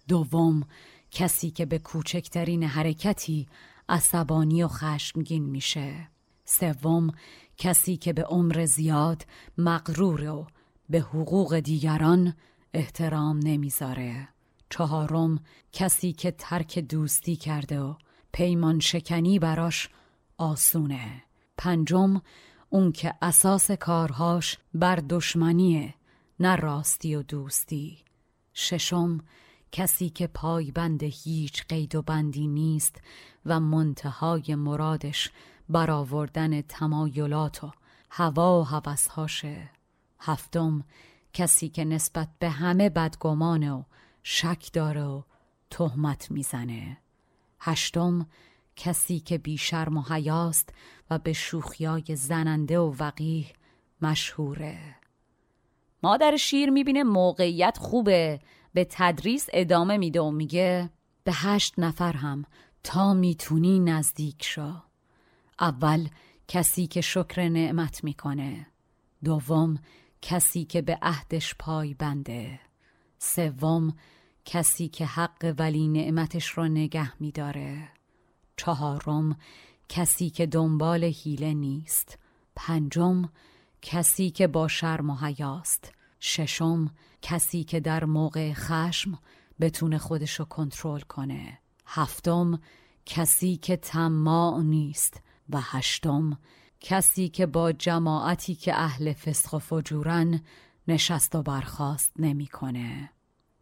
دوم 0.08 0.62
کسی 1.10 1.50
که 1.50 1.66
به 1.66 1.78
کوچکترین 1.78 2.62
حرکتی 2.62 3.46
عصبانی 3.88 4.62
و 4.62 4.68
خشمگین 4.68 5.42
میشه. 5.42 6.15
سوم 6.46 7.10
کسی 7.56 7.96
که 7.96 8.12
به 8.12 8.22
عمر 8.22 8.64
زیاد 8.64 9.26
مغرور 9.58 10.28
و 10.28 10.46
به 10.90 10.98
حقوق 11.00 11.58
دیگران 11.58 12.34
احترام 12.74 13.38
نمی‌ذاره. 13.38 14.28
چهارم 14.70 15.40
کسی 15.72 16.12
که 16.12 16.30
ترک 16.30 16.78
دوستی 16.78 17.36
کرده 17.36 17.80
و 17.80 17.94
پیمان 18.32 18.80
شکنی 18.80 19.38
براش 19.38 19.88
آسونه. 20.38 21.22
پنجم 21.58 22.20
اون 22.70 22.92
که 22.92 23.14
اساس 23.22 23.70
کارهاش 23.70 24.58
بر 24.74 24.96
دشمنیه 24.96 25.94
نه 26.40 26.56
راستی 26.56 27.14
و 27.14 27.22
دوستی. 27.22 27.98
ششم 28.54 29.20
کسی 29.72 30.08
که 30.08 30.26
پایبند 30.26 31.02
هیچ 31.02 31.64
قید 31.68 31.94
و 31.94 32.02
بندی 32.02 32.46
نیست 32.46 33.00
و 33.46 33.60
منتهای 33.60 34.54
مرادش 34.54 35.30
برآوردن 35.68 36.60
تمایلات 36.60 37.64
و 37.64 37.70
هوا 38.10 38.60
و 38.60 38.64
هوسهاشه 38.64 39.70
هفتم 40.20 40.84
کسی 41.32 41.68
که 41.68 41.84
نسبت 41.84 42.28
به 42.38 42.50
همه 42.50 42.88
بدگمانه 42.90 43.72
و 43.72 43.82
شک 44.22 44.72
داره 44.72 45.04
و 45.04 45.22
تهمت 45.70 46.30
می‌زنه. 46.30 46.98
هشتم 47.60 48.26
کسی 48.76 49.20
که 49.20 49.38
بیشرم 49.38 49.96
و 49.96 50.00
و 51.10 51.18
به 51.18 51.32
شوخیای 51.32 52.16
زننده 52.16 52.78
و 52.78 52.94
وقیه 52.98 53.46
مشهوره. 54.02 54.96
مادر 56.02 56.36
شیر 56.36 56.70
می‌بینه 56.70 57.02
موقعیت 57.02 57.78
خوبه 57.78 58.40
به 58.74 58.86
تدریس 58.90 59.46
ادامه 59.52 59.96
میده 59.96 60.20
و 60.20 60.30
میگه 60.30 60.90
به 61.24 61.32
هشت 61.34 61.74
نفر 61.78 62.12
هم 62.12 62.44
تا 62.82 63.14
می‌تونی 63.14 63.80
نزدیک 63.80 64.44
شو. 64.44 64.85
اول 65.60 66.08
کسی 66.48 66.86
که 66.86 67.00
شکر 67.00 67.48
نعمت 67.48 68.04
می‌کنه. 68.04 68.66
دوم 69.24 69.78
کسی 70.22 70.64
که 70.64 70.82
به 70.82 70.98
عهدش 71.02 71.54
پای 71.58 71.94
بنده. 71.94 72.60
سوم 73.18 73.94
کسی 74.44 74.88
که 74.88 75.06
حق 75.06 75.54
ولی 75.58 75.88
نعمتش 75.88 76.48
رو 76.48 76.68
نگه 76.68 77.22
میداره. 77.22 77.88
چهارم 78.56 79.36
کسی 79.88 80.30
که 80.30 80.46
دنبال 80.46 81.04
حیله 81.04 81.54
نیست. 81.54 82.18
پنجم 82.56 83.28
کسی 83.82 84.30
که 84.30 84.46
با 84.46 84.68
شرم 84.68 85.10
و 85.10 85.16
حیاست. 85.16 85.92
ششم 86.20 86.90
کسی 87.22 87.64
که 87.64 87.80
در 87.80 88.04
موقع 88.04 88.52
خشم 88.52 89.18
بتونه 89.60 89.98
خودشو 89.98 90.44
کنترل 90.44 91.00
کنه. 91.00 91.58
هفتم 91.86 92.60
کسی 93.06 93.56
که 93.56 93.76
طماع 93.76 94.62
نیست. 94.62 95.20
و 95.50 95.58
هشتم 95.60 96.38
کسی 96.80 97.28
که 97.28 97.46
با 97.46 97.72
جماعتی 97.72 98.54
که 98.54 98.74
اهل 98.74 99.12
فسق 99.12 99.54
و 99.54 99.58
فجورن 99.58 100.40
نشست 100.88 101.34
و 101.34 101.42
برخواست 101.42 102.12
نمی‌کنه. 102.18 103.10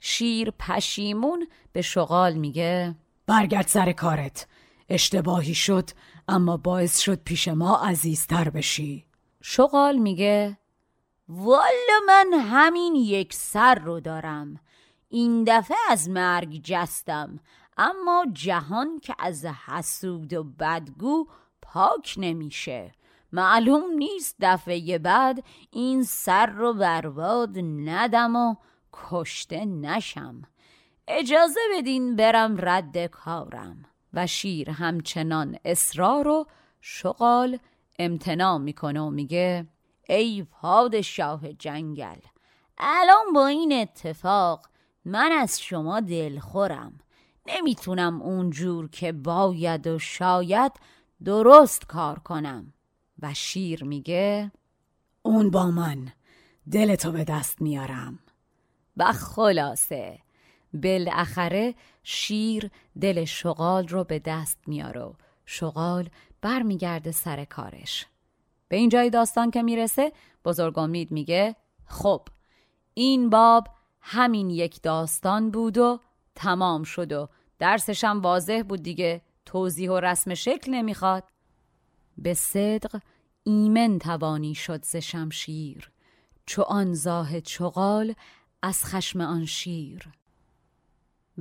شیر 0.00 0.50
پشیمون 0.50 1.46
به 1.72 1.82
شغال 1.82 2.34
میگه 2.34 2.94
برگرد 3.26 3.66
سر 3.66 3.92
کارت. 3.92 4.46
اشتباهی 4.88 5.54
شد 5.54 5.90
اما 6.28 6.56
باعث 6.56 6.98
شد 6.98 7.22
پیش 7.22 7.48
ما 7.48 7.76
عزیزتر 7.76 8.50
بشی. 8.50 9.06
شغال 9.42 9.96
میگه 9.96 10.58
والا 11.28 12.00
من 12.06 12.32
همین 12.32 12.94
یک 12.94 13.34
سر 13.34 13.74
رو 13.74 14.00
دارم. 14.00 14.60
این 15.08 15.44
دفعه 15.46 15.76
از 15.90 16.08
مرگ 16.08 16.60
جستم 16.64 17.38
اما 17.76 18.26
جهان 18.32 19.00
که 19.00 19.14
از 19.18 19.44
حسود 19.44 20.32
و 20.32 20.44
بدگو 20.44 21.28
پاک 21.64 22.14
نمیشه. 22.16 22.92
معلوم 23.32 23.82
نیست 23.96 24.36
دفعه 24.40 24.98
بعد 24.98 25.44
این 25.70 26.02
سر 26.02 26.46
رو 26.46 26.72
برباد 26.72 27.58
ندم 27.84 28.36
و 28.36 28.54
کشته 28.92 29.64
نشم. 29.64 30.42
اجازه 31.08 31.60
بدین 31.76 32.16
برم 32.16 32.56
رد 32.58 33.06
کارم 33.06 33.84
و 34.12 34.26
شیر 34.26 34.70
همچنان 34.70 35.58
اصرار 35.64 36.28
و 36.28 36.46
شغال 36.80 37.58
امتناع 37.98 38.58
می‌کنه 38.58 39.00
و 39.00 39.10
میگه 39.10 39.66
ای 40.08 40.46
پادشاه 40.50 41.52
جنگل 41.52 42.18
الان 42.78 43.32
با 43.34 43.46
این 43.46 43.72
اتفاق 43.72 44.66
من 45.04 45.32
از 45.32 45.62
شما 45.62 46.00
دلخورم. 46.00 47.00
نمی‌تونم 47.46 48.22
اونجور 48.22 48.90
که 48.90 49.12
باید 49.12 49.86
و 49.86 49.98
شاید 49.98 50.72
درست 51.24 51.86
کار 51.86 52.18
کنم. 52.18 52.72
و 53.22 53.34
شیر 53.34 53.84
میگه 53.84 54.52
اون 55.22 55.50
با 55.50 55.70
من. 55.70 56.12
دلتو 56.70 57.12
به 57.12 57.24
دست 57.24 57.62
میارم. 57.62 58.18
و 58.96 59.12
خلاصه. 59.12 60.18
بالاخره 60.74 61.74
شیر 62.02 62.70
دل 63.00 63.24
شغال 63.24 63.88
رو 63.88 64.04
به 64.04 64.18
دست 64.18 64.58
میاره 64.66 65.00
و 65.00 65.12
شغال 65.46 66.08
برمیگرده 66.40 67.12
سر 67.12 67.44
کارش. 67.44 68.06
به 68.68 68.76
این 68.76 68.88
جای 68.88 69.10
داستان 69.10 69.50
که 69.50 69.62
می‌رسه 69.62 70.12
بزرگ 70.44 70.78
امید 70.78 71.10
میگه 71.12 71.56
خب 71.86 72.28
این 72.94 73.30
باب 73.30 73.68
همین 74.00 74.50
یک 74.50 74.82
داستان 74.82 75.50
بود 75.50 75.78
و 75.78 76.00
تمام 76.34 76.82
شد 76.82 77.12
و 77.12 77.28
درسشم 77.58 78.20
واضح 78.20 78.62
بود 78.68 78.82
دیگه. 78.82 79.22
توضیح 79.54 79.90
و 79.90 80.00
رسم 80.00 80.34
شکل 80.34 80.74
نمی‌خواد. 80.74 81.24
به 82.18 82.34
صدق 82.34 83.00
ایمن 83.44 83.98
توانی 83.98 84.54
شد 84.54 84.84
ز 84.84 84.96
شمشیر 84.96 85.90
چو 86.46 86.62
آن 86.62 86.94
زاه 86.94 87.40
چغال 87.40 88.14
از 88.62 88.84
خشم 88.84 89.20
آن 89.20 89.44
شیر. 89.44 90.08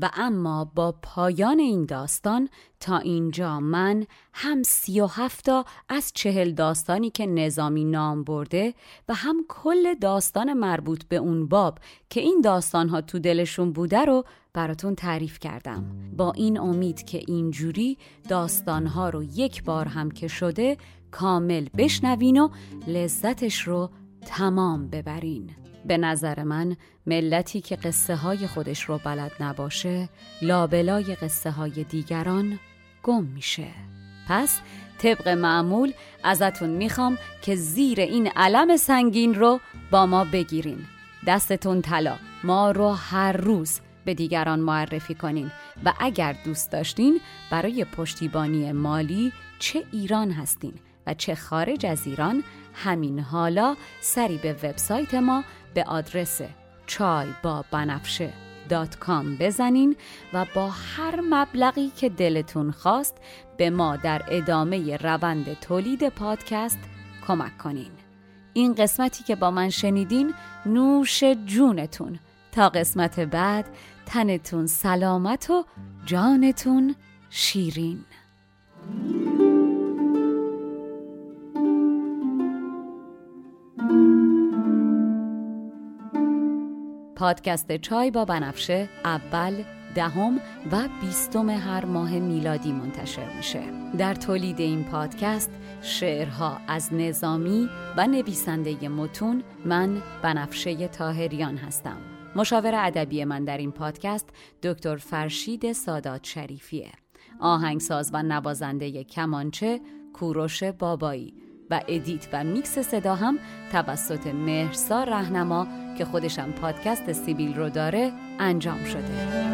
و 0.01 0.09
اما 0.13 0.71
با 0.75 0.95
پایان 1.01 1.59
این 1.59 1.85
داستان 1.85 2.49
تا 2.79 2.97
اینجا 2.97 3.59
من 3.59 4.05
هم 4.33 4.63
سی 4.63 5.01
و 5.01 5.05
هفتا 5.05 5.65
از 5.89 6.11
چهل 6.15 6.51
داستانی 6.51 7.09
که 7.09 7.25
نظامی 7.25 7.85
نام 7.85 8.23
برده 8.23 8.73
و 9.09 9.13
هم 9.13 9.45
کل 9.49 9.93
داستان 9.93 10.53
مربوط 10.53 11.03
به 11.03 11.15
اون 11.15 11.47
باب 11.47 11.79
که 12.09 12.21
این 12.21 12.41
داستانها 12.41 13.01
تو 13.01 13.19
دلشون 13.19 13.71
بوده 13.71 14.05
رو 14.05 14.25
براتون 14.53 14.95
تعریف 14.95 15.39
کردم. 15.39 15.85
با 16.17 16.31
این 16.31 16.59
امید 16.59 17.05
که 17.05 17.21
اینجوری 17.27 17.97
داستانها 18.29 19.09
رو 19.09 19.23
یک 19.23 19.63
بار 19.63 19.87
هم 19.87 20.11
که 20.11 20.27
شده 20.27 20.77
کامل 21.11 21.67
بشنوین 21.77 22.37
و 22.37 22.49
لذتش 22.87 23.67
رو 23.67 23.89
تمام 24.25 24.87
ببرین. 24.87 25.49
به 25.85 25.97
نظر 25.97 26.43
من 26.43 26.75
ملتی 27.05 27.61
که 27.61 27.75
قصه 27.75 28.15
های 28.15 28.47
خودش 28.47 28.83
رو 28.83 28.99
بلد 29.05 29.31
نباشه 29.39 30.09
لابلای 30.41 31.15
قصه 31.15 31.51
های 31.51 31.83
دیگران 31.83 32.59
گم 33.03 33.23
میشه. 33.23 33.67
پس 34.29 34.61
طبق 34.97 35.27
معمول 35.27 35.93
ازتون 36.23 36.69
می‌خوام 36.69 37.17
که 37.41 37.55
زیر 37.55 38.01
این 38.01 38.27
علم 38.35 38.77
سنگین 38.77 39.35
رو 39.35 39.59
با 39.91 40.05
ما 40.05 40.25
بگیرین. 40.25 40.79
دستتون 41.27 41.81
طلا. 41.81 42.15
ما 42.43 42.71
رو 42.71 42.89
هر 42.89 43.31
روز 43.31 43.79
به 44.05 44.13
دیگران 44.13 44.59
معرفی 44.59 45.15
کنین. 45.15 45.51
و 45.85 45.93
اگر 45.99 46.35
دوست 46.45 46.71
داشتین 46.71 47.21
برای 47.51 47.85
پشتیبانی 47.85 48.71
مالی 48.71 49.33
چه 49.59 49.83
ایران 49.91 50.31
هستین 50.31 50.73
و 51.07 51.13
چه 51.13 51.35
خارج 51.35 51.85
از 51.85 52.07
ایران 52.07 52.43
همین 52.73 53.19
حالا 53.19 53.75
سری 54.01 54.37
به 54.37 54.53
وبسایت 54.53 55.13
ما 55.13 55.43
به 55.73 55.83
آدرس 55.83 56.41
چای 56.87 57.27
با 57.43 57.65
بنفشه 57.71 58.33
دات 58.69 58.95
کام 58.95 59.37
بزنین 59.37 59.95
و 60.33 60.45
با 60.55 60.69
هر 60.69 61.21
مبلغی 61.29 61.89
که 61.89 62.09
دلتون 62.09 62.71
خواست 62.71 63.17
به 63.57 63.69
ما 63.69 63.95
در 63.95 64.21
ادامه 64.27 64.97
روند 64.97 65.59
تولید 65.59 66.09
پادکست 66.09 66.79
کمک 67.27 67.57
کنین. 67.57 67.91
این 68.53 68.73
قسمتی 68.73 69.23
که 69.23 69.35
با 69.35 69.51
من 69.51 69.69
شنیدین 69.69 70.33
نوش 70.65 71.23
جونتون. 71.23 72.19
تا 72.51 72.69
قسمت 72.69 73.19
بعد 73.19 73.65
تنتون 74.05 74.67
سلامت 74.67 75.49
و 75.49 75.65
جانتون 76.05 76.95
شیرین. 77.29 78.05
پادکست 87.23 87.77
چای 87.77 88.11
با 88.11 88.25
بنفشه 88.25 88.89
اول 89.05 89.63
دهم 89.95 90.39
و 90.71 90.87
بیستم 91.01 91.49
هر 91.49 91.85
ماه 91.85 92.19
میلادی 92.19 92.71
منتشر 92.71 93.35
میشه. 93.37 93.61
در 93.97 94.15
تولید 94.15 94.59
این 94.59 94.83
پادکست 94.83 95.51
شعرها 95.81 96.57
از 96.67 96.93
نظامی 96.93 97.69
و 97.97 98.07
نویسنده 98.07 98.89
متون 98.89 99.43
من 99.65 100.01
بنفشه 100.21 100.87
طاهریان 100.87 101.57
هستم. 101.57 101.97
مشاور 102.35 102.75
ادبی 102.75 103.23
من 103.25 103.45
در 103.45 103.57
این 103.57 103.71
پادکست 103.71 104.29
دکتر 104.63 104.95
فرشید 104.95 105.71
سادات 105.71 106.23
شریفیه. 106.23 106.91
آهنگساز 107.39 108.09
و 108.13 108.23
نوازنده 108.23 109.03
کمانچه 109.03 109.81
کوروش 110.13 110.63
بابایی. 110.63 111.42
و 111.69 111.81
ادیت 111.87 112.27
و 112.33 112.43
میکس 112.43 112.79
صدا 112.79 113.15
هم 113.15 113.39
توسط 113.71 114.27
مهرسا 114.27 115.03
رهنما 115.03 115.67
که 115.97 116.05
خودشم 116.05 116.51
پادکست 116.51 117.11
سیبیل 117.11 117.55
رو 117.55 117.69
داره 117.69 118.11
انجام 118.39 118.85
شده. 118.85 119.53